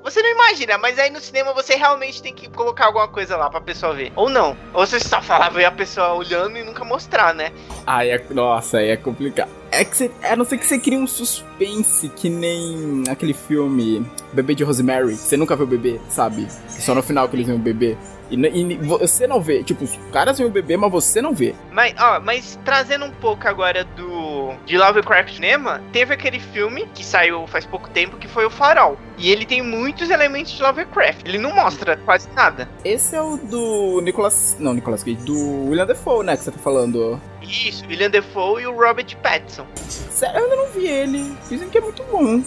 Você 0.07 0.22
não 0.22 0.30
imagina, 0.30 0.78
mas 0.78 1.00
aí 1.00 1.11
no 1.11 1.18
cinema 1.18 1.52
você 1.52 1.74
realmente 1.74 2.22
tem 2.22 2.32
que 2.32 2.48
colocar 2.48 2.86
alguma 2.86 3.09
coisa 3.09 3.36
lá 3.36 3.50
pra 3.50 3.61
pessoa 3.61 3.92
ver. 3.92 4.12
Ou 4.14 4.30
não. 4.30 4.57
Ou 4.72 4.86
você 4.86 5.00
só 5.00 5.20
falava 5.20 5.61
e 5.61 5.64
a 5.64 5.72
pessoa 5.72 6.14
olhando 6.14 6.57
e 6.57 6.62
nunca 6.62 6.84
mostrar, 6.84 7.34
né? 7.34 7.50
Aí 7.84 8.11
é. 8.11 8.24
Nossa, 8.30 8.78
aí 8.78 8.90
é 8.90 8.96
complicado. 8.96 9.50
É 9.68 9.84
que 9.84 9.96
você. 9.96 10.09
A 10.22 10.36
não 10.36 10.44
ser 10.44 10.59
que 10.59 10.64
você 10.64 10.78
crie 10.78 10.96
um 10.96 11.09
suspense 11.09 12.09
que 12.11 12.28
nem 12.28 13.02
aquele 13.11 13.34
filme 13.34 14.09
Bebê 14.32 14.54
de 14.54 14.62
Rosemary. 14.62 15.16
Você 15.16 15.36
nunca 15.36 15.57
viu 15.57 15.64
o 15.64 15.68
bebê, 15.68 16.00
sabe? 16.09 16.46
Só 16.68 16.94
no 16.94 17.02
final 17.02 17.28
que 17.28 17.34
eles 17.34 17.46
viram 17.46 17.59
o 17.59 17.62
bebê. 17.62 17.98
E, 18.30 18.36
e, 18.36 18.76
você 18.78 19.26
não 19.26 19.40
vê, 19.40 19.62
tipo, 19.62 19.84
os 19.84 19.96
caras 20.12 20.38
vêm 20.38 20.48
beber, 20.48 20.76
mas 20.76 20.90
você 20.90 21.22
não 21.22 21.32
vê. 21.32 21.54
Mas, 21.70 21.94
ó, 21.98 22.20
mas 22.20 22.59
trazendo 22.64 23.04
um 23.04 23.11
pouco 23.11 23.46
agora 23.46 23.84
do. 23.84 24.15
De 24.64 24.76
Lovecraft 24.76 25.34
Cinema, 25.34 25.82
teve 25.92 26.14
aquele 26.14 26.40
filme 26.40 26.88
que 26.94 27.04
saiu 27.04 27.46
faz 27.46 27.66
pouco 27.66 27.88
tempo 27.90 28.16
que 28.16 28.28
foi 28.28 28.46
o 28.46 28.50
Farol. 28.50 28.98
E 29.18 29.30
ele 29.30 29.46
tem 29.46 29.62
muitos 29.62 30.11
elementos 30.11 30.52
de 30.52 30.62
Lovecraft. 30.62 31.26
Ele 31.26 31.38
não 31.38 31.54
mostra 31.54 31.96
quase 31.98 32.28
nada. 32.34 32.68
Esse 32.84 33.16
é 33.16 33.22
o 33.22 33.36
do 33.36 34.00
Nicolas. 34.02 34.57
Não, 34.59 34.74
Nicolas 34.74 35.02
Cage, 35.02 35.16
do 35.16 35.68
William 35.68 35.86
Defoe, 35.86 36.24
né? 36.24 36.36
Que 36.36 36.44
você 36.44 36.50
tá 36.50 36.59
falando. 36.59 37.20
Isso, 37.42 37.84
William 37.86 38.11
Defoe 38.11 38.62
e 38.62 38.66
o 38.66 38.72
Robert 38.76 39.16
Pattinson. 39.22 39.66
Sério, 39.76 40.38
eu 40.38 40.44
ainda 40.44 40.57
não 40.57 40.66
vi 40.68 40.86
ele. 40.86 41.36
Dizem 41.48 41.68
que 41.68 41.78
é 41.78 41.80
muito 41.80 42.02
bom. 42.04 42.42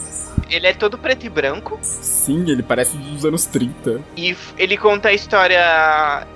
Ele 0.49 0.68
é 0.68 0.74
todo 0.74 0.97
preto 0.97 1.26
e 1.26 1.30
branco. 1.30 1.78
Sim, 1.82 2.49
ele 2.49 2.64
parece 2.64 2.97
dos 2.97 3.26
anos 3.26 3.45
30. 3.45 4.01
E 4.18 4.36
ele 4.57 4.78
conta 4.78 5.10
a 5.10 5.14
história. 5.14 6.28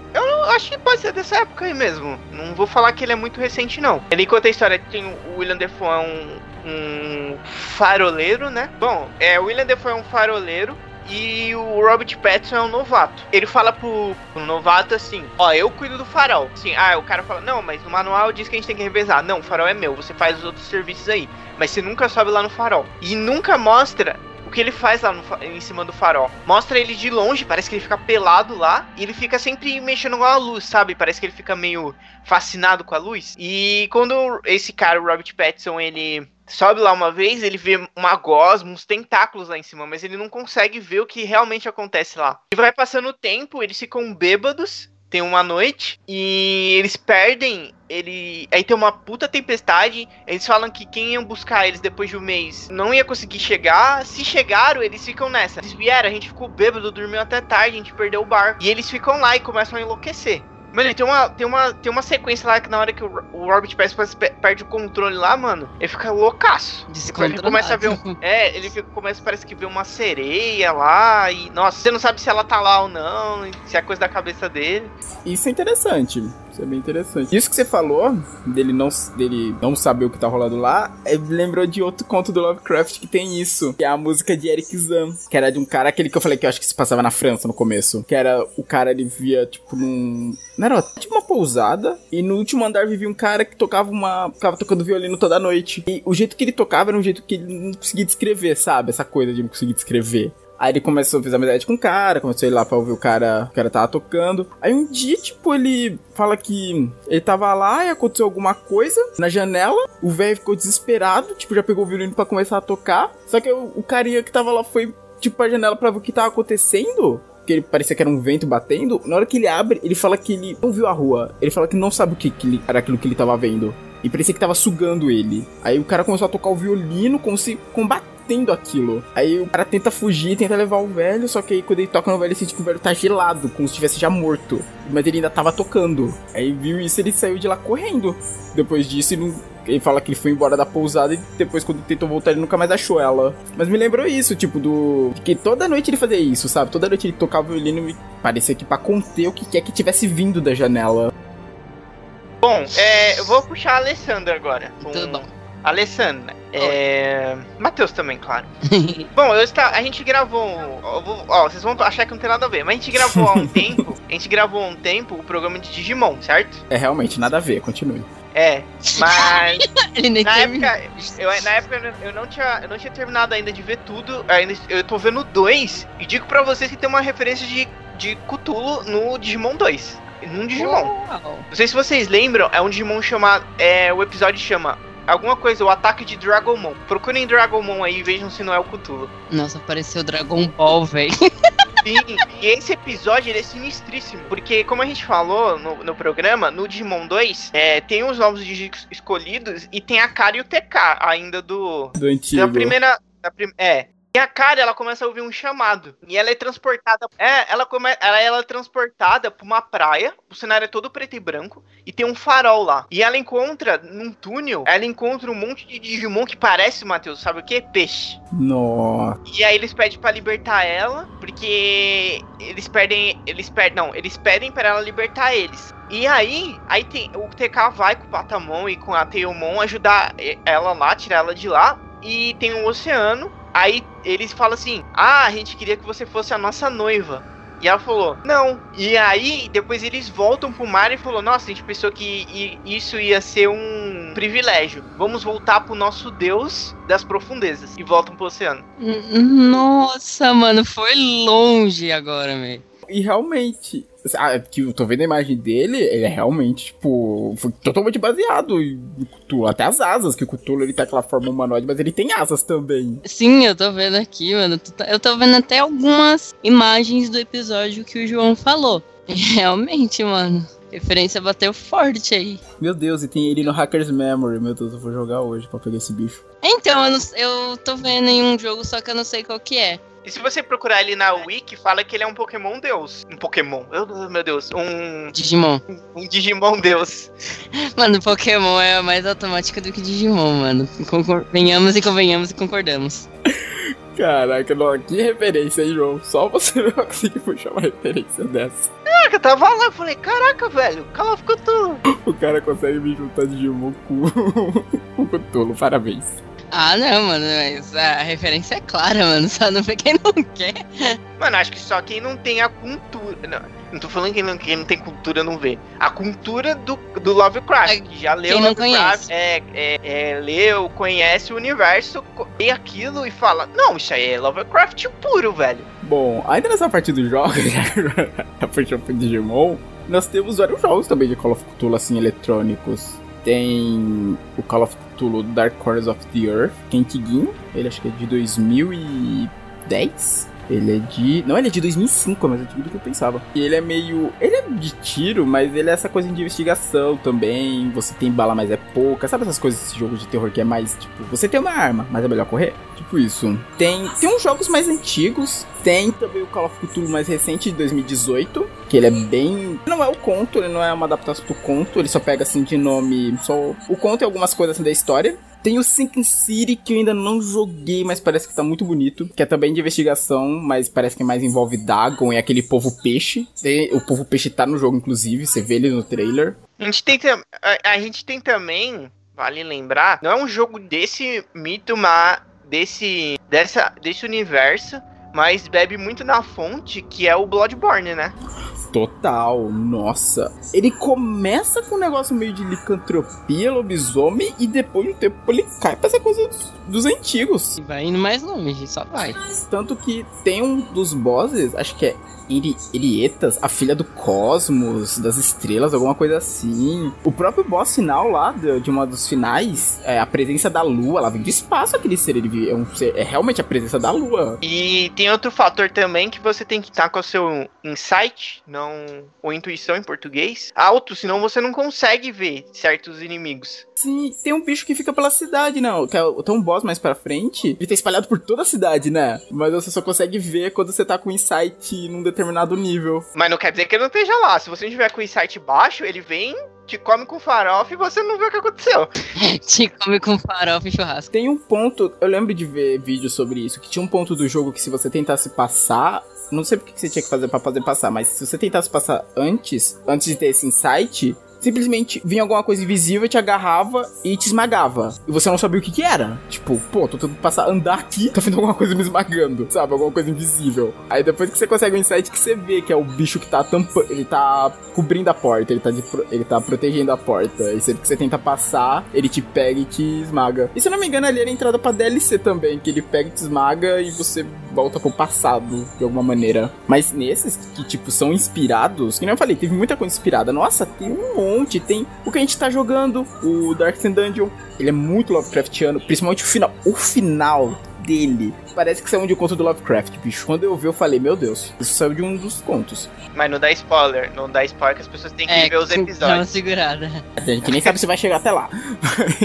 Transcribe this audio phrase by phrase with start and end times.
[0.44, 2.20] Acho que pode ser dessa época aí mesmo.
[2.32, 4.02] Não vou falar que ele é muito recente, não.
[4.12, 4.80] Ele conta a história.
[4.92, 8.70] Tem o William Defoe é um, um faroleiro, né?
[8.80, 10.78] Bom, é, o William Defoe é um faroleiro
[11.10, 13.24] e o Robert Pattinson é um novato.
[13.32, 16.50] Ele fala pro, pro, novato assim: Ó, eu cuido do farol.
[16.54, 18.84] Assim, ah, o cara fala: Não, mas no manual diz que a gente tem que
[18.84, 19.24] revezar.
[19.24, 21.28] Não, o farol é meu, você faz os outros serviços aí.
[21.58, 22.86] Mas você nunca sobe lá no farol.
[23.02, 24.18] E nunca mostra
[24.54, 26.30] que ele faz lá em cima do farol.
[26.46, 28.88] Mostra ele de longe, parece que ele fica pelado lá.
[28.96, 30.96] E ele fica sempre mexendo com a luz, sabe?
[30.96, 33.36] Parece que ele fica meio fascinado com a luz.
[33.38, 38.16] E quando esse cara, o Robert Pattinson, ele sobe lá uma vez, ele vê uma
[38.16, 42.20] gosma, uns tentáculos lá em cima, mas ele não consegue ver o que realmente acontece
[42.20, 42.40] lá.
[42.54, 47.74] E vai passando o tempo, eles ficam bêbados, tem uma noite, e eles perdem.
[47.94, 48.48] Ele.
[48.52, 50.08] Aí tem uma puta tempestade.
[50.26, 54.06] Eles falam que quem ia buscar eles depois de um mês não ia conseguir chegar.
[54.06, 55.60] Se chegaram, eles ficam nessa.
[55.60, 58.58] Eles vieram, a gente ficou bêbado, dormiu até tarde, a gente perdeu o bar.
[58.60, 60.42] E eles ficam lá e começam a enlouquecer.
[60.74, 63.46] Mano, tem uma, tem, uma, tem uma sequência lá que na hora que o, o
[63.46, 66.88] Robert Pattinson perde o controle lá, mano, ele fica loucaço.
[67.36, 71.32] Ele começa a ver um, É, ele fica, começa, parece que vê uma sereia lá
[71.32, 71.52] e...
[71.52, 74.50] Nossa, você não sabe se ela tá lá ou não, se é coisa da cabeça
[74.50, 74.90] dele.
[75.24, 76.28] Isso é interessante.
[76.54, 77.36] Isso é bem interessante.
[77.36, 78.88] Isso que você falou, dele não,
[79.18, 83.00] dele não saber o que tá rolando lá, é, lembrou de outro conto do Lovecraft
[83.00, 83.74] que tem isso.
[83.74, 85.16] Que é a música de Eric Zan.
[85.32, 87.02] Que era de um cara, aquele que eu falei que eu acho que se passava
[87.02, 88.04] na França no começo.
[88.04, 90.34] Que era o cara, ele via, tipo, num.
[90.56, 91.98] Não era tipo uma pousada.
[92.12, 94.32] E no último andar vivia um cara que tocava uma.
[94.32, 95.84] ficava tocando violino toda noite.
[95.88, 98.92] E o jeito que ele tocava era um jeito que ele não conseguia descrever, sabe?
[98.92, 100.32] Essa coisa de não conseguir descrever.
[100.64, 102.94] Aí ele começou a fazer amizade com o cara, começou a ir lá pra ouvir
[102.94, 104.48] o cara, o cara tava tocando.
[104.62, 109.28] Aí um dia, tipo, ele fala que ele tava lá e aconteceu alguma coisa na
[109.28, 109.86] janela.
[110.02, 113.12] O velho ficou desesperado, tipo, já pegou o violino para começar a tocar.
[113.28, 116.02] Só que o, o carinha que tava lá foi, tipo, pra janela pra ver o
[116.02, 119.02] que tava acontecendo que ele parecia que era um vento batendo.
[119.04, 121.36] Na hora que ele abre, ele fala que ele não viu a rua.
[121.42, 123.76] Ele fala que não sabe o que, que ele, era aquilo que ele tava vendo.
[124.02, 125.46] e parecia que tava sugando ele.
[125.62, 127.58] Aí o cara começou a tocar o violino como se
[128.24, 129.04] combatendo aquilo.
[129.14, 132.12] Aí o cara tenta fugir, tenta levar o velho, só que aí quando ele toca
[132.12, 134.62] no velho, ele sente que o velho tá gelado, como se estivesse já morto.
[134.90, 136.14] Mas ele ainda tava tocando.
[136.34, 138.16] Aí viu isso, ele saiu de lá correndo.
[138.56, 139.34] Depois disso, ele,
[139.66, 142.58] ele fala que ele foi embora da pousada e depois, quando tentou voltar, ele nunca
[142.58, 143.36] mais achou ela.
[143.56, 145.12] Mas me lembrou isso, tipo, do.
[145.24, 146.72] Que toda noite ele fazia isso, sabe?
[146.72, 149.72] Toda noite ele tocava o violino e parecia que pra conter o que quer que
[149.72, 151.14] tivesse vindo da janela.
[152.40, 154.72] Bom, é, eu vou puxar a Alessandra agora.
[154.82, 155.43] Tudo bom.
[155.64, 156.36] Alessandra.
[156.52, 157.36] É...
[157.58, 158.46] Matheus também, claro.
[159.16, 159.70] Bom, eu está...
[159.70, 160.82] a gente gravou.
[161.04, 163.28] vou- Ó, vocês vão achar que não tem nada a ver, mas a gente gravou
[163.28, 163.98] há um tempo.
[164.08, 166.64] A gente gravou há um tempo o programa de Digimon, certo?
[166.70, 168.04] É realmente nada a ver, continue.
[168.36, 168.64] É,
[169.00, 169.58] mas
[170.26, 170.82] na época,
[171.20, 174.26] eu, na época eu não- tinha, eu não tinha terminado ainda de ver tudo.
[174.28, 178.16] Ainda, eu tô vendo dois e digo pra vocês que tem uma referência de, de
[178.28, 180.02] Cthulhu no Digimon 2.
[180.32, 180.72] Num Digimon.
[180.72, 181.40] Uau.
[181.50, 183.46] Não sei se vocês lembram, é um Digimon chamado.
[183.60, 186.74] É, o episódio chama alguma coisa, o ataque de Dragomon.
[186.88, 189.10] Procurem Dragomon aí e vejam se não é o Cthulhu.
[189.32, 191.14] Nossa, apareceu Dragon Ball, velho.
[191.84, 191.98] Sim,
[192.42, 196.66] e esse episódio ele é sinistríssimo, porque como a gente falou no, no programa, no
[196.66, 200.78] Digimon 2, é, tem os novos Digi escolhidos e tem a Kari e o TK
[201.02, 202.42] ainda do, Do antigo.
[202.42, 202.98] da primeira.
[203.22, 203.88] Da prim, é.
[204.16, 205.96] E a Kari, ela começa a ouvir um chamado.
[206.08, 207.08] E ela é transportada.
[207.18, 210.14] É, ela, come, ela, ela é transportada pra uma praia.
[210.30, 211.64] O cenário é todo preto e branco.
[211.84, 212.86] E tem um farol lá.
[212.92, 217.40] E ela encontra, num túnel, ela encontra um monte de Digimon que parece, Matheus, sabe
[217.40, 217.60] o que?
[217.60, 218.22] Peixe.
[218.32, 219.20] Nossa.
[219.36, 224.52] E aí eles pedem pra libertar ela, porque eles perdem, eles perdem, não, eles pedem
[224.52, 225.74] para ela libertar eles.
[225.90, 230.14] E aí, aí tem o TK vai com o Patamon e com a Tailmon ajudar
[230.20, 231.80] e- ela lá, tirar ela de lá.
[232.04, 233.42] E tem um oceano.
[233.54, 237.24] Aí eles falam assim: "Ah, a gente queria que você fosse a nossa noiva".
[237.64, 238.60] E ela falou, não.
[238.74, 243.00] E aí, depois eles voltam pro mar e falou, nossa, a gente pensou que isso
[243.00, 244.84] ia ser um privilégio.
[244.98, 247.74] Vamos voltar pro nosso Deus das profundezas.
[247.78, 248.62] E voltam pro oceano.
[248.78, 252.62] Nossa, mano, foi longe agora, velho.
[252.90, 253.86] E realmente,
[254.16, 258.62] ah, que eu tô vendo a imagem dele, ele é realmente, tipo, foi totalmente baseado
[258.62, 259.48] em Cthulhu.
[259.48, 262.44] Até as asas, que o Cthulhu ele tem aquela forma humanoide, mas ele tem asas
[262.44, 263.00] também.
[263.06, 264.58] Sim, eu tô vendo aqui, mano.
[264.58, 268.82] Tá- Eu tô vendo até algumas imagens do episódio que o João falou.
[269.08, 270.46] Realmente, mano.
[270.72, 272.40] Referência bateu forte aí.
[272.60, 274.40] Meu Deus, e tem ele no Hacker's Memory.
[274.40, 276.24] Meu Deus, eu vou jogar hoje pra pegar esse bicho.
[276.42, 277.18] Então, eu, não-
[277.52, 279.80] eu tô vendo em um jogo, só que eu não sei qual que é.
[280.06, 283.06] E se você procurar ele na Wiki, fala que ele é um Pokémon Deus.
[283.12, 283.64] Um Pokémon.
[283.72, 284.50] Eu- meu Deus.
[284.54, 285.60] Um, Digimon.
[285.96, 287.10] um Digimon Deus.
[287.78, 290.68] Mano, Pokémon é mais automático do que Digimon, mano.
[290.90, 293.08] Concor- Venhamos e convenhamos e concordamos.
[293.96, 296.02] Caraca, não, que referência, hein, João?
[296.04, 298.72] Só você vai conseguir puxar uma referência dessa.
[298.84, 301.78] Caraca, eu tava lá, eu falei, caraca, velho, Call of Cthulhu.
[302.06, 304.10] O cara consegue me juntar Digimon com
[304.96, 306.06] com o Cthulhu, parabéns.
[306.52, 309.28] Ah, não, mano, mas a referência é clara, mano.
[309.28, 310.54] Só não vê quem não quer.
[311.20, 313.18] Mano, acho que só quem não tem a cultura.
[313.28, 313.42] Não,
[313.72, 315.58] não tô falando que quem não, quem não tem cultura não vê.
[315.80, 317.82] A cultura do, do Lovecraft.
[317.82, 319.14] Que já leu Quem não Lovecraft, conhece.
[319.14, 319.80] é, é,
[320.12, 322.04] é, leu, conhece o universo,
[322.38, 325.66] vê aquilo e fala: Não, isso aí é Lovecraft puro, velho.
[325.84, 327.36] Bom, ainda nessa parte dos jogos,
[328.40, 333.02] já puxou pro Digimon, nós temos vários jogos também de Call of Cthulhu, assim, eletrônicos.
[333.24, 337.88] Tem o Call of Cthulhu Dark Corners of the Earth, que antiguinho, ele acho que
[337.88, 340.33] é de 2010.
[340.50, 341.24] Ele é de.
[341.28, 343.22] Não, ele é de 2005, é mais antigo do que eu pensava.
[343.34, 344.12] E ele é meio.
[344.20, 347.70] Ele é de tiro, mas ele é essa coisa de investigação também.
[347.72, 349.08] Você tem bala, mas é pouca.
[349.08, 351.04] Sabe essas coisas desse jogo de terror que é mais tipo.
[351.06, 352.54] Você tem uma arma, mas é melhor correr?
[352.76, 353.38] Tipo isso.
[353.58, 355.46] Tem, tem uns jogos mais antigos.
[355.64, 358.46] Tem também o Call of Cthulhu mais recente de 2018.
[358.68, 359.60] Que ele é bem.
[359.66, 361.80] Não é o conto, ele não é uma adaptação do conto.
[361.80, 363.18] Ele só pega assim de nome.
[363.22, 365.18] Só o conto e algumas coisas assim da história.
[365.44, 369.10] Tem o Sinking City, que eu ainda não joguei, mas parece que tá muito bonito.
[369.16, 373.28] Que é também de investigação, mas parece que mais envolve Dagon e aquele povo peixe.
[373.74, 376.38] O povo peixe tá no jogo, inclusive, você vê ele no trailer.
[376.58, 377.00] A gente tem,
[377.42, 383.20] a, a gente tem também, vale lembrar, não é um jogo desse mito, mas desse,
[383.30, 384.82] dessa, desse universo,
[385.14, 388.14] mas bebe muito na fonte, que é o Bloodborne, né?
[388.74, 390.34] Total, nossa.
[390.52, 395.46] Ele começa com um negócio meio de licantropia, lobisomem, e depois de um tempo ele
[395.62, 397.60] cai pra essa coisa dos, dos antigos.
[397.60, 399.14] E vai indo mais longe, só vai.
[399.50, 401.96] Tanto que tem um dos bosses, acho que é
[402.30, 406.92] Iri, Irietas, a filha do cosmos, das estrelas, alguma coisa assim.
[407.04, 411.00] O próprio boss final lá de, de uma dos finais, é a presença da lua,
[411.00, 413.92] ela vem do espaço aquele ser, ele é, um ser, é realmente a presença da
[413.92, 414.38] lua.
[414.42, 418.72] E tem outro fator também que você tem que estar com o seu insight, não
[419.22, 423.66] ou intuição em português, alto, senão você não consegue ver certos inimigos.
[423.84, 426.80] Sim, tem um bicho que fica pela cidade, não, que é, tem um boss mais
[426.80, 429.20] pra frente, ele tá espalhado por toda a cidade, né?
[429.30, 433.04] Mas você só consegue ver quando você tá com insight num determinado nível.
[433.14, 434.40] Mas não quer dizer que ele não esteja lá.
[434.40, 436.34] Se você tiver com o insight baixo, ele vem,
[436.66, 438.88] te come com farofa e você não vê o que aconteceu.
[439.46, 441.12] Te come com farofa e churrasco.
[441.12, 444.28] Tem um ponto, eu lembro de ver vídeos sobre isso, que tinha um ponto do
[444.30, 447.40] jogo que se você tentasse passar, não sei porque que você tinha que fazer pra
[447.40, 452.22] fazer passar, mas se você tentasse passar antes, antes de ter esse insight, simplesmente vinha
[452.22, 454.94] alguma coisa invisível, te agarrava e te esmagava.
[455.08, 456.20] E você não sabia o que que era.
[456.30, 459.74] Tipo, pô, tô tentando passar, andar aqui, tá vendo alguma coisa me esmagando, sabe?
[459.74, 460.74] Alguma coisa invisível.
[460.90, 463.28] Aí depois que você consegue o insight que você vê que é o bicho que
[463.28, 467.52] tá tampando, ele tá cobrindo a porta, ele tá, de, ele tá protegendo a porta.
[467.52, 470.50] E sempre que você tenta passar, ele te pega e te esmaga.
[470.56, 472.82] E se eu não me engano, ali era a entrada pra DLC também, que ele
[472.82, 476.52] pega e te esmaga e você volta pro passado, de alguma maneira.
[476.68, 480.32] Mas nesses que, tipo, são inspirados, que nem eu falei, teve muita coisa inspirada.
[480.32, 481.33] Nossa, tem um monte.
[481.68, 484.30] Tem o que a gente tá jogando, o Dark Dungeon.
[484.60, 486.52] Ele é muito Lovecraftiano, principalmente o final.
[486.66, 488.34] O final dele.
[488.56, 490.26] Parece que saiu de um conto do Lovecraft, bicho.
[490.26, 492.88] Quando eu vi, eu falei, meu Deus, isso saiu de um dos contos.
[493.16, 495.68] Mas não dá spoiler, não dá spoiler que as pessoas têm que É, ver os
[495.70, 496.30] dá uma episódios.
[496.30, 496.90] segurada.
[497.18, 498.48] A gente nem sabe se vai chegar até lá.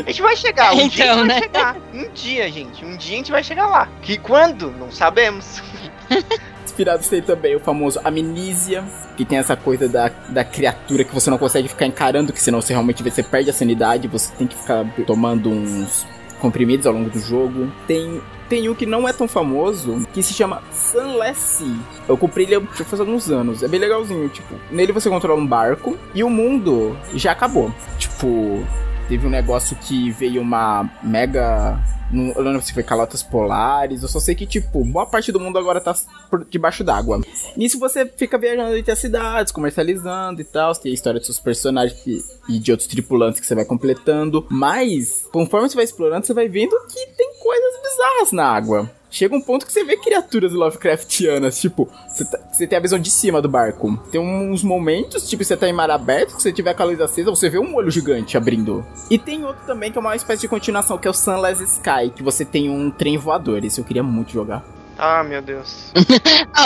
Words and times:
A 0.04 0.10
gente 0.10 0.22
vai 0.22 0.34
chegar, 0.34 0.74
um 0.74 0.88
dia 0.88 1.12
a 1.12 1.14
Então, 1.14 1.18
gente 1.18 1.26
vai 1.26 1.26
né? 1.26 1.38
chegar. 1.40 1.76
Um 1.94 2.08
dia, 2.12 2.50
gente, 2.50 2.84
um 2.84 2.96
dia 2.96 3.14
a 3.14 3.16
gente 3.18 3.30
vai 3.30 3.44
chegar 3.44 3.66
lá. 3.68 3.88
Que 4.02 4.18
quando? 4.18 4.70
Não 4.72 4.90
sabemos. 4.90 5.62
Inspirados 6.78 7.08
tem 7.08 7.20
também 7.20 7.56
o 7.56 7.58
famoso 7.58 7.98
Amnesia, 8.04 8.84
que 9.16 9.24
tem 9.24 9.36
essa 9.36 9.56
coisa 9.56 9.88
da, 9.88 10.12
da 10.28 10.44
criatura 10.44 11.02
que 11.02 11.12
você 11.12 11.28
não 11.28 11.36
consegue 11.36 11.66
ficar 11.66 11.86
encarando, 11.86 12.32
que 12.32 12.40
senão 12.40 12.60
você 12.60 12.72
realmente 12.72 13.02
você 13.02 13.20
perde 13.20 13.50
a 13.50 13.52
sanidade, 13.52 14.06
você 14.06 14.32
tem 14.38 14.46
que 14.46 14.56
ficar 14.56 14.86
tomando 15.04 15.50
uns 15.50 16.06
comprimidos 16.40 16.86
ao 16.86 16.92
longo 16.92 17.10
do 17.10 17.18
jogo. 17.18 17.68
Tem 17.88 18.20
tem 18.48 18.68
um 18.68 18.76
que 18.76 18.86
não 18.86 19.08
é 19.08 19.12
tão 19.12 19.26
famoso, 19.26 20.06
que 20.14 20.22
se 20.22 20.32
chama 20.32 20.62
Sunless 20.72 21.40
Sea. 21.40 21.76
Eu 22.08 22.16
comprei 22.16 22.46
ele 22.46 22.64
faz 22.66 23.00
alguns 23.00 23.28
anos. 23.28 23.64
É 23.64 23.66
bem 23.66 23.80
legalzinho, 23.80 24.28
tipo, 24.28 24.54
nele 24.70 24.92
você 24.92 25.10
controla 25.10 25.40
um 25.40 25.46
barco 25.46 25.98
e 26.14 26.22
o 26.22 26.30
mundo 26.30 26.96
já 27.12 27.32
acabou. 27.32 27.74
Tipo, 27.98 28.64
teve 29.08 29.26
um 29.26 29.30
negócio 29.30 29.76
que 29.76 30.10
veio 30.10 30.40
uma 30.42 30.88
mega 31.02 31.78
não, 32.10 32.28
eu 32.28 32.42
não 32.42 32.52
lembro 32.52 32.62
se 32.62 32.72
foi 32.72 32.82
calotas 32.82 33.22
polares, 33.22 34.02
eu 34.02 34.08
só 34.08 34.18
sei 34.18 34.34
que, 34.34 34.46
tipo, 34.46 34.82
boa 34.84 35.04
parte 35.04 35.30
do 35.30 35.38
mundo 35.38 35.58
agora 35.58 35.78
tá 35.80 35.94
por 36.30 36.46
debaixo 36.48 36.82
d'água. 36.82 37.20
Nisso 37.56 37.78
você 37.78 38.06
fica 38.06 38.38
viajando 38.38 38.74
entre 38.76 38.90
as 38.90 38.98
cidades, 38.98 39.52
comercializando 39.52 40.40
e 40.40 40.44
tal, 40.44 40.74
tem 40.74 40.90
a 40.90 40.94
história 40.94 41.20
dos 41.20 41.26
seus 41.26 41.38
personagens 41.38 42.00
que- 42.00 42.24
e 42.48 42.58
de 42.58 42.70
outros 42.70 42.88
tripulantes 42.88 43.40
que 43.40 43.46
você 43.46 43.54
vai 43.54 43.64
completando. 43.64 44.46
Mas, 44.48 45.26
conforme 45.30 45.68
você 45.68 45.74
vai 45.76 45.84
explorando, 45.84 46.26
você 46.26 46.32
vai 46.32 46.48
vendo 46.48 46.74
que 46.88 47.06
tem 47.14 47.30
coisas 47.42 47.74
bizarras 47.82 48.32
na 48.32 48.46
água. 48.46 48.90
Chega 49.10 49.34
um 49.34 49.40
ponto 49.40 49.64
que 49.64 49.72
você 49.72 49.84
vê 49.84 49.96
criaturas 49.96 50.52
Lovecraftianas, 50.52 51.58
tipo, 51.60 51.88
você, 52.06 52.24
tá- 52.24 52.38
você 52.52 52.66
tem 52.66 52.76
a 52.78 52.80
visão 52.82 52.98
de 52.98 53.10
cima 53.10 53.40
do 53.40 53.48
barco. 53.48 53.96
Tem 54.12 54.20
uns 54.20 54.62
momentos, 54.62 55.28
tipo, 55.28 55.42
você 55.42 55.56
tá 55.56 55.66
em 55.68 55.72
mar 55.72 55.90
aberto, 55.90 56.30
se 56.32 56.42
você 56.42 56.52
tiver 56.52 56.74
com 56.74 56.82
a 56.82 56.86
luz 56.86 57.00
acesa, 57.00 57.30
você 57.30 57.48
vê 57.48 57.58
um 57.58 57.74
olho 57.74 57.90
gigante 57.90 58.36
abrindo. 58.36 58.84
E 59.10 59.18
tem 59.18 59.44
outro 59.44 59.64
também 59.66 59.90
que 59.90 59.96
é 59.98 60.00
uma 60.00 60.14
espécie 60.14 60.42
de 60.42 60.48
continuação, 60.48 60.98
que 60.98 61.08
é 61.08 61.10
o 61.10 61.14
Sunless 61.14 61.62
Sky, 61.62 62.10
que 62.14 62.22
você 62.22 62.44
tem 62.44 62.68
um 62.68 62.90
trem 62.90 63.16
voador. 63.16 63.64
Esse 63.64 63.80
eu 63.80 63.84
queria 63.84 64.02
muito 64.02 64.30
jogar. 64.32 64.62
Ah, 64.98 65.22
meu 65.24 65.40
Deus. 65.40 65.92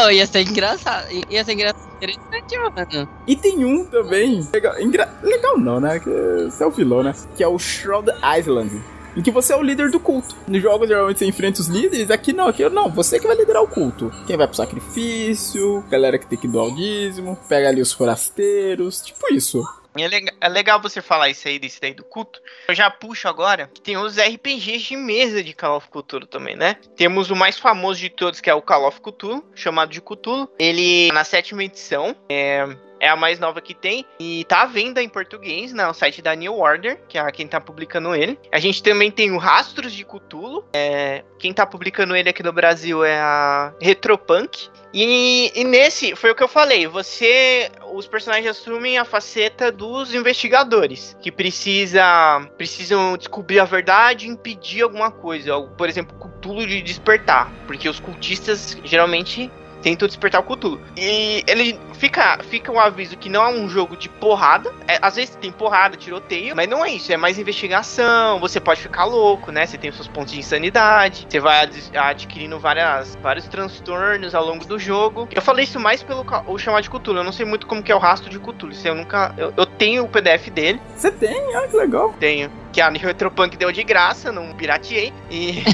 Oh, 0.05 0.09
ia 0.11 0.27
ser 0.27 0.41
engraçado. 0.49 1.07
Ia 1.29 1.45
ser 1.45 1.53
engraçado. 1.53 1.87
Interessante, 1.97 2.59
mano. 2.59 3.09
E 3.27 3.37
tem 3.37 3.63
um 3.65 3.85
também, 3.85 4.41
legal, 4.53 4.81
engra- 4.81 5.13
legal 5.23 5.59
não, 5.59 5.79
né? 5.79 5.99
Que 6.01 6.09
você 6.51 6.65
é 6.65 6.67
o 6.67 6.71
vilão, 6.71 7.03
né? 7.03 7.15
Que 7.37 7.45
é 7.45 7.49
o 7.49 7.59
Shroud 7.59 8.11
Island. 8.39 8.81
Em 9.17 9.23
que 9.23 9.31
você 9.31 9.53
é 9.53 9.57
o 9.57 9.63
líder 9.63 9.91
do 9.91 10.01
culto. 10.01 10.37
Nos 10.49 10.63
jogos, 10.63 10.89
geralmente, 10.89 11.19
você 11.19 11.27
enfrenta 11.27 11.61
os 11.61 11.69
líderes. 11.69 12.11
Aqui 12.11 12.33
não, 12.33 12.49
aqui 12.49 12.69
não. 12.69 12.91
Você 12.91 13.19
que 13.19 13.27
vai 13.27 13.37
liderar 13.37 13.63
o 13.63 13.69
culto. 13.69 14.11
Quem 14.27 14.37
vai 14.37 14.47
pro 14.47 14.57
sacrifício, 14.57 15.83
galera 15.91 16.19
que 16.19 16.27
tem 16.27 16.39
que 16.39 16.49
doar 16.49 16.67
o 16.67 16.75
dízimo, 16.75 17.39
pega 17.49 17.69
ali 17.69 17.81
os 17.81 17.93
forasteiros, 17.93 19.03
tipo 19.03 19.33
isso. 19.33 19.63
É, 19.95 20.47
é 20.47 20.49
legal 20.49 20.81
você 20.81 21.03
falar 21.03 21.29
isso 21.29 21.47
aí, 21.47 21.59
desse 21.59 21.81
daí 21.81 21.93
do 21.93 22.05
culto. 22.05 22.41
Eu 22.69 22.75
já 22.75 22.91
puxo 22.91 23.29
agora 23.29 23.71
que 23.73 23.81
tem 23.81 23.97
os 23.97 24.17
RPGs 24.17 24.89
de 24.89 24.97
mesa 24.97 25.43
de 25.43 25.53
Call 25.53 25.77
of 25.77 25.89
Cthulhu 25.89 26.27
também, 26.27 26.57
né? 26.57 26.77
Temos 26.97 27.31
o 27.31 27.37
mais 27.37 27.59
famoso 27.59 28.01
de 28.01 28.09
todos, 28.09 28.41
que 28.41 28.49
é 28.49 28.55
o 28.55 28.63
Call 28.63 28.89
of 28.89 29.01
Cthulhu, 29.01 29.45
chamado 29.55 29.91
de 29.91 30.01
Cthulhu. 30.01 30.49
Ele, 30.59 31.11
na 31.13 31.25
sétima 31.25 31.65
edição, 31.65 32.17
é, 32.29 32.67
é 33.03 33.09
a 33.09 33.17
mais 33.17 33.41
nova 33.41 33.61
que 33.61 33.75
tem. 33.75 34.07
E 34.21 34.45
tá 34.45 34.63
à 34.63 34.67
venda 34.67 35.03
em 35.03 35.09
português 35.09 35.73
no 35.73 35.93
site 35.93 36.23
da 36.23 36.37
New 36.37 36.57
Order, 36.57 37.01
que 37.09 37.19
é 37.19 37.33
quem 37.33 37.49
tá 37.49 37.61
publicando 37.61 38.15
ele. 38.15 38.39
A 38.53 38.61
gente 38.61 38.81
também 38.81 39.11
tem 39.11 39.33
o 39.33 39.39
Rastros 39.39 39.93
de 39.93 40.05
Cthulhu. 40.05 40.65
é, 40.73 41.25
quem 41.39 41.53
tá 41.53 41.67
publicando 41.67 42.15
ele 42.15 42.29
aqui 42.29 42.43
no 42.45 42.53
Brasil 42.53 43.05
é 43.05 43.19
a 43.19 43.75
Retropunk. 43.81 44.69
E, 44.95 45.51
e 45.55 45.65
nesse, 45.65 46.15
foi 46.15 46.31
o 46.31 46.35
que 46.35 46.43
eu 46.43 46.49
falei, 46.49 46.87
você. 46.87 47.69
Os 47.93 48.07
personagens 48.07 48.47
assumem 48.47 48.97
a 48.97 49.05
faceta 49.05 49.73
dos 49.73 50.15
investigadores, 50.15 51.17
que 51.21 51.33
precisa, 51.33 52.47
precisam 52.57 53.17
descobrir 53.17 53.59
a 53.59 53.65
verdade 53.65 54.27
e 54.27 54.31
impedir 54.31 54.83
alguma 54.83 55.11
coisa. 55.11 55.61
Por 55.77 55.89
exemplo, 55.89 56.17
Cthulhu 56.17 56.67
de 56.67 56.81
despertar. 56.81 57.51
Porque 57.67 57.89
os 57.89 57.99
cultistas 57.99 58.79
geralmente 58.85 59.51
tentam 59.83 60.07
despertar 60.09 60.41
o 60.41 60.45
Cthulhu. 60.45 60.81
E 60.97 61.43
ele 61.47 61.79
fica, 61.95 62.39
fica 62.49 62.71
um 62.73 62.79
aviso 62.81 63.17
que 63.17 63.29
não 63.29 63.45
é 63.45 63.49
um 63.49 63.69
jogo 63.69 63.97
de 63.97 64.09
porrada. 64.09 64.73
É, 64.89 64.99
às 65.03 65.17
vezes 65.17 65.35
tem 65.37 65.51
porrada, 65.53 65.97
tiroteio, 65.97 66.55
mas 66.57 66.69
não 66.69 66.85
é 66.85 66.91
isso. 66.93 67.13
É 67.13 67.17
mais 67.17 67.39
investigação. 67.39 68.39
Você 68.41 68.61
pode 68.61 68.81
ficar 68.81 69.05
louco, 69.05 69.51
né? 69.53 69.67
Você 69.67 69.77
tem 69.77 69.91
os 69.91 69.97
seus 69.97 70.09
pontos 70.09 70.33
de 70.33 70.39
insanidade. 70.39 71.27
Você 71.29 71.41
vai 71.41 71.63
ad- 71.63 71.97
adquirindo 71.97 72.59
várias, 72.59 73.17
vários 73.23 73.47
transtornos 73.49 74.35
ao 74.35 74.45
longo 74.45 74.65
do 74.65 74.79
jogo. 74.79 75.29
Eu 75.33 75.43
falei 75.43 75.65
isso 75.65 75.81
mais 75.81 76.03
pelo 76.03 76.25
o 76.47 76.59
chamado 76.59 76.83
de 76.83 76.91
Cthulhu. 76.91 77.19
Eu 77.19 77.25
não 77.25 77.33
sei 77.33 77.45
muito 77.45 77.67
como 77.67 77.83
que 77.83 77.91
é 77.91 77.95
o 77.95 77.99
rastro 77.99 78.31
de 78.31 78.39
Cthulhu. 78.39 78.73
Isso 78.73 78.87
eu 78.87 78.95
nunca. 78.95 79.35
Eu, 79.37 79.53
eu 79.57 79.67
tenho 79.67 80.05
o 80.05 80.09
PDF 80.09 80.49
dele. 80.51 80.81
Você 80.97 81.11
tem? 81.11 81.55
Ah, 81.57 81.67
que 81.67 81.77
legal. 81.77 82.15
Tenho. 82.21 82.51
Que 82.73 82.81
a 82.81 82.89
Retropunk 82.89 83.57
deu 83.57 83.71
de 83.71 83.83
graça, 83.85 84.33
não 84.33 84.53
pirateei. 84.55 85.13
E. 85.31 85.63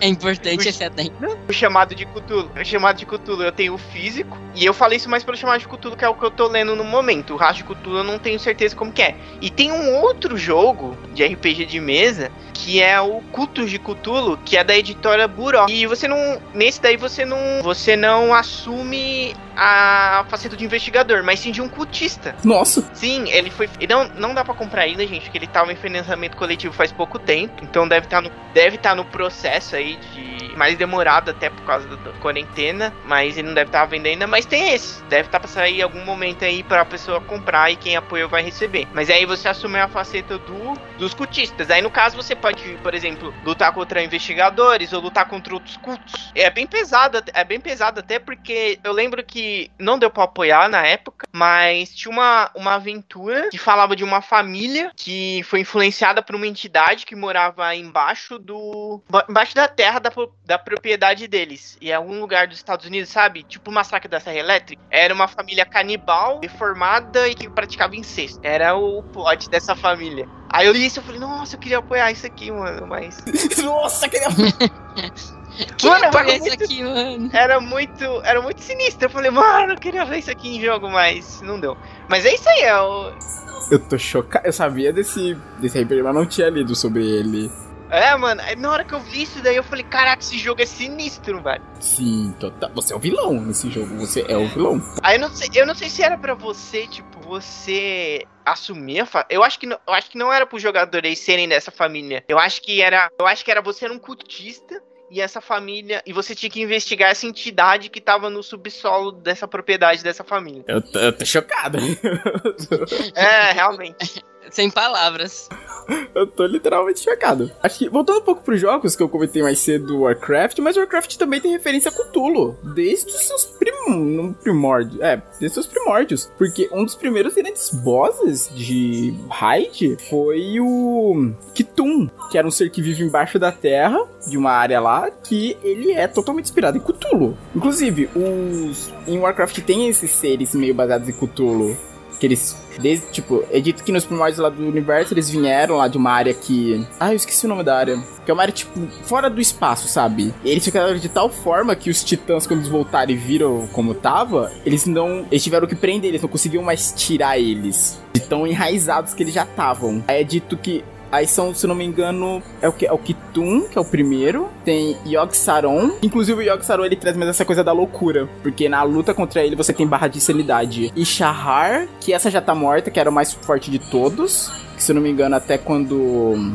É 0.00 0.08
importante 0.08 0.68
esse 0.68 0.84
adendo. 0.84 1.38
o 1.48 1.52
chamado 1.52 1.94
de 1.94 2.04
Cthulhu. 2.04 2.50
O 2.60 2.64
chamado 2.64 2.96
de 2.96 3.06
Cthulhu 3.06 3.42
eu 3.42 3.52
tenho 3.52 3.74
o 3.74 3.78
físico. 3.78 4.36
E 4.54 4.64
eu 4.64 4.74
falei 4.74 4.96
isso 4.96 5.08
mais 5.08 5.22
pelo 5.22 5.36
chamado 5.36 5.60
de 5.60 5.68
Cthulhu, 5.68 5.96
que 5.96 6.04
é 6.04 6.08
o 6.08 6.14
que 6.14 6.24
eu 6.24 6.30
tô 6.30 6.48
lendo 6.48 6.74
no 6.74 6.84
momento. 6.84 7.34
O 7.34 7.36
rastro 7.36 7.64
de 7.64 7.74
Cthulhu 7.74 7.98
eu 7.98 8.04
não 8.04 8.18
tenho 8.18 8.38
certeza 8.38 8.74
como 8.74 8.92
que 8.92 9.02
é. 9.02 9.14
E 9.40 9.50
tem 9.50 9.70
um 9.70 9.96
outro 9.96 10.36
jogo 10.36 10.96
de 11.14 11.24
RPG 11.24 11.66
de 11.66 11.80
mesa 11.80 12.30
que 12.56 12.82
é 12.82 13.00
o 13.00 13.20
Cultos 13.32 13.70
de 13.70 13.78
Cthulhu, 13.78 14.38
que 14.44 14.56
é 14.56 14.64
da 14.64 14.76
editora 14.76 15.28
Buró. 15.28 15.66
E 15.68 15.86
você 15.86 16.08
não. 16.08 16.40
Nesse 16.54 16.80
daí 16.80 16.96
você 16.96 17.24
não. 17.24 17.38
Você 17.62 17.96
não 17.96 18.34
assume 18.34 19.34
a 19.56 20.24
faceta 20.28 20.56
de 20.56 20.64
investigador, 20.64 21.22
mas 21.22 21.40
sim 21.40 21.50
de 21.50 21.62
um 21.62 21.68
cultista. 21.68 22.34
Nossa. 22.44 22.88
Sim, 22.92 23.28
ele 23.30 23.50
foi. 23.50 23.68
e 23.80 23.86
Não, 23.86 24.08
não 24.16 24.34
dá 24.34 24.44
pra 24.44 24.54
comprar 24.54 24.82
ainda, 24.82 25.06
gente, 25.06 25.22
porque 25.22 25.38
ele 25.38 25.46
tava 25.46 25.72
em 25.72 25.76
financiamento 25.76 26.15
coletivo 26.36 26.72
faz 26.72 26.92
pouco 26.92 27.18
tempo. 27.18 27.64
Então 27.64 27.86
deve 27.88 28.06
estar 28.06 28.20
no, 28.20 28.30
deve 28.52 28.78
tá 28.78 28.94
no 28.94 29.04
processo 29.04 29.76
aí 29.76 29.96
de 29.96 30.35
mais 30.56 30.76
demorado 30.76 31.30
até 31.30 31.50
por 31.50 31.62
causa 31.62 31.86
da 31.88 32.12
quarentena, 32.14 32.92
mas 33.04 33.36
ele 33.36 33.48
não 33.48 33.54
deve 33.54 33.68
estar 33.68 33.84
venda 33.86 34.08
ainda, 34.08 34.26
mas 34.26 34.46
tem 34.46 34.72
esse. 34.72 35.02
Deve 35.04 35.28
estar 35.28 35.38
pra 35.38 35.48
sair 35.48 35.82
algum 35.82 36.04
momento 36.04 36.44
aí 36.44 36.62
pra 36.62 36.84
pessoa 36.84 37.20
comprar 37.20 37.70
e 37.70 37.76
quem 37.76 37.96
apoiou 37.96 38.28
vai 38.28 38.42
receber. 38.42 38.86
Mas 38.92 39.10
aí 39.10 39.24
você 39.24 39.48
assume 39.48 39.78
a 39.78 39.88
faceta 39.88 40.38
do, 40.38 40.74
dos 40.98 41.14
cultistas. 41.14 41.70
Aí 41.70 41.82
no 41.82 41.90
caso 41.90 42.16
você 42.16 42.34
pode, 42.34 42.76
por 42.82 42.94
exemplo, 42.94 43.32
lutar 43.44 43.72
contra 43.72 44.02
investigadores 44.02 44.92
ou 44.92 45.00
lutar 45.00 45.28
contra 45.28 45.54
outros 45.54 45.76
cultos. 45.76 46.32
É 46.34 46.50
bem 46.50 46.66
pesado, 46.66 47.22
é 47.32 47.44
bem 47.44 47.60
pesado 47.60 48.00
até 48.00 48.18
porque 48.18 48.78
eu 48.82 48.92
lembro 48.92 49.22
que 49.24 49.70
não 49.78 49.98
deu 49.98 50.10
pra 50.10 50.24
apoiar 50.24 50.68
na 50.68 50.86
época, 50.86 51.26
mas 51.32 51.94
tinha 51.94 52.10
uma, 52.10 52.50
uma 52.54 52.74
aventura 52.74 53.48
que 53.50 53.58
falava 53.58 53.94
de 53.94 54.04
uma 54.04 54.22
família 54.22 54.90
que 54.96 55.42
foi 55.44 55.60
influenciada 55.60 56.22
por 56.22 56.34
uma 56.34 56.46
entidade 56.46 57.06
que 57.06 57.14
morava 57.14 57.74
embaixo 57.74 58.38
do. 58.38 59.02
embaixo 59.28 59.54
da 59.54 59.68
terra 59.68 59.98
da, 59.98 60.10
da 60.46 60.56
propriedade 60.58 61.26
deles. 61.26 61.76
E 61.80 61.90
é 61.90 61.94
algum 61.94 62.20
lugar 62.20 62.46
dos 62.46 62.56
Estados 62.56 62.86
Unidos, 62.86 63.10
sabe? 63.10 63.42
Tipo 63.42 63.70
o 63.70 63.74
massacre 63.74 64.08
da 64.08 64.20
Serra 64.20 64.36
Elétrica. 64.38 64.80
Era 64.90 65.12
uma 65.12 65.26
família 65.26 65.66
canibal, 65.66 66.38
deformada 66.38 67.26
e 67.28 67.34
que 67.34 67.50
praticava 67.50 67.96
incesto. 67.96 68.38
Era 68.44 68.76
o 68.76 69.02
plot 69.02 69.50
dessa 69.50 69.74
família. 69.74 70.28
Aí 70.48 70.66
eu 70.68 70.72
li 70.72 70.86
isso 70.86 71.00
e 71.00 71.02
falei, 71.02 71.20
nossa, 71.20 71.56
eu 71.56 71.60
queria 71.60 71.78
apoiar 71.78 72.12
isso 72.12 72.24
aqui, 72.26 72.50
mano, 72.52 72.86
mas. 72.86 73.22
Nossa, 73.62 74.08
queria. 74.08 74.28
Que 75.78 75.86
Mano, 75.88 76.04
era 76.04 76.30
é 76.30 76.34
isso 76.36 76.44
muito- 76.48 76.64
aqui, 76.64 76.82
mano? 76.82 77.30
Era 77.32 77.60
muito. 77.60 78.04
Era 78.24 78.42
muito 78.42 78.60
sinistro. 78.60 79.06
Eu 79.06 79.10
falei, 79.10 79.30
mano, 79.30 79.72
eu 79.72 79.78
queria 79.78 80.04
ver 80.04 80.18
isso 80.18 80.30
aqui 80.30 80.54
em 80.56 80.60
jogo, 80.60 80.90
mas 80.90 81.40
não 81.40 81.58
deu. 81.58 81.78
Mas 82.10 82.26
é 82.26 82.34
isso 82.34 82.46
aí, 82.46 82.60
é 82.64 82.78
o. 82.78 83.10
Eu 83.70 83.78
tô 83.78 83.96
chocado. 83.96 84.46
Eu 84.46 84.52
sabia 84.52 84.92
desse, 84.92 85.34
desse 85.58 85.80
RPG, 85.80 86.02
mas 86.02 86.14
não 86.14 86.26
tinha 86.26 86.50
lido 86.50 86.74
sobre 86.76 87.06
ele. 87.08 87.50
É, 87.90 88.16
mano, 88.16 88.40
aí 88.42 88.56
na 88.56 88.70
hora 88.70 88.84
que 88.84 88.92
eu 88.92 89.00
vi 89.00 89.22
isso 89.22 89.42
daí, 89.42 89.56
eu 89.56 89.62
falei, 89.62 89.84
caraca, 89.84 90.22
esse 90.22 90.38
jogo 90.38 90.62
é 90.62 90.66
sinistro, 90.66 91.42
velho. 91.42 91.62
Sim, 91.80 92.34
total. 92.38 92.70
Você 92.74 92.92
é 92.92 92.96
o 92.96 92.98
vilão 92.98 93.40
nesse 93.40 93.70
jogo. 93.70 93.96
Você 93.98 94.24
é 94.28 94.36
o 94.36 94.48
vilão. 94.48 94.82
Aí 95.02 95.16
eu 95.16 95.20
não 95.20 95.30
sei, 95.30 95.48
eu 95.54 95.66
não 95.66 95.74
sei 95.74 95.88
se 95.88 96.02
era 96.02 96.18
pra 96.18 96.34
você, 96.34 96.86
tipo, 96.86 97.20
você 97.20 98.24
assumir 98.44 99.00
a 99.00 99.06
fa... 99.06 99.26
eu 99.28 99.42
acho 99.42 99.58
que 99.58 99.66
não, 99.66 99.78
eu 99.86 99.92
acho 99.92 100.10
que 100.10 100.18
não 100.18 100.32
era 100.32 100.46
pros 100.46 100.62
jogadores 100.62 101.18
serem 101.18 101.48
dessa 101.48 101.70
família. 101.70 102.24
Eu 102.28 102.38
acho 102.38 102.62
que 102.62 102.80
era, 102.80 103.10
eu 103.18 103.26
acho 103.26 103.44
que 103.44 103.50
era 103.50 103.60
você 103.60 103.84
era 103.84 103.94
um 103.94 103.98
cultista 103.98 104.80
e 105.10 105.20
essa 105.20 105.40
família 105.40 106.02
e 106.06 106.12
você 106.12 106.34
tinha 106.34 106.50
que 106.50 106.60
investigar 106.60 107.10
essa 107.10 107.26
entidade 107.26 107.88
que 107.88 108.00
tava 108.00 108.28
no 108.30 108.42
subsolo 108.42 109.12
dessa 109.12 109.46
propriedade 109.46 110.02
dessa 110.02 110.24
família. 110.24 110.64
Eu 110.66 110.80
tô, 110.80 110.98
eu 110.98 111.12
tô 111.12 111.24
chocado. 111.24 111.78
É, 113.14 113.52
realmente. 113.52 114.22
Sem 114.50 114.70
palavras. 114.70 115.48
eu 116.14 116.26
tô 116.26 116.46
literalmente 116.46 117.00
chocado. 117.00 117.50
Acho 117.62 117.78
que, 117.78 117.88
voltando 117.88 118.18
um 118.18 118.22
pouco 118.22 118.42
pros 118.42 118.60
jogos 118.60 118.96
que 118.96 119.02
eu 119.02 119.08
comentei 119.08 119.42
mais 119.42 119.58
cedo 119.58 119.86
do 119.86 120.00
Warcraft, 120.00 120.58
mas 120.58 120.76
Warcraft 120.76 121.16
também 121.16 121.40
tem 121.40 121.52
referência 121.52 121.90
a 121.90 121.92
Cthulhu. 121.92 122.56
Desde 122.74 123.10
os 123.10 123.26
seus 123.26 123.44
prim... 123.44 124.34
primórdios. 124.42 125.00
É, 125.00 125.22
desde 125.38 125.54
seus 125.54 125.66
primórdios. 125.66 126.30
Porque 126.36 126.68
um 126.72 126.84
dos 126.84 126.94
primeiros 126.94 127.34
grandes 127.34 127.70
bosses 127.70 128.50
de 128.54 129.14
Raid 129.30 129.96
foi 130.08 130.60
o 130.60 131.32
Kitun, 131.54 132.08
que 132.30 132.38
era 132.38 132.46
um 132.46 132.50
ser 132.50 132.70
que 132.70 132.82
vive 132.82 133.04
embaixo 133.04 133.38
da 133.38 133.52
terra, 133.52 133.98
de 134.26 134.36
uma 134.36 134.52
área 134.52 134.80
lá, 134.80 135.10
que 135.10 135.56
ele 135.62 135.92
é 135.92 136.06
totalmente 136.06 136.46
inspirado 136.46 136.78
em 136.78 136.80
Cthulhu. 136.80 137.36
Inclusive, 137.54 138.08
os 138.14 138.92
em 139.06 139.18
Warcraft 139.18 139.60
tem 139.60 139.88
esses 139.88 140.10
seres 140.10 140.54
meio 140.54 140.74
baseados 140.74 141.08
em 141.08 141.12
Cthulhu. 141.12 141.76
Que 142.18 142.26
eles, 142.26 142.56
desde, 142.78 143.06
tipo, 143.10 143.44
é 143.50 143.60
dito 143.60 143.84
que 143.84 143.92
nos 143.92 144.04
primórdios 144.04 144.38
lá 144.38 144.48
do 144.48 144.66
universo 144.66 145.14
eles 145.14 145.28
vieram 145.28 145.76
lá 145.76 145.88
de 145.88 145.96
uma 145.96 146.10
área 146.10 146.32
que. 146.32 146.86
Ah, 146.98 147.12
eu 147.12 147.16
esqueci 147.16 147.46
o 147.46 147.48
nome 147.48 147.62
da 147.62 147.76
área. 147.76 148.02
Que 148.24 148.30
é 148.30 148.34
uma 148.34 148.42
área, 148.42 148.52
tipo, 148.52 148.86
fora 149.02 149.28
do 149.28 149.40
espaço, 149.40 149.88
sabe? 149.88 150.34
E 150.44 150.50
eles 150.50 150.64
ficaram 150.64 150.96
de 150.96 151.08
tal 151.08 151.28
forma 151.30 151.76
que 151.76 151.90
os 151.90 152.02
titãs, 152.02 152.46
quando 152.46 152.60
eles 152.60 152.70
voltaram 152.70 153.10
e 153.10 153.16
viram 153.16 153.68
como 153.72 153.94
tava, 153.94 154.50
eles 154.64 154.86
não. 154.86 155.26
Eles 155.30 155.42
tiveram 155.42 155.66
que 155.66 155.76
prender, 155.76 156.10
eles 156.10 156.22
não 156.22 156.28
conseguiam 156.28 156.62
mais 156.62 156.92
tirar 156.96 157.38
eles. 157.38 157.98
De 158.12 158.20
tão 158.20 158.46
enraizados 158.46 159.14
que 159.14 159.22
eles 159.22 159.34
já 159.34 159.44
estavam. 159.44 160.02
Aí 160.08 160.20
é 160.20 160.24
dito 160.24 160.56
que. 160.56 160.84
Aí 161.10 161.26
são, 161.26 161.54
se 161.54 161.66
não 161.66 161.74
me 161.74 161.84
engano, 161.84 162.42
é 162.60 162.68
o 162.68 162.72
que? 162.72 162.86
É 162.86 162.92
o 162.92 162.98
Kitun, 162.98 163.62
que 163.62 163.78
é 163.78 163.80
o 163.80 163.84
primeiro. 163.84 164.48
Tem 164.64 164.96
Yogg 165.06 165.36
Saron. 165.36 165.92
Inclusive 166.02 166.40
o 166.40 166.42
Yogg 166.42 166.64
Saron 166.64 166.84
ele 166.84 166.96
traz 166.96 167.16
mais 167.16 167.30
essa 167.30 167.44
coisa 167.44 167.62
da 167.62 167.72
loucura. 167.72 168.28
Porque 168.42 168.68
na 168.68 168.82
luta 168.82 169.14
contra 169.14 169.44
ele 169.44 169.56
você 169.56 169.72
tem 169.72 169.86
barra 169.86 170.08
de 170.08 170.20
sanidade. 170.20 170.92
E 170.94 171.04
Shahar, 171.04 171.86
que 172.00 172.12
essa 172.12 172.30
já 172.30 172.40
tá 172.40 172.54
morta, 172.54 172.90
que 172.90 173.00
era 173.00 173.10
o 173.10 173.12
mais 173.12 173.32
forte 173.32 173.70
de 173.70 173.78
todos. 173.78 174.50
Que 174.76 174.82
se 174.82 174.92
não 174.92 175.00
me 175.00 175.10
engano, 175.10 175.36
até 175.36 175.56
quando. 175.56 176.54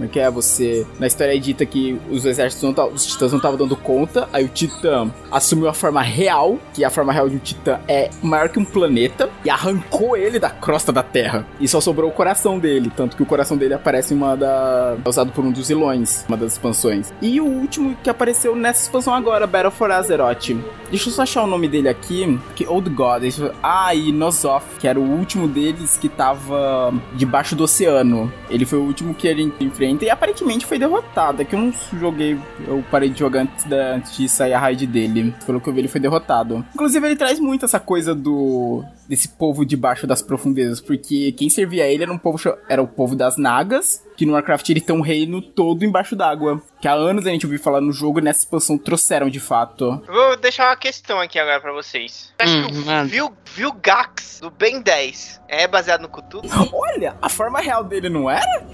Como 0.00 0.08
é 0.08 0.12
que 0.12 0.18
é? 0.18 0.30
Você. 0.30 0.86
Na 0.98 1.06
história 1.06 1.36
é 1.36 1.38
dita 1.38 1.66
que 1.66 2.00
os 2.10 2.24
exércitos 2.24 2.74
não 2.74 2.86
os 2.86 3.04
titãs 3.04 3.32
não 3.32 3.36
estavam 3.36 3.58
dando 3.58 3.76
conta. 3.76 4.26
Aí 4.32 4.42
o 4.42 4.48
titã 4.48 5.10
assumiu 5.30 5.68
a 5.68 5.74
forma 5.74 6.00
real, 6.00 6.58
que 6.72 6.82
a 6.82 6.88
forma 6.88 7.12
real 7.12 7.28
de 7.28 7.36
um 7.36 7.38
titã 7.38 7.78
é 7.86 8.08
maior 8.22 8.48
que 8.48 8.58
um 8.58 8.64
planeta, 8.64 9.28
e 9.44 9.50
arrancou 9.50 10.16
ele 10.16 10.38
da 10.38 10.48
crosta 10.48 10.90
da 10.90 11.02
terra. 11.02 11.46
E 11.60 11.68
só 11.68 11.82
sobrou 11.82 12.08
o 12.08 12.12
coração 12.12 12.58
dele. 12.58 12.90
Tanto 12.96 13.14
que 13.14 13.22
o 13.22 13.26
coração 13.26 13.58
dele 13.58 13.74
aparece 13.74 14.14
em 14.14 14.16
uma 14.16 14.34
da. 14.34 14.96
é 15.04 15.08
usado 15.08 15.32
por 15.32 15.44
um 15.44 15.52
dos 15.52 15.68
vilões, 15.68 16.24
uma 16.26 16.36
das 16.38 16.52
expansões. 16.52 17.12
E 17.20 17.38
o 17.38 17.44
último 17.44 17.94
que 18.02 18.08
apareceu 18.08 18.56
nessa 18.56 18.84
expansão 18.84 19.12
agora, 19.12 19.46
Battle 19.46 19.70
for 19.70 19.90
Azeroth. 19.90 20.56
Deixa 20.88 21.10
eu 21.10 21.12
só 21.12 21.22
achar 21.22 21.44
o 21.44 21.46
nome 21.46 21.68
dele 21.68 21.90
aqui. 21.90 22.38
Que 22.56 22.66
Old 22.66 22.88
God. 22.88 23.22
Ah, 23.62 23.94
e 23.94 24.10
Nozoth, 24.12 24.64
que 24.78 24.88
era 24.88 24.98
o 24.98 25.02
último 25.02 25.46
deles 25.46 25.98
que 25.98 26.08
tava 26.08 26.92
debaixo 27.14 27.54
do 27.54 27.64
oceano. 27.64 28.32
Ele 28.48 28.64
foi 28.64 28.78
o 28.78 28.82
último 28.82 29.14
que 29.14 29.28
ele 29.28 29.42
enfrenta 29.90 30.04
e 30.04 30.10
aparentemente 30.10 30.66
foi 30.66 30.78
derrotado. 30.78 31.42
É 31.42 31.44
que 31.44 31.54
eu 31.54 31.58
não 31.58 31.72
joguei, 31.98 32.38
eu 32.66 32.84
parei 32.90 33.10
de 33.10 33.18
jogar 33.18 33.42
antes, 33.42 33.64
da, 33.64 33.94
antes 33.94 34.16
de 34.16 34.28
sair 34.28 34.52
a 34.52 34.58
raid 34.58 34.86
dele. 34.86 35.34
Pelo 35.44 35.60
que 35.60 35.68
eu 35.68 35.72
vi, 35.72 35.80
ele 35.80 35.88
foi 35.88 36.00
derrotado. 36.00 36.64
Inclusive, 36.74 37.06
ele 37.06 37.16
traz 37.16 37.40
muito 37.40 37.64
essa 37.64 37.80
coisa 37.80 38.14
do 38.14 38.84
desse 39.08 39.28
povo 39.28 39.66
debaixo 39.66 40.06
das 40.06 40.22
profundezas, 40.22 40.80
porque 40.80 41.32
quem 41.32 41.50
servia 41.50 41.84
ele 41.88 42.04
era 42.04 42.12
um 42.12 42.18
povo 42.18 42.38
era 42.68 42.80
o 42.80 42.86
povo 42.86 43.16
das 43.16 43.36
Nagas, 43.36 44.04
que 44.20 44.26
no 44.26 44.34
Warcraft 44.34 44.68
ele 44.68 44.82
tem 44.82 44.94
um 44.94 45.00
reino 45.00 45.40
todo 45.40 45.82
embaixo 45.82 46.14
d'água. 46.14 46.60
Que 46.78 46.86
há 46.86 46.92
anos 46.92 47.26
a 47.26 47.30
gente 47.30 47.46
ouviu 47.46 47.58
falar 47.58 47.80
no 47.80 47.90
jogo 47.90 48.18
e 48.18 48.22
nessa 48.22 48.40
expansão 48.40 48.76
trouxeram 48.76 49.30
de 49.30 49.40
fato. 49.40 49.98
Vou 50.06 50.36
deixar 50.36 50.68
uma 50.68 50.76
questão 50.76 51.18
aqui 51.18 51.38
agora 51.38 51.58
pra 51.58 51.72
vocês. 51.72 52.30
Você 52.36 52.42
acha 52.42 52.52
Hum, 52.58 52.66
que 52.66 52.90
o. 52.90 53.04
Vil, 53.06 53.32
Vilgax 53.54 54.40
do 54.42 54.50
Ben 54.50 54.82
10 54.82 55.40
é 55.48 55.66
baseado 55.66 56.02
no 56.02 56.08
Cthulhu? 56.10 56.46
Olha, 56.70 57.16
a 57.22 57.30
forma 57.30 57.60
real 57.60 57.82
dele 57.82 58.10
não 58.10 58.28
era? 58.28 58.66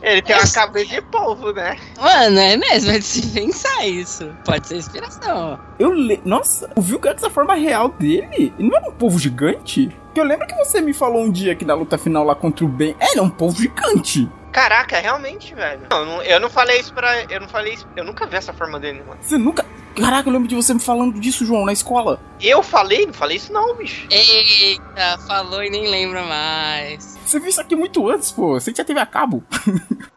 Ele 0.00 0.22
tem 0.22 0.34
uma 0.34 0.50
cabeça 0.50 0.94
de 0.94 1.02
polvo, 1.02 1.52
né? 1.52 1.76
Mano, 2.00 2.38
é 2.38 2.56
mesmo, 2.56 2.90
é 2.90 2.98
de 2.98 3.04
se 3.04 3.26
pensar 3.38 3.86
isso. 3.86 4.34
Pode 4.46 4.66
ser 4.66 4.76
inspiração. 4.76 5.60
Eu 5.78 5.92
le... 5.92 6.22
Nossa, 6.24 6.70
o 6.74 6.80
Vilgax, 6.80 7.22
a 7.22 7.28
forma 7.28 7.54
real 7.54 7.90
dele, 7.90 8.54
ele 8.58 8.68
não 8.70 8.74
era 8.78 8.88
um 8.88 8.92
povo 8.94 9.18
gigante? 9.18 9.90
Que 10.16 10.20
eu 10.20 10.24
lembro 10.24 10.46
que 10.46 10.54
você 10.54 10.80
me 10.80 10.94
falou 10.94 11.22
um 11.22 11.30
dia 11.30 11.54
que 11.54 11.62
na 11.62 11.74
luta 11.74 11.98
final 11.98 12.24
lá 12.24 12.34
contra 12.34 12.64
o 12.64 12.68
Ben, 12.68 12.96
é, 12.98 13.10
ele 13.10 13.18
é 13.18 13.22
um 13.22 13.28
povo 13.28 13.60
gigante. 13.60 14.26
Caraca, 14.50 14.98
realmente, 14.98 15.54
velho. 15.54 15.82
Não, 15.90 15.98
eu 15.98 16.06
não, 16.06 16.22
eu 16.22 16.40
não 16.40 16.48
falei 16.48 16.80
isso 16.80 16.94
pra. 16.94 17.24
Eu 17.24 17.38
não 17.38 17.48
falei 17.50 17.74
isso. 17.74 17.86
Eu 17.94 18.02
nunca 18.02 18.26
vi 18.26 18.34
essa 18.36 18.54
forma 18.54 18.80
dele, 18.80 19.02
mano. 19.06 19.18
Você 19.20 19.36
nunca... 19.36 19.62
Caraca, 19.94 20.26
eu 20.26 20.32
lembro 20.32 20.48
de 20.48 20.54
você 20.54 20.72
me 20.72 20.80
falando 20.80 21.20
disso, 21.20 21.44
João, 21.44 21.66
na 21.66 21.72
escola. 21.74 22.18
Eu 22.40 22.62
falei? 22.62 23.04
Não 23.04 23.12
falei 23.12 23.36
isso 23.36 23.52
não, 23.52 23.76
bicho. 23.76 24.06
Eita, 24.10 25.18
falou 25.28 25.62
e 25.62 25.68
nem 25.68 25.86
lembra 25.86 26.22
mais. 26.22 27.18
Você 27.26 27.38
viu 27.38 27.50
isso 27.50 27.60
aqui 27.60 27.76
muito 27.76 28.08
antes, 28.08 28.32
pô. 28.32 28.58
Você 28.58 28.72
já 28.74 28.86
teve 28.86 28.98
a 28.98 29.04
cabo. 29.04 29.44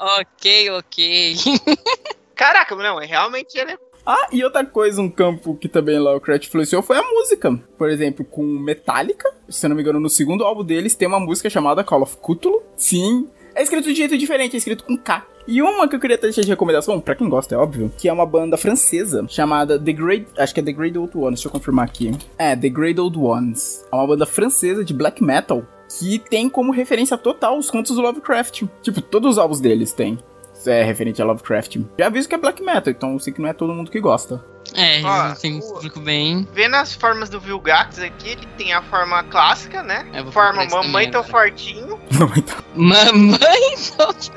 Ok, 0.01 0.69
ok. 0.71 1.35
Caraca, 2.33 2.73
não, 2.73 3.01
é 3.01 3.05
realmente 3.05 3.57
ele 3.57 3.73
é. 3.73 3.77
Ah, 4.05 4.27
e 4.31 4.43
outra 4.43 4.65
coisa, 4.65 5.01
um 5.01 5.09
campo 5.09 5.55
que 5.55 5.67
também 5.67 5.99
Lovecraft 5.99 6.47
influenciou 6.47 6.81
foi 6.81 6.97
a 6.97 7.03
música. 7.03 7.59
Por 7.77 7.89
exemplo, 7.89 8.25
com 8.25 8.43
Metallica, 8.43 9.31
se 9.47 9.65
eu 9.65 9.69
não 9.69 9.75
me 9.75 9.81
engano, 9.81 9.99
no 9.99 10.09
segundo 10.09 10.43
álbum 10.43 10.63
deles 10.63 10.95
tem 10.95 11.07
uma 11.07 11.19
música 11.19 11.49
chamada 11.49 11.83
Call 11.83 12.01
of 12.01 12.17
Cthulhu. 12.17 12.63
Sim, 12.75 13.27
é 13.55 13.61
escrito 13.61 13.89
de 13.89 13.95
jeito 13.95 14.17
diferente, 14.17 14.55
é 14.55 14.57
escrito 14.57 14.83
com 14.83 14.97
K. 14.97 15.25
E 15.47 15.61
uma 15.61 15.87
que 15.87 15.95
eu 15.95 15.99
queria 15.99 16.17
deixar 16.17 16.41
de 16.41 16.47
recomendação, 16.47 16.99
pra 17.01 17.15
quem 17.15 17.27
gosta, 17.27 17.55
é 17.55 17.57
óbvio, 17.57 17.91
que 17.97 18.07
é 18.07 18.13
uma 18.13 18.25
banda 18.25 18.55
francesa 18.55 19.25
chamada 19.27 19.79
The 19.79 19.91
Great. 19.91 20.27
Acho 20.37 20.53
que 20.53 20.59
é 20.59 20.63
The 20.63 20.71
Great 20.71 20.97
Old 20.97 21.17
Ones, 21.17 21.39
deixa 21.39 21.47
eu 21.47 21.51
confirmar 21.51 21.85
aqui. 21.85 22.11
É, 22.37 22.55
The 22.55 22.69
Great 22.69 22.99
Old 22.99 23.17
Ones. 23.17 23.83
É 23.91 23.95
uma 23.95 24.05
banda 24.05 24.25
francesa 24.25 24.85
de 24.85 24.93
black 24.93 25.23
metal 25.23 25.65
que 25.97 26.19
tem 26.19 26.47
como 26.47 26.71
referência 26.71 27.17
total 27.17 27.57
os 27.57 27.71
contos 27.71 27.95
do 27.95 28.01
Lovecraft. 28.01 28.63
Tipo, 28.81 29.01
todos 29.01 29.31
os 29.31 29.37
álbuns 29.39 29.59
deles 29.59 29.91
têm. 29.91 30.19
É 30.67 30.83
referente 30.83 31.21
a 31.21 31.25
Lovecraft. 31.25 31.77
Já 31.97 32.07
aviso 32.07 32.27
que 32.27 32.35
é 32.35 32.37
black 32.37 32.61
metal, 32.61 32.91
então 32.91 33.13
eu 33.13 33.19
sei 33.19 33.31
que 33.33 33.41
não 33.41 33.49
é 33.49 33.53
todo 33.53 33.73
mundo 33.73 33.89
que 33.91 33.99
gosta. 33.99 34.43
É, 34.75 35.01
Ó, 35.03 35.33
tem 35.35 35.55
um 35.55 35.59
o- 35.59 35.73
público 35.73 35.99
bem. 35.99 36.47
Vendo 36.53 36.75
as 36.75 36.93
formas 36.93 37.27
do 37.29 37.39
Vilgax 37.39 37.99
aqui, 37.99 38.29
ele 38.29 38.45
tem 38.57 38.71
a 38.73 38.81
forma 38.83 39.23
clássica, 39.23 39.81
né? 39.81 40.05
Vou 40.23 40.31
Forma 40.31 40.63
mamãe 40.65 41.07
agora. 41.07 41.23
fortinho. 41.23 41.99
Não, 42.11 42.29
então. 42.37 42.57
Mamãe 42.75 43.75
tô 43.97 44.13
forte. 44.13 44.31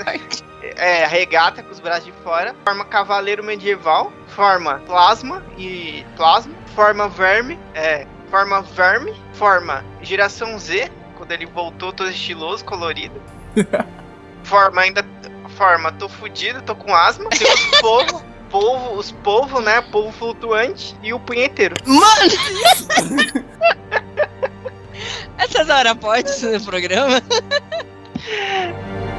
É, 0.76 1.06
regata 1.06 1.62
com 1.62 1.70
os 1.70 1.80
braços 1.80 2.04
de 2.06 2.12
fora. 2.22 2.54
Forma 2.64 2.84
cavaleiro 2.84 3.44
medieval. 3.44 4.10
Forma 4.28 4.80
plasma 4.86 5.42
e 5.58 6.02
plasma. 6.16 6.54
Forma 6.74 7.08
verme. 7.08 7.58
É, 7.74 8.06
forma 8.30 8.62
verme. 8.62 9.12
Forma 9.34 9.84
geração 10.00 10.58
Z. 10.58 10.90
Quando 11.16 11.32
ele 11.32 11.44
voltou 11.46 11.92
todo 11.92 12.08
estiloso, 12.08 12.64
colorido. 12.64 13.20
forma 14.44 14.80
ainda. 14.80 15.04
Forma, 15.56 15.92
tô 15.92 16.08
fudido, 16.08 16.62
tô 16.62 16.74
com 16.74 16.94
asma. 16.94 17.28
Deus 17.30 17.60
fogo. 17.80 18.22
polvo, 18.50 18.94
os 18.94 19.12
polvos, 19.12 19.62
né? 19.62 19.80
Polvo 19.80 20.12
flutuante 20.12 20.96
e 21.02 21.12
o 21.12 21.20
punheteiro. 21.20 21.74
Mano! 21.86 22.30
Essas 25.38 25.68
horas 25.68 25.94
pode 25.98 26.30
no 26.46 26.60
programa? 26.60 27.20